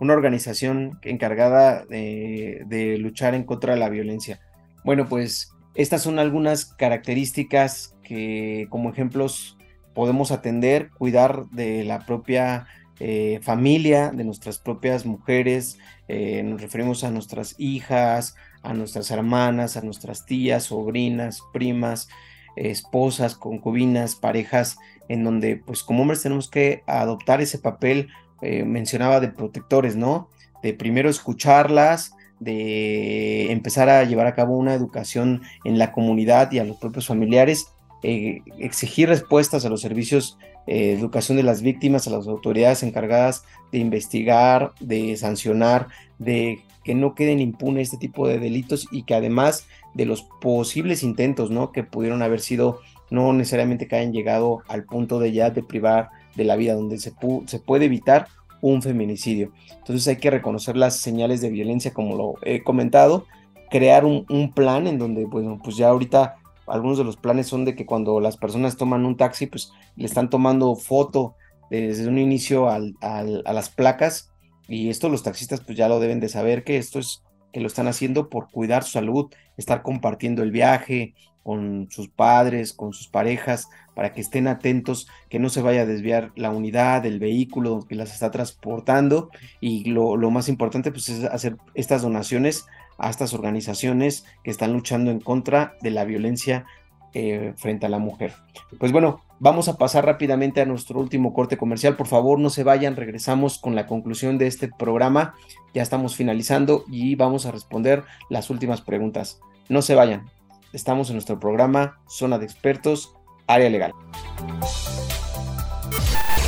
una 0.01 0.15
organización 0.15 0.99
encargada 1.03 1.85
de, 1.85 2.97
luchar 2.99 3.35
en 3.35 3.45
contra 3.45 3.75
de 3.75 3.81
la 3.81 3.89
violencia. 3.89 4.41
Bueno, 4.85 5.07
pues 5.09 5.53
estas 5.75 6.03
son 6.03 6.19
algunas 6.19 6.65
características 6.65 7.95
que 8.03 8.67
como 8.71 8.91
ejemplos 8.91 9.57
podemos 9.95 10.33
atender, 10.33 10.91
cuidar 10.91 11.47
de 11.51 11.85
la 11.85 12.01
propia 12.07 12.67
eh, 12.99 13.41
familia, 13.43 14.11
de 14.11 14.25
nuestras 14.25 14.59
propias 14.59 15.05
mujeres, 15.07 15.79
eh, 16.09 16.43
nos 16.43 16.61
referimos 16.61 17.05
a 17.05 17.11
nuestras 17.11 17.55
hijas, 17.59 18.35
a 18.63 18.75
nuestras 18.75 19.11
hermanas, 19.11 19.77
a 19.77 19.83
nuestras 19.83 20.27
tías, 20.27 20.65
sobrinas, 20.65 21.43
primas, 21.53 22.09
esposas, 22.57 23.37
concubinas, 23.37 24.17
parejas, 24.17 24.79
en 25.11 25.25
donde 25.25 25.57
pues 25.57 25.83
como 25.83 26.03
hombres 26.03 26.23
tenemos 26.23 26.49
que 26.49 26.85
adoptar 26.87 27.41
ese 27.41 27.59
papel, 27.59 28.09
eh, 28.43 28.63
mencionaba 28.63 29.19
de 29.19 29.29
protectores, 29.29 29.97
¿no? 29.97 30.29
De 30.63 30.73
primero 30.73 31.11
escucharlas, 31.11 32.13
de 32.39 33.51
empezar 33.51 33.89
a 33.89 34.05
llevar 34.05 34.29
a 34.29 34.37
cabo 34.37 34.57
una 34.57 34.73
educación 34.73 35.43
en 35.65 35.79
la 35.79 35.91
comunidad 35.91 36.53
y 36.53 36.61
a 36.61 36.65
los 36.65 36.77
propios 36.77 37.09
familiares, 37.09 37.67
eh, 38.05 38.43
exigir 38.59 39.09
respuestas 39.09 39.65
a 39.65 39.69
los 39.69 39.81
servicios 39.81 40.39
eh, 40.69 40.93
de 40.93 41.01
educación 41.01 41.37
de 41.37 41.43
las 41.43 41.61
víctimas, 41.61 42.07
a 42.07 42.11
las 42.11 42.29
autoridades 42.29 42.85
encargadas 42.85 43.43
de 43.73 43.79
investigar, 43.79 44.73
de 44.79 45.17
sancionar, 45.17 45.89
de 46.21 46.61
que 46.85 46.95
no 46.95 47.17
queden 47.17 47.41
impunes 47.41 47.89
este 47.89 47.99
tipo 47.99 48.29
de 48.29 48.39
delitos 48.39 48.87
y 48.93 49.03
que 49.03 49.15
además 49.17 49.67
de 49.95 50.07
los 50.07 50.23
posibles 50.41 51.03
intentos, 51.03 51.51
¿no? 51.51 51.73
Que 51.73 51.83
pudieron 51.83 52.23
haber 52.23 52.41
sido, 52.41 52.79
no 53.11 53.33
necesariamente 53.33 53.89
que 53.89 53.97
hayan 53.97 54.13
llegado 54.13 54.63
al 54.69 54.85
punto 54.85 55.19
de 55.19 55.33
ya 55.33 55.51
de 55.51 55.63
privar 55.63 56.11
de 56.37 56.45
la 56.45 56.57
vida, 56.57 56.75
donde 56.75 56.99
se, 56.99 57.13
se 57.47 57.59
puede 57.59 57.87
evitar 57.87 58.29
un 58.61 58.83
feminicidio. 58.83 59.53
Entonces 59.79 60.07
hay 60.09 60.17
que 60.17 60.31
reconocer 60.31 60.77
las 60.77 60.97
señales 60.97 61.41
de 61.41 61.51
violencia, 61.51 61.93
como 61.93 62.17
lo 62.17 62.35
he 62.43 62.63
comentado, 62.63 63.27
crear 63.71 64.05
un, 64.05 64.53
plan 64.55 64.87
en 64.87 64.99
donde, 64.99 65.25
bueno, 65.25 65.59
pues 65.63 65.77
ya 65.77 65.89
ahorita 65.89 66.37
algunos 66.67 66.99
de 66.99 67.05
los 67.05 67.17
planes 67.17 67.47
son 67.47 67.65
de 67.65 67.75
que 67.75 67.87
cuando 67.87 68.21
las 68.21 68.37
personas 68.37 68.77
toman 68.77 69.05
un 69.05 69.17
taxi, 69.17 69.47
pues 69.47 69.73
le 69.97 70.07
están 70.07 70.31
tomando 70.31 70.75
foto 70.77 71.35
desde 71.71 72.09
un 72.09 72.19
inicio 72.19 72.69
a 72.69 72.79
las 72.79 73.71
placas 73.71 74.31
y 74.69 74.89
esto 74.89 75.09
los 75.09 75.23
taxistas 75.23 75.61
pues 75.61 75.77
ya 75.77 75.89
lo 75.89 76.01
deben 76.01 76.21
de 76.21 76.29
saber 76.29 76.65
que 76.65 76.77
esto 76.77 76.99
es 76.99 77.23
que 77.53 77.61
lo 77.61 77.67
están 77.67 77.89
haciendo 77.89 78.29
por 78.29 78.51
cuidar 78.51 78.85
su 78.85 78.93
salud, 78.93 79.33
estar 79.57 79.83
compartiendo 79.83 80.43
el 80.43 80.53
viaje 80.53 81.15
con 81.51 81.89
sus 81.91 82.07
padres, 82.07 82.73
con 82.73 82.93
sus 82.93 83.09
parejas, 83.09 83.69
para 83.97 84.13
que 84.13 84.21
estén 84.21 84.47
atentos, 84.47 85.09
que 85.29 85.41
no 85.41 85.49
se 85.49 85.63
vaya 85.63 85.81
a 85.81 85.85
desviar 85.85 86.31
la 86.37 86.51
unidad, 86.51 87.05
el 87.07 87.19
vehículo 87.19 87.87
que 87.89 87.97
las 87.97 88.13
está 88.13 88.31
transportando 88.31 89.31
y 89.61 89.91
lo, 89.91 90.17
más 90.31 90.49
importante 90.49 90.93
pues 90.93 91.09
es 91.09 91.25
hacer 91.25 91.57
estas 91.75 92.03
donaciones 92.03 92.67
a 92.99 93.11
estas 93.11 93.35
organizaciones 93.35 94.25
que 94.45 94.53
están 94.53 94.73
luchando 94.73 95.11
en 95.11 95.19
contra 95.19 95.75
de 95.83 95.91
la 95.91 96.05
violencia 96.05 96.67
eh, 97.15 97.53
frente 97.57 97.87
a 97.87 97.89
la 97.89 97.99
mujer. 97.99 98.33
Pues 98.79 98.93
bueno, 98.93 99.23
vamos 99.41 99.69
a 99.69 99.77
pasar 99.77 100.07
rápidamente 100.07 100.61
a 100.61 100.67
nuestro 100.67 101.01
último 101.01 101.35
corte 101.35 101.57
comercial. 101.57 101.97
Por 101.97 102.07
favor, 102.07 102.39
no 102.39 102.51
se 102.51 102.63
vayan, 102.63 102.95
regresamos 102.95 103.59
con 103.59 103.75
la 103.75 103.89
conclusión 103.89 104.39
de 104.39 104.47
este 104.47 104.69
programa. 104.69 105.35
Ya 105.75 105.83
estamos 105.83 106.15
finalizando 106.15 106.85
y 106.87 107.17
vamos 107.17 107.45
a 107.45 107.51
responder 107.51 108.05
las 108.29 108.51
últimas 108.51 108.83
preguntas. 108.83 109.41
No 109.69 109.83
se 109.83 109.97
vayan, 109.97 110.31
estamos 110.73 111.09
en 111.11 111.17
nuestro 111.17 111.41
programa 111.41 111.99
Zona 112.09 112.39
de 112.39 112.47
Expertos 112.47 113.15
área 113.47 113.69
legal. 113.69 113.93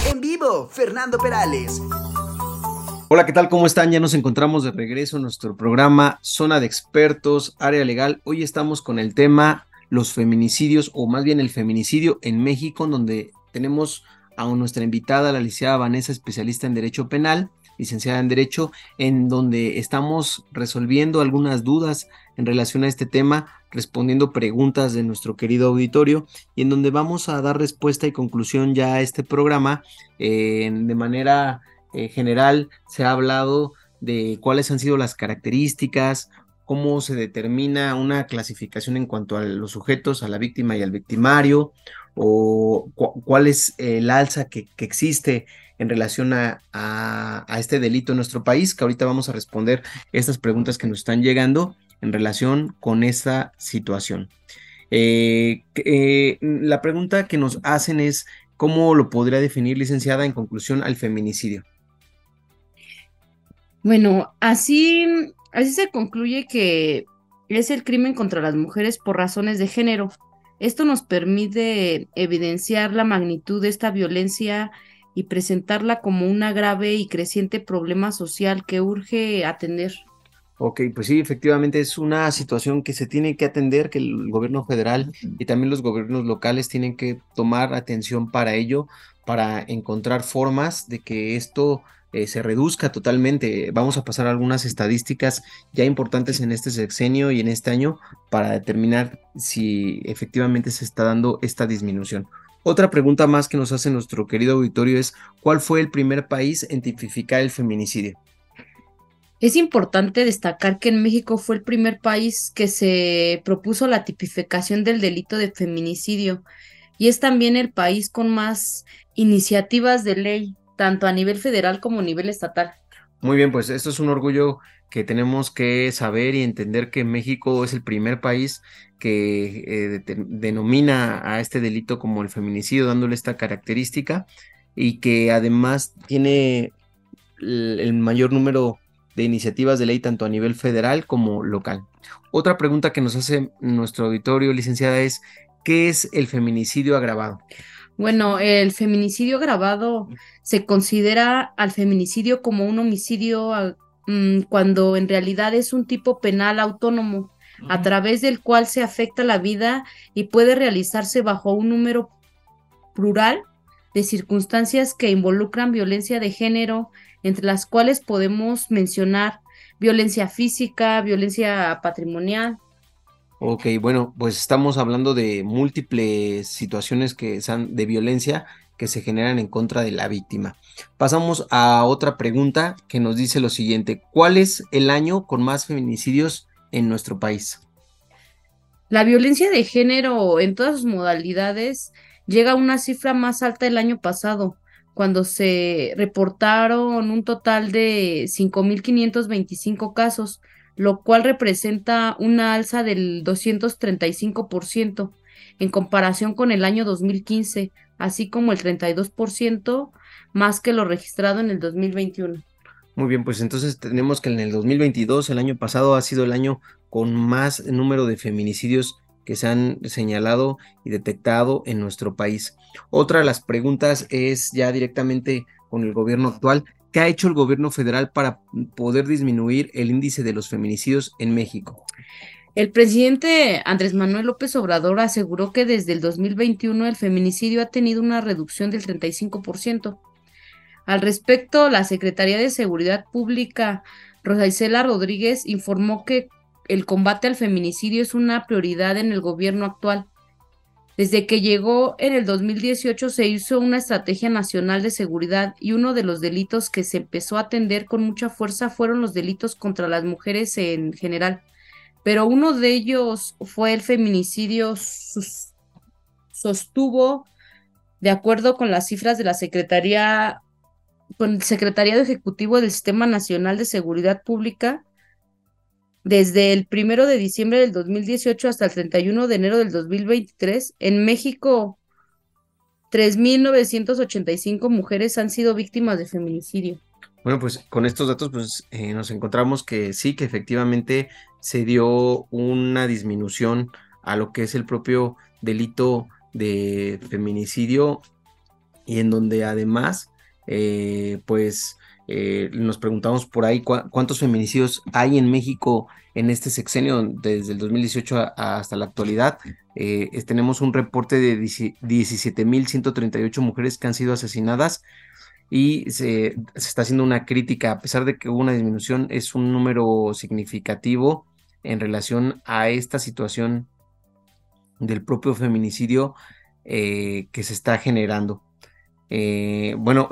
En 0.09 0.20
vivo, 0.20 0.68
Fernando 0.68 1.18
Perales. 1.18 1.83
Hola, 3.09 3.27
¿qué 3.27 3.33
tal? 3.33 3.49
¿Cómo 3.49 3.66
están? 3.66 3.91
Ya 3.91 4.01
nos 4.01 4.14
encontramos 4.14 4.64
de 4.64 4.70
regreso 4.70 5.16
en 5.16 5.23
nuestro 5.23 5.57
programa 5.57 6.18
Zona 6.23 6.61
de 6.61 6.66
Expertos, 6.66 7.57
Área 7.59 7.85
Legal. 7.85 8.23
Hoy 8.25 8.43
estamos 8.43 8.81
con 8.83 8.99
el 8.99 9.14
tema 9.14 9.66
los 9.91 10.12
feminicidios 10.12 10.91
o 10.95 11.07
más 11.07 11.25
bien 11.25 11.41
el 11.41 11.51
feminicidio 11.51 12.18
en 12.23 12.43
México, 12.43 12.87
donde 12.87 13.31
tenemos 13.53 14.05
a 14.39 14.47
nuestra 14.47 14.85
invitada, 14.85 15.33
la 15.33 15.41
licenciada 15.41 15.77
Vanessa, 15.77 16.12
especialista 16.12 16.66
en 16.66 16.75
Derecho 16.75 17.09
Penal, 17.09 17.51
licenciada 17.83 18.20
en 18.20 18.28
Derecho, 18.28 18.70
en 18.97 19.28
donde 19.28 19.80
estamos 19.80 20.45
resolviendo 20.53 21.20
algunas 21.20 21.64
dudas 21.64 22.09
en 22.37 22.47
relación 22.47 22.85
a 22.85 22.87
este 22.87 23.07
tema, 23.07 23.49
respondiendo 23.72 24.33
preguntas 24.33 24.93
de 24.93 25.03
nuestro 25.03 25.37
querido 25.37 25.68
auditorio 25.68 26.28
y 26.55 26.62
en 26.62 26.68
donde 26.68 26.91
vamos 26.91 27.28
a 27.28 27.43
dar 27.43 27.59
respuesta 27.59 28.07
y 28.07 28.12
conclusión 28.12 28.76
ya 28.76 28.95
a 28.95 29.01
este 29.01 29.24
programa. 29.24 29.83
Eh, 30.20 30.70
de 30.72 30.95
manera 30.95 31.62
eh, 31.93 32.09
general 32.09 32.68
se 32.89 33.03
ha 33.03 33.11
hablado 33.11 33.72
de 34.01 34.39
cuáles 34.41 34.70
han 34.70 34.78
sido 34.78 34.97
las 34.97 35.16
características, 35.16 36.30
cómo 36.64 37.01
se 37.01 37.16
determina 37.16 37.97
una 37.97 38.26
clasificación 38.26 38.97
en 38.97 39.07
cuanto 39.07 39.37
a 39.37 39.43
los 39.43 39.72
sujetos, 39.72 40.22
a 40.22 40.28
la 40.28 40.39
víctima 40.39 40.76
y 40.76 40.83
al 40.83 40.93
victimario, 40.93 41.72
o 42.14 42.91
cuál 42.95 43.49
es 43.49 43.74
el 43.78 44.09
alza 44.09 44.49
que, 44.49 44.68
existe 44.78 45.47
en 45.83 45.89
relación 45.89 46.33
a, 46.33 47.45
este 47.59 47.80
delito 47.80 48.12
en 48.12 48.16
nuestro 48.16 48.45
país, 48.45 48.74
que 48.74 48.85
ahorita 48.85 49.05
vamos 49.05 49.28
a 49.28 49.33
responder 49.33 49.83
estas 50.12 50.39
preguntas 50.39 50.78
que 50.78 50.87
nos 50.87 50.99
están 50.99 51.22
llegando 51.22 51.76
en 52.01 52.12
relación 52.12 52.76
con 52.78 53.03
esta 53.03 53.53
situación. 53.59 54.28
Eh, 54.91 55.64
eh, 55.74 56.39
la 56.41 56.80
pregunta 56.80 57.26
que 57.26 57.37
nos 57.37 57.59
hacen 57.64 57.99
es, 57.99 58.26
¿cómo 58.57 58.95
lo 58.95 59.11
podría 59.11 59.41
definir, 59.41 59.76
licenciada, 59.76 60.24
en 60.24 60.33
conclusión 60.33 60.85
al 60.85 60.95
feminicidio? 60.95 61.64
Bueno, 63.83 64.33
así, 64.39 65.05
así 65.53 65.72
se 65.72 65.91
concluye 65.91 66.47
que 66.49 67.07
es 67.49 67.70
el 67.70 67.83
crimen 67.83 68.14
contra 68.14 68.41
las 68.41 68.55
mujeres 68.55 68.99
por 68.99 69.16
razones 69.16 69.59
de 69.59 69.66
género. 69.66 70.11
Esto 70.61 70.85
nos 70.85 71.03
permite 71.03 72.09
evidenciar 72.14 72.93
la 72.93 73.03
magnitud 73.03 73.61
de 73.61 73.68
esta 73.68 73.91
violencia 73.91 74.70
y 75.14 75.24
presentarla 75.24 76.00
como 76.00 76.26
una 76.26 76.52
grave 76.52 76.94
y 76.94 77.06
creciente 77.06 77.60
problema 77.60 78.12
social 78.12 78.64
que 78.66 78.80
urge 78.80 79.44
atender. 79.44 79.92
Ok, 80.58 80.80
pues 80.94 81.08
sí, 81.08 81.18
efectivamente 81.18 81.80
es 81.80 81.98
una 81.98 82.30
situación 82.30 82.82
que 82.82 82.92
se 82.92 83.06
tiene 83.06 83.36
que 83.36 83.44
atender, 83.44 83.90
que 83.90 83.98
el 83.98 84.30
gobierno 84.30 84.64
federal 84.64 85.12
y 85.38 85.44
también 85.44 85.70
los 85.70 85.82
gobiernos 85.82 86.24
locales 86.24 86.68
tienen 86.68 86.96
que 86.96 87.20
tomar 87.34 87.74
atención 87.74 88.30
para 88.30 88.54
ello, 88.54 88.86
para 89.26 89.60
encontrar 89.60 90.22
formas 90.22 90.88
de 90.88 91.00
que 91.00 91.34
esto 91.36 91.82
eh, 92.12 92.26
se 92.26 92.42
reduzca 92.42 92.92
totalmente. 92.92 93.70
Vamos 93.72 93.96
a 93.96 94.04
pasar 94.04 94.26
algunas 94.26 94.64
estadísticas 94.64 95.42
ya 95.72 95.84
importantes 95.84 96.40
en 96.40 96.52
este 96.52 96.70
sexenio 96.70 97.30
y 97.30 97.40
en 97.40 97.48
este 97.48 97.70
año 97.70 97.98
para 98.30 98.50
determinar 98.50 99.18
si 99.34 100.00
efectivamente 100.04 100.70
se 100.70 100.84
está 100.84 101.04
dando 101.04 101.38
esta 101.42 101.66
disminución. 101.66 102.28
Otra 102.64 102.90
pregunta 102.90 103.26
más 103.26 103.48
que 103.48 103.56
nos 103.56 103.72
hace 103.72 103.90
nuestro 103.90 104.26
querido 104.26 104.54
auditorio 104.54 104.98
es, 104.98 105.14
¿cuál 105.40 105.60
fue 105.60 105.80
el 105.80 105.90
primer 105.90 106.28
país 106.28 106.66
en 106.70 106.80
tipificar 106.80 107.40
el 107.40 107.50
feminicidio? 107.50 108.18
Es 109.40 109.56
importante 109.56 110.24
destacar 110.24 110.78
que 110.78 110.90
en 110.90 111.02
México 111.02 111.36
fue 111.36 111.56
el 111.56 111.62
primer 111.62 111.98
país 111.98 112.52
que 112.54 112.68
se 112.68 113.42
propuso 113.44 113.88
la 113.88 114.04
tipificación 114.04 114.84
del 114.84 115.00
delito 115.00 115.36
de 115.36 115.50
feminicidio 115.50 116.44
y 116.96 117.08
es 117.08 117.18
también 117.18 117.56
el 117.56 117.72
país 117.72 118.08
con 118.08 118.28
más 118.28 118.84
iniciativas 119.16 120.04
de 120.04 120.14
ley 120.14 120.56
tanto 120.76 121.08
a 121.08 121.12
nivel 121.12 121.38
federal 121.38 121.80
como 121.80 121.98
a 121.98 122.04
nivel 122.04 122.28
estatal. 122.28 122.74
Muy 123.20 123.36
bien, 123.36 123.50
pues 123.50 123.70
esto 123.70 123.90
es 123.90 123.98
un 123.98 124.08
orgullo 124.08 124.58
que 124.93 125.05
tenemos 125.05 125.51
que 125.51 125.90
saber 125.90 126.34
y 126.34 126.43
entender 126.43 126.90
que 126.90 127.03
México 127.03 127.64
es 127.64 127.72
el 127.72 127.82
primer 127.82 128.20
país 128.20 128.61
que 128.99 129.64
eh, 129.66 130.03
denomina 130.07 131.22
a 131.24 131.40
este 131.40 131.62
delito 131.62 131.99
como 131.99 132.20
el 132.20 132.28
feminicidio, 132.28 132.84
dándole 132.84 133.14
esta 133.14 133.38
característica 133.38 134.26
y 134.76 134.99
que 134.99 135.32
además 135.32 135.95
tiene 136.07 136.72
el 137.40 137.95
mayor 137.95 138.34
número 138.34 138.78
de 139.16 139.22
iniciativas 139.22 139.78
de 139.78 139.86
ley 139.86 139.99
tanto 139.99 140.26
a 140.26 140.28
nivel 140.28 140.55
federal 140.55 141.07
como 141.07 141.43
local. 141.43 141.80
Otra 142.30 142.59
pregunta 142.59 142.93
que 142.93 143.01
nos 143.01 143.16
hace 143.16 143.51
nuestro 143.62 144.07
auditorio, 144.07 144.53
licenciada, 144.53 145.01
es 145.01 145.22
¿qué 145.64 145.88
es 145.88 146.11
el 146.12 146.26
feminicidio 146.26 146.99
agravado? 146.99 147.40
Bueno, 147.97 148.38
el 148.38 148.72
feminicidio 148.72 149.38
agravado 149.38 150.11
se 150.43 150.66
considera 150.66 151.55
al 151.57 151.70
feminicidio 151.70 152.43
como 152.43 152.66
un 152.66 152.78
homicidio 152.78 153.55
cuando 154.48 154.96
en 154.96 155.09
realidad 155.09 155.55
es 155.55 155.72
un 155.72 155.86
tipo 155.86 156.20
penal 156.20 156.59
autónomo 156.59 157.30
a 157.68 157.82
través 157.82 158.20
del 158.20 158.40
cual 158.40 158.66
se 158.66 158.82
afecta 158.82 159.22
la 159.22 159.38
vida 159.38 159.84
y 160.14 160.24
puede 160.24 160.55
realizarse 160.55 161.22
bajo 161.22 161.53
un 161.53 161.68
número 161.68 162.11
plural 162.94 163.42
de 163.94 164.03
circunstancias 164.03 164.94
que 164.94 165.11
involucran 165.11 165.70
violencia 165.70 166.18
de 166.18 166.30
género, 166.30 166.90
entre 167.22 167.46
las 167.46 167.66
cuales 167.66 168.00
podemos 168.00 168.70
mencionar 168.70 169.40
violencia 169.78 170.28
física, 170.28 171.00
violencia 171.03 171.80
patrimonial, 171.82 172.59
Ok, 173.44 173.66
bueno, 173.80 174.14
pues 174.16 174.38
estamos 174.38 174.78
hablando 174.78 175.14
de 175.14 175.42
múltiples 175.42 176.46
situaciones 176.46 177.12
que 177.16 177.40
son 177.40 177.74
de 177.74 177.86
violencia 177.86 178.46
que 178.77 178.89
se 178.89 179.03
generan 179.03 179.39
en 179.39 179.47
contra 179.47 179.83
de 179.83 179.93
la 179.93 180.09
víctima. 180.09 180.57
Pasamos 180.97 181.47
a 181.51 181.85
otra 181.85 182.16
pregunta 182.16 182.77
que 182.89 183.01
nos 183.01 183.16
dice 183.16 183.41
lo 183.41 183.49
siguiente, 183.49 184.03
¿cuál 184.12 184.37
es 184.37 184.64
el 184.73 184.91
año 184.91 185.27
con 185.27 185.43
más 185.43 185.66
feminicidios 185.66 186.49
en 186.73 186.89
nuestro 186.89 187.20
país? 187.20 187.61
La 188.89 189.05
violencia 189.05 189.51
de 189.51 189.64
género 189.64 190.39
en 190.41 190.55
todas 190.55 190.77
sus 190.77 190.85
modalidades 190.85 191.93
llega 192.27 192.53
a 192.53 192.57
una 192.57 192.79
cifra 192.79 193.14
más 193.14 193.43
alta 193.43 193.66
el 193.66 193.79
año 193.79 194.01
pasado, 194.01 194.57
cuando 194.95 195.25
se 195.25 195.95
reportaron 195.97 197.11
un 197.11 197.25
total 197.25 197.73
de 197.73 198.25
5.525 198.25 199.95
casos, 199.95 200.41
lo 200.77 201.03
cual 201.03 201.25
representa 201.25 202.16
una 202.18 202.55
alza 202.55 202.83
del 202.83 203.25
235% 203.25 205.11
en 205.59 205.68
comparación 205.70 206.35
con 206.35 206.51
el 206.51 206.64
año 206.64 206.85
2015, 206.85 207.70
así 208.03 208.28
como 208.28 208.50
el 208.50 208.59
32% 208.59 209.92
más 210.32 210.61
que 210.61 210.72
lo 210.72 210.84
registrado 210.84 211.38
en 211.38 211.50
el 211.50 211.61
2021. 211.61 212.42
Muy 212.96 213.09
bien, 213.09 213.22
pues 213.22 213.40
entonces 213.40 213.78
tenemos 213.78 214.20
que 214.20 214.28
en 214.28 214.40
el 214.40 214.50
2022, 214.50 215.30
el 215.30 215.38
año 215.38 215.57
pasado, 215.57 215.94
ha 215.94 216.03
sido 216.03 216.24
el 216.24 216.32
año 216.32 216.61
con 216.90 217.14
más 217.14 217.64
número 217.64 218.05
de 218.07 218.16
feminicidios 218.16 218.98
que 219.24 219.36
se 219.36 219.46
han 219.46 219.78
señalado 219.84 220.59
y 220.84 220.90
detectado 220.90 221.62
en 221.64 221.78
nuestro 221.78 222.16
país. 222.16 222.57
Otra 222.90 223.20
de 223.20 223.24
las 223.24 223.40
preguntas 223.40 224.09
es 224.11 224.50
ya 224.53 224.72
directamente 224.72 225.46
con 225.70 225.84
el 225.84 225.92
gobierno 225.92 226.28
actual. 226.28 226.64
¿Qué 226.90 226.98
ha 226.98 227.09
hecho 227.09 227.28
el 227.28 227.34
gobierno 227.34 227.70
federal 227.70 228.11
para 228.11 228.40
poder 228.74 229.07
disminuir 229.07 229.70
el 229.74 229.90
índice 229.90 230.24
de 230.24 230.32
los 230.32 230.48
feminicidios 230.48 231.12
en 231.20 231.34
México? 231.36 231.86
El 232.55 232.70
presidente 232.70 233.62
Andrés 233.64 233.94
Manuel 233.94 234.26
López 234.26 234.55
Obrador 234.57 235.00
aseguró 235.00 235.53
que 235.53 235.64
desde 235.64 235.92
el 235.92 236.00
2021 236.00 236.86
el 236.86 236.96
feminicidio 236.96 237.62
ha 237.62 237.66
tenido 237.66 238.03
una 238.03 238.20
reducción 238.20 238.70
del 238.70 238.84
35%. 238.84 239.98
Al 240.84 241.00
respecto, 241.00 241.70
la 241.70 241.84
Secretaría 241.84 242.36
de 242.36 242.50
Seguridad 242.50 243.05
Pública, 243.12 243.82
Rosa 244.22 244.46
Isela 244.46 244.82
Rodríguez, 244.82 245.46
informó 245.46 246.05
que 246.05 246.28
el 246.68 246.84
combate 246.84 247.26
al 247.26 247.36
feminicidio 247.36 248.03
es 248.03 248.14
una 248.14 248.46
prioridad 248.46 248.96
en 248.96 249.12
el 249.12 249.20
gobierno 249.20 249.64
actual 249.64 250.07
desde 250.96 251.26
que 251.26 251.40
llegó 251.40 251.96
en 251.98 252.12
el 252.12 252.26
2018 252.26 253.09
se 253.09 253.26
hizo 253.26 253.59
una 253.59 253.78
estrategia 253.78 254.28
nacional 254.28 254.82
de 254.82 254.90
seguridad 254.90 255.55
y 255.59 255.72
uno 255.72 255.94
de 255.94 256.05
los 256.05 256.20
delitos 256.20 256.68
que 256.68 256.84
se 256.84 256.98
empezó 256.98 257.38
a 257.38 257.42
atender 257.42 257.86
con 257.86 258.03
mucha 258.03 258.28
fuerza 258.28 258.68
fueron 258.68 259.00
los 259.00 259.14
delitos 259.14 259.57
contra 259.57 259.88
las 259.88 260.05
mujeres 260.05 260.59
en 260.59 260.92
general. 260.92 261.40
Pero 262.05 262.26
uno 262.26 262.53
de 262.53 262.68
ellos 262.68 263.36
fue 263.40 263.74
el 263.74 263.80
feminicidio, 263.80 264.74
sostuvo, 266.32 267.26
de 268.00 268.11
acuerdo 268.11 268.57
con 268.57 268.70
las 268.70 268.88
cifras 268.88 269.18
de 269.18 269.24
la 269.24 269.34
Secretaría, 269.34 270.42
con 271.16 271.34
el 271.34 271.42
Secretariado 271.42 272.03
Ejecutivo 272.03 272.61
del 272.61 272.72
Sistema 272.72 273.07
Nacional 273.07 273.57
de 273.57 273.64
Seguridad 273.64 274.22
Pública, 274.24 274.84
desde 276.05 276.53
el 276.53 276.66
primero 276.66 277.07
de 277.07 277.16
diciembre 277.16 277.61
del 277.61 277.70
2018 277.70 278.48
hasta 278.48 278.64
el 278.64 278.72
31 278.72 279.28
de 279.28 279.34
enero 279.36 279.59
del 279.59 279.70
2023, 279.70 280.74
en 280.80 281.05
México, 281.05 281.78
3.985 282.90 284.68
mujeres 284.68 285.16
han 285.18 285.30
sido 285.30 285.55
víctimas 285.55 285.98
de 285.98 286.07
feminicidio. 286.07 286.80
Bueno, 287.25 287.39
pues 287.39 287.64
con 287.68 287.87
estos 287.87 288.09
datos 288.09 288.31
pues 288.31 288.66
eh, 288.70 288.95
nos 288.95 289.11
encontramos 289.11 289.62
que 289.62 289.93
sí, 289.93 290.16
que 290.16 290.25
efectivamente 290.25 291.09
se 291.41 291.64
dio 291.64 292.27
una 292.31 292.87
disminución 292.87 293.70
a 294.03 294.16
lo 294.16 294.33
que 294.33 294.43
es 294.43 294.55
el 294.55 294.66
propio 294.66 295.16
delito 295.41 296.09
de 296.33 297.01
feminicidio 297.11 298.03
y 298.87 299.01
en 299.01 299.11
donde 299.11 299.45
además 299.45 300.11
eh, 300.47 301.20
pues 301.27 301.77
eh, 302.09 302.51
nos 302.53 302.79
preguntamos 302.79 303.27
por 303.27 303.45
ahí 303.45 303.62
cuántos 303.62 304.18
feminicidios 304.18 304.83
hay 304.93 305.18
en 305.18 305.31
México 305.31 305.87
en 306.14 306.31
este 306.31 306.51
sexenio 306.51 307.03
desde 307.23 307.53
el 307.53 307.59
2018 307.59 308.33
hasta 308.37 308.77
la 308.77 308.87
actualidad. 308.87 309.39
Eh, 309.77 310.11
tenemos 310.27 310.61
un 310.61 310.75
reporte 310.75 311.18
de 311.18 311.41
17.138 311.41 313.41
mujeres 313.41 313.79
que 313.79 313.87
han 313.87 313.95
sido 313.95 314.12
asesinadas 314.12 314.83
y 315.55 315.90
se, 315.90 316.36
está 316.55 316.80
haciendo 316.80 317.05
una 317.05 317.26
crítica, 317.26 317.72
a 317.72 317.78
pesar 317.78 318.07
de 318.07 318.16
que 318.16 318.30
hubo 318.30 318.38
una 318.38 318.55
disminución, 318.55 319.07
es 319.11 319.34
un 319.34 319.53
número 319.53 320.14
significativo 320.14 321.26
en 321.62 321.78
relación 321.78 322.40
a 322.46 322.70
esta 322.70 322.98
situación 322.98 323.68
del 324.80 325.05
propio 325.05 325.34
feminicidio 325.34 326.14
eh, 326.64 327.26
que 327.32 327.42
se 327.42 327.53
está 327.53 327.76
generando. 327.76 328.42
bueno, 329.76 330.09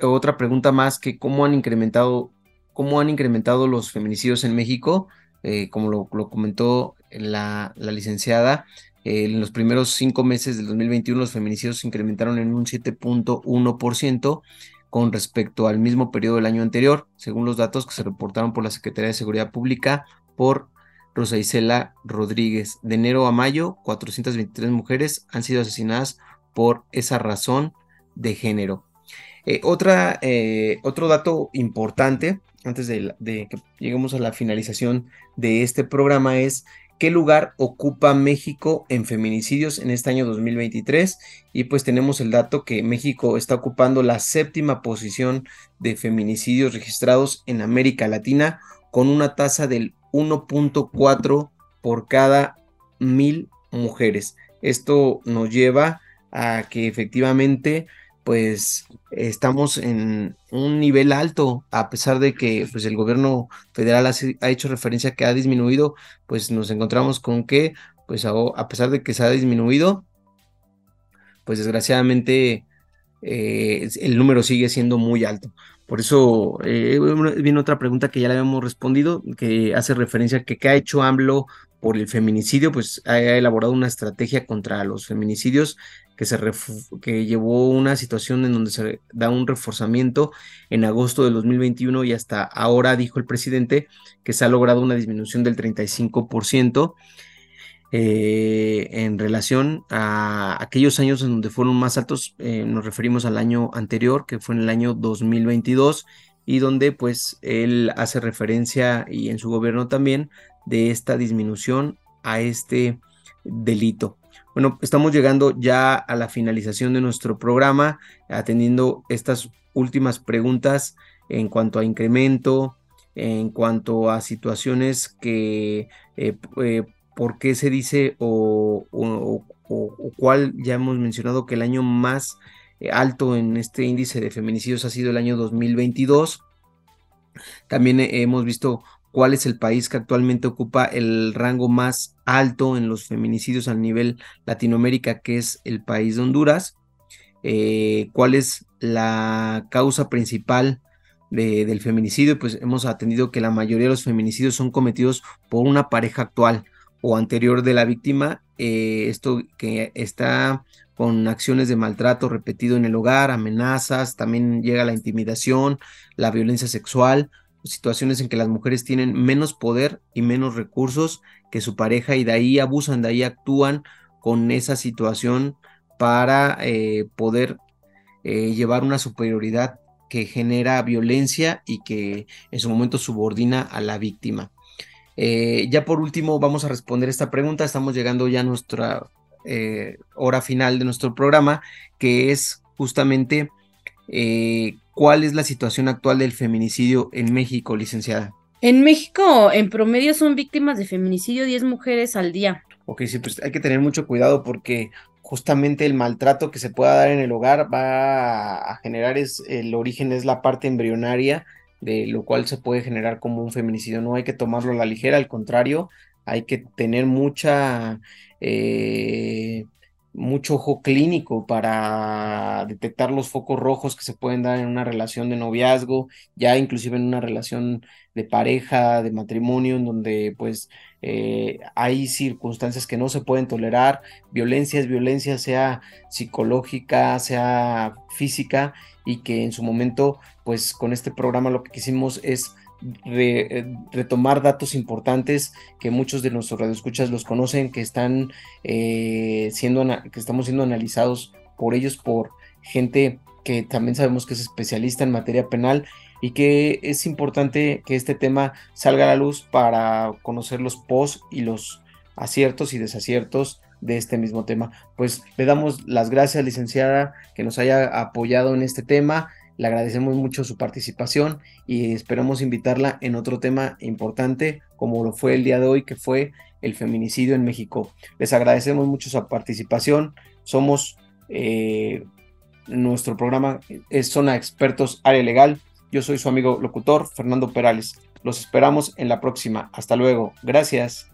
otra 0.00 0.36
pregunta 0.36 0.70
más 0.70 1.00
que 1.00 1.18
cómo 1.18 1.44
han 1.44 1.52
incrementado, 1.52 2.30
cómo 2.72 3.00
han 3.00 3.10
incrementado 3.10 3.66
los 3.66 3.90
feminicidios 3.90 4.44
en 4.44 4.54
México, 4.54 5.08
eh, 5.42 5.68
como 5.68 5.90
lo, 5.90 6.06
comentó 6.30 6.94
la, 7.10 7.74
licenciada, 7.74 8.66
en 9.04 9.38
los 9.38 9.50
primeros 9.50 9.90
cinco 9.90 10.24
meses 10.24 10.56
del 10.56 10.66
2021 10.66 11.20
los 11.20 11.32
feminicidios 11.32 11.78
se 11.78 11.86
incrementaron 11.86 12.38
en 12.38 12.54
un 12.54 12.64
7.1% 12.64 14.42
con 14.90 15.12
respecto 15.12 15.66
al 15.66 15.78
mismo 15.78 16.10
periodo 16.10 16.36
del 16.36 16.46
año 16.46 16.62
anterior, 16.62 17.06
según 17.16 17.44
los 17.44 17.56
datos 17.56 17.86
que 17.86 17.94
se 17.94 18.02
reportaron 18.02 18.52
por 18.52 18.64
la 18.64 18.70
Secretaría 18.70 19.08
de 19.08 19.14
Seguridad 19.14 19.50
Pública 19.50 20.06
por 20.36 20.68
Rosa 21.14 21.36
Isela 21.36 21.94
Rodríguez. 22.04 22.78
De 22.82 22.94
enero 22.94 23.26
a 23.26 23.32
mayo, 23.32 23.76
423 23.84 24.70
mujeres 24.70 25.26
han 25.30 25.42
sido 25.42 25.62
asesinadas 25.62 26.18
por 26.54 26.84
esa 26.92 27.18
razón 27.18 27.72
de 28.14 28.34
género. 28.34 28.84
Eh, 29.46 29.60
eh, 30.22 30.78
otro 30.82 31.08
dato 31.08 31.50
importante, 31.52 32.40
antes 32.64 32.86
de, 32.86 33.14
que 33.20 33.58
lleguemos 33.78 34.14
a 34.14 34.18
la 34.18 34.32
finalización 34.32 35.06
de 35.36 35.62
este 35.62 35.84
programa, 35.84 36.38
es 36.38 36.64
qué 36.98 37.10
lugar 37.10 37.54
ocupa 37.56 38.14
México 38.14 38.86
en 38.88 39.04
feminicidios 39.04 39.78
en 39.78 39.90
este 39.90 40.10
año 40.10 40.26
2023. 40.26 41.18
Y 41.52 41.64
pues 41.64 41.84
tenemos 41.84 42.20
el 42.20 42.30
dato 42.30 42.64
que 42.64 42.82
México 42.82 43.36
está 43.36 43.54
ocupando 43.54 44.02
la 44.02 44.18
séptima 44.18 44.82
posición 44.82 45.48
de 45.78 45.96
feminicidios 45.96 46.74
registrados 46.74 47.42
en 47.46 47.62
América 47.62 48.08
Latina, 48.08 48.60
con 48.90 49.08
una 49.08 49.34
tasa 49.34 49.66
del 49.66 49.94
1.4 50.12 51.50
por 51.82 52.08
cada 52.08 52.56
mil 52.98 53.48
mujeres. 53.70 54.36
Esto 54.62 55.20
nos 55.24 55.50
lleva 55.50 56.00
a 56.30 56.64
que 56.70 56.86
efectivamente 56.86 57.86
pues 58.24 58.86
estamos 59.10 59.76
en 59.76 60.36
un 60.50 60.80
nivel 60.80 61.12
alto, 61.12 61.64
a 61.70 61.90
pesar 61.90 62.18
de 62.18 62.34
que 62.34 62.66
pues, 62.72 62.86
el 62.86 62.96
gobierno 62.96 63.48
federal 63.72 64.06
ha, 64.06 64.50
hecho 64.50 64.68
referencia 64.68 65.14
que 65.14 65.26
ha 65.26 65.34
disminuido, 65.34 65.94
pues 66.26 66.50
nos 66.50 66.70
encontramos 66.70 67.20
con 67.20 67.44
que, 67.44 67.74
pues 68.08 68.24
a, 68.24 68.68
pesar 68.68 68.90
de 68.90 69.02
que 69.02 69.12
se 69.12 69.22
ha 69.22 69.30
disminuido, 69.30 70.04
pues 71.44 71.58
desgraciadamente 71.58 72.64
eh, 73.20 73.88
el 74.00 74.16
número 74.16 74.42
sigue 74.42 74.70
siendo 74.70 74.96
muy 74.96 75.24
alto. 75.24 75.52
Por 75.86 76.00
eso 76.00 76.58
eh, 76.64 76.98
viene 77.36 77.60
otra 77.60 77.78
pregunta 77.78 78.10
que 78.10 78.20
ya 78.20 78.28
le 78.28 78.34
habíamos 78.34 78.64
respondido, 78.64 79.22
que 79.36 79.74
hace 79.74 79.92
referencia 79.92 80.38
a 80.38 80.44
que 80.44 80.56
qué 80.56 80.70
ha 80.70 80.74
hecho 80.74 81.02
AMLO 81.02 81.46
por 81.84 81.98
el 81.98 82.08
feminicidio, 82.08 82.72
pues 82.72 83.02
ha 83.04 83.18
elaborado 83.20 83.70
una 83.70 83.88
estrategia 83.88 84.46
contra 84.46 84.82
los 84.84 85.04
feminicidios 85.04 85.76
que, 86.16 86.24
se 86.24 86.38
que 87.02 87.26
llevó 87.26 87.68
una 87.68 87.94
situación 87.96 88.46
en 88.46 88.54
donde 88.54 88.70
se 88.70 89.02
da 89.12 89.28
un 89.28 89.46
reforzamiento 89.46 90.32
en 90.70 90.86
agosto 90.86 91.24
del 91.24 91.34
2021 91.34 92.04
y 92.04 92.14
hasta 92.14 92.42
ahora 92.42 92.96
dijo 92.96 93.18
el 93.18 93.26
presidente 93.26 93.88
que 94.22 94.32
se 94.32 94.46
ha 94.46 94.48
logrado 94.48 94.80
una 94.80 94.94
disminución 94.94 95.44
del 95.44 95.56
35% 95.56 96.94
eh, 97.92 98.88
en 98.90 99.18
relación 99.18 99.84
a 99.90 100.56
aquellos 100.62 100.98
años 101.00 101.20
en 101.20 101.32
donde 101.32 101.50
fueron 101.50 101.76
más 101.76 101.98
altos, 101.98 102.34
eh, 102.38 102.64
nos 102.66 102.86
referimos 102.86 103.26
al 103.26 103.36
año 103.36 103.68
anterior, 103.74 104.24
que 104.26 104.38
fue 104.38 104.54
en 104.54 104.62
el 104.62 104.70
año 104.70 104.94
2022, 104.94 106.06
y 106.46 106.60
donde 106.60 106.92
pues 106.92 107.38
él 107.42 107.92
hace 107.96 108.20
referencia 108.20 109.04
y 109.06 109.28
en 109.28 109.38
su 109.38 109.50
gobierno 109.50 109.88
también 109.88 110.30
de 110.66 110.90
esta 110.90 111.16
disminución 111.16 111.98
a 112.22 112.40
este 112.40 112.98
delito. 113.44 114.18
Bueno, 114.54 114.78
estamos 114.82 115.12
llegando 115.12 115.58
ya 115.58 115.94
a 115.94 116.14
la 116.14 116.28
finalización 116.28 116.92
de 116.92 117.00
nuestro 117.00 117.38
programa, 117.38 117.98
atendiendo 118.28 119.02
estas 119.08 119.50
últimas 119.74 120.18
preguntas 120.20 120.96
en 121.28 121.48
cuanto 121.48 121.78
a 121.78 121.84
incremento, 121.84 122.76
en 123.14 123.50
cuanto 123.50 124.10
a 124.10 124.20
situaciones 124.20 125.08
que, 125.20 125.88
eh, 126.16 126.36
eh, 126.62 126.82
por 127.16 127.38
qué 127.38 127.54
se 127.54 127.70
dice 127.70 128.16
o, 128.18 128.86
cuál 130.16 130.52
ya 130.56 130.74
hemos 130.74 130.98
mencionado 130.98 131.46
que 131.46 131.54
el 131.54 131.62
año 131.62 131.82
más 131.82 132.38
eh, 132.80 132.90
alto 132.90 133.36
en 133.36 133.56
este 133.56 133.84
índice 133.84 134.20
de 134.20 134.30
feminicidios 134.30 134.84
ha 134.84 134.90
sido 134.90 135.10
el 135.10 135.16
año 135.16 135.36
2022. 135.36 136.40
También 137.68 137.98
hemos 138.00 138.44
visto 138.44 138.84
cuál 139.14 139.32
es 139.32 139.46
el 139.46 139.60
país 139.60 139.88
que 139.88 139.96
actualmente 139.96 140.48
ocupa 140.48 140.86
el 140.86 141.34
rango 141.34 141.68
más 141.68 142.16
alto 142.24 142.76
en 142.76 142.88
los 142.88 143.04
feminicidios 143.04 143.68
a 143.68 143.74
nivel 143.74 144.18
Latinoamérica, 144.44 145.20
que 145.20 145.38
es 145.38 145.60
el 145.62 145.84
país 145.84 146.16
de 146.16 146.22
Honduras, 146.22 146.76
eh, 147.44 148.08
cuál 148.12 148.34
es 148.34 148.66
la 148.80 149.68
causa 149.70 150.10
principal 150.10 150.80
del 151.30 151.80
feminicidio, 151.80 152.40
pues 152.40 152.58
hemos 152.60 152.86
atendido 152.86 153.30
que 153.30 153.40
la 153.40 153.52
mayoría 153.52 153.84
de 153.84 153.90
los 153.90 154.02
feminicidios 154.02 154.56
son 154.56 154.72
cometidos 154.72 155.22
por 155.48 155.64
una 155.64 155.88
pareja 155.90 156.22
actual 156.22 156.64
o 157.00 157.16
anterior 157.16 157.62
de 157.62 157.74
la 157.74 157.84
víctima, 157.84 158.42
eh, 158.58 159.06
esto 159.10 159.42
que 159.56 159.92
está 159.94 160.64
con 160.96 161.28
acciones 161.28 161.68
de 161.68 161.76
maltrato 161.76 162.28
repetido 162.28 162.76
en 162.76 162.84
el 162.84 162.96
hogar, 162.96 163.30
amenazas, 163.30 164.16
también 164.16 164.62
llega 164.62 164.84
la 164.84 164.92
intimidación, 164.92 165.78
la 166.16 166.32
violencia 166.32 166.66
sexual, 166.66 167.30
situaciones 167.64 168.20
en 168.20 168.28
que 168.28 168.36
las 168.36 168.48
mujeres 168.48 168.84
tienen 168.84 169.14
menos 169.14 169.54
poder 169.54 170.00
y 170.12 170.22
menos 170.22 170.54
recursos 170.54 171.22
que 171.50 171.60
su 171.60 171.76
pareja 171.76 172.16
y 172.16 172.24
de 172.24 172.32
ahí 172.32 172.58
abusan, 172.58 173.02
de 173.02 173.08
ahí 173.08 173.22
actúan 173.22 173.84
con 174.20 174.50
esa 174.50 174.76
situación 174.76 175.56
para 175.98 176.58
eh, 176.60 177.06
poder 177.16 177.58
eh, 178.22 178.52
llevar 178.54 178.82
una 178.82 178.98
superioridad 178.98 179.80
que 180.10 180.26
genera 180.26 180.82
violencia 180.82 181.62
y 181.66 181.82
que 181.82 182.26
en 182.50 182.60
su 182.60 182.68
momento 182.68 182.98
subordina 182.98 183.62
a 183.62 183.80
la 183.80 183.98
víctima. 183.98 184.50
Eh, 185.16 185.68
ya 185.70 185.84
por 185.84 186.00
último 186.00 186.38
vamos 186.40 186.64
a 186.64 186.68
responder 186.68 187.08
esta 187.08 187.30
pregunta, 187.30 187.64
estamos 187.64 187.94
llegando 187.94 188.28
ya 188.28 188.40
a 188.40 188.44
nuestra 188.44 189.06
hora 190.16 190.40
final 190.40 190.78
de 190.78 190.86
nuestro 190.86 191.14
programa, 191.14 191.60
que 191.98 192.32
es 192.32 192.62
justamente 192.76 193.50
¿Cuál 194.94 195.24
es 195.24 195.34
la 195.34 195.42
situación 195.42 195.88
actual 195.88 196.18
del 196.18 196.32
feminicidio 196.32 197.10
en 197.12 197.32
México, 197.32 197.76
licenciada? 197.76 198.32
En 198.60 198.82
México, 198.82 199.50
en 199.52 199.68
promedio, 199.68 200.14
son 200.14 200.36
víctimas 200.36 200.78
de 200.78 200.86
feminicidio 200.86 201.44
10 201.44 201.64
mujeres 201.64 202.16
al 202.16 202.32
día. 202.32 202.62
Ok, 202.86 203.02
sí, 203.06 203.18
pues 203.18 203.42
hay 203.42 203.50
que 203.50 203.60
tener 203.60 203.80
mucho 203.80 204.06
cuidado 204.06 204.42
porque 204.44 204.90
justamente 205.20 205.84
el 205.84 205.94
maltrato 205.94 206.50
que 206.50 206.58
se 206.58 206.70
pueda 206.70 206.94
dar 206.94 207.10
en 207.10 207.18
el 207.18 207.32
hogar 207.32 207.72
va 207.72 208.56
a 208.58 208.76
generar, 208.76 209.18
es, 209.18 209.42
el 209.48 209.74
origen 209.74 210.12
es 210.12 210.24
la 210.24 210.42
parte 210.42 210.68
embrionaria, 210.68 211.44
de 211.80 212.06
lo 212.06 212.24
cual 212.24 212.46
se 212.46 212.58
puede 212.58 212.82
generar 212.82 213.18
como 213.18 213.42
un 213.42 213.50
feminicidio. 213.50 214.00
No 214.00 214.14
hay 214.14 214.22
que 214.22 214.32
tomarlo 214.32 214.72
a 214.72 214.76
la 214.76 214.86
ligera, 214.86 215.16
al 215.16 215.28
contrario, 215.28 215.90
hay 216.24 216.42
que 216.42 216.64
tener 216.76 217.06
mucha 217.06 218.00
eh, 218.40 219.66
mucho 220.14 220.54
ojo 220.54 220.80
clínico 220.80 221.46
para 221.46 222.64
detectar 222.68 223.10
los 223.10 223.28
focos 223.28 223.58
rojos 223.58 223.96
que 223.96 224.04
se 224.04 224.14
pueden 224.14 224.42
dar 224.42 224.58
en 224.58 224.66
una 224.66 224.84
relación 224.84 225.28
de 225.28 225.36
noviazgo, 225.36 226.08
ya 226.36 226.56
inclusive 226.56 226.96
en 226.96 227.04
una 227.04 227.20
relación 227.20 227.84
de 228.14 228.24
pareja, 228.24 229.02
de 229.02 229.10
matrimonio, 229.10 229.76
en 229.76 229.84
donde 229.84 230.34
pues 230.38 230.70
eh, 231.02 231.58
hay 231.74 232.06
circunstancias 232.06 232.86
que 232.86 232.96
no 232.96 233.08
se 233.08 233.22
pueden 233.22 233.48
tolerar, 233.48 234.00
violencia 234.30 234.80
es 234.80 234.86
violencia, 234.86 235.36
sea 235.36 235.82
psicológica, 236.08 237.18
sea 237.18 237.94
física, 238.16 238.72
y 239.04 239.18
que 239.22 239.44
en 239.44 239.52
su 239.52 239.62
momento 239.62 240.18
pues 240.44 240.72
con 240.72 240.92
este 240.92 241.10
programa 241.10 241.50
lo 241.50 241.62
que 241.62 241.72
quisimos 241.72 242.20
es 242.22 242.54
eh, 243.06 243.74
retomar 243.92 244.42
datos 244.42 244.74
importantes 244.74 245.52
que 245.80 245.90
muchos 245.90 246.22
de 246.22 246.30
nuestros 246.30 246.60
radioescuchas 246.60 247.10
los 247.10 247.24
conocen, 247.24 247.72
que 247.72 247.80
están 247.80 248.32
eh, 248.62 249.50
siendo, 249.52 249.86
que 250.10 250.20
estamos 250.20 250.46
siendo 250.46 250.62
analizados 250.62 251.32
por 251.56 251.74
ellos, 251.74 251.96
por 251.96 252.30
gente 252.62 253.20
que 253.44 253.62
también 253.62 253.94
sabemos 253.94 254.26
que 254.26 254.34
es 254.34 254.40
especialista 254.40 255.04
en 255.04 255.12
materia 255.12 255.48
penal 255.48 255.84
y 256.20 256.30
que 256.32 256.80
es 256.82 257.06
importante 257.06 257.82
que 257.84 257.96
este 257.96 258.14
tema 258.14 258.54
salga 258.72 259.04
a 259.04 259.08
la 259.08 259.16
luz 259.16 259.42
para 259.42 260.12
conocer 260.22 260.60
los 260.60 260.76
pos 260.76 261.20
y 261.30 261.42
los 261.42 261.82
aciertos 262.16 262.72
y 262.72 262.78
desaciertos 262.78 263.60
de 263.80 263.98
este 263.98 264.16
mismo 264.16 264.44
tema. 264.44 264.72
Pues 264.96 265.22
le 265.36 265.44
damos 265.44 265.86
las 265.86 266.08
gracias, 266.08 266.42
licenciada, 266.42 267.12
que 267.34 267.44
nos 267.44 267.58
haya 267.58 268.00
apoyado 268.00 268.54
en 268.54 268.62
este 268.62 268.82
tema 268.82 269.28
Le 269.56 269.68
agradecemos 269.68 270.14
mucho 270.16 270.44
su 270.44 270.56
participación 270.56 271.38
y 271.66 271.92
esperamos 271.92 272.42
invitarla 272.42 272.98
en 273.00 273.14
otro 273.14 273.38
tema 273.38 273.76
importante 273.80 274.62
como 274.76 275.04
lo 275.04 275.12
fue 275.12 275.34
el 275.34 275.44
día 275.44 275.60
de 275.60 275.66
hoy, 275.66 275.84
que 275.84 275.96
fue 275.96 276.32
el 276.60 276.74
feminicidio 276.74 277.34
en 277.34 277.44
México. 277.44 277.92
Les 278.18 278.32
agradecemos 278.32 278.86
mucho 278.86 279.10
su 279.10 279.28
participación. 279.28 280.14
Somos, 280.42 280.96
eh, 281.28 282.04
nuestro 282.66 283.16
programa 283.16 283.60
es 283.90 284.10
Zona 284.10 284.36
Expertos 284.36 285.00
Área 285.04 285.22
Legal. 285.22 285.60
Yo 285.92 286.02
soy 286.02 286.18
su 286.18 286.28
amigo 286.28 286.58
locutor, 286.60 287.08
Fernando 287.14 287.52
Perales. 287.52 288.00
Los 288.22 288.40
esperamos 288.40 288.94
en 288.96 289.08
la 289.08 289.20
próxima. 289.20 289.70
Hasta 289.72 289.96
luego. 289.96 290.32
Gracias. 290.42 291.13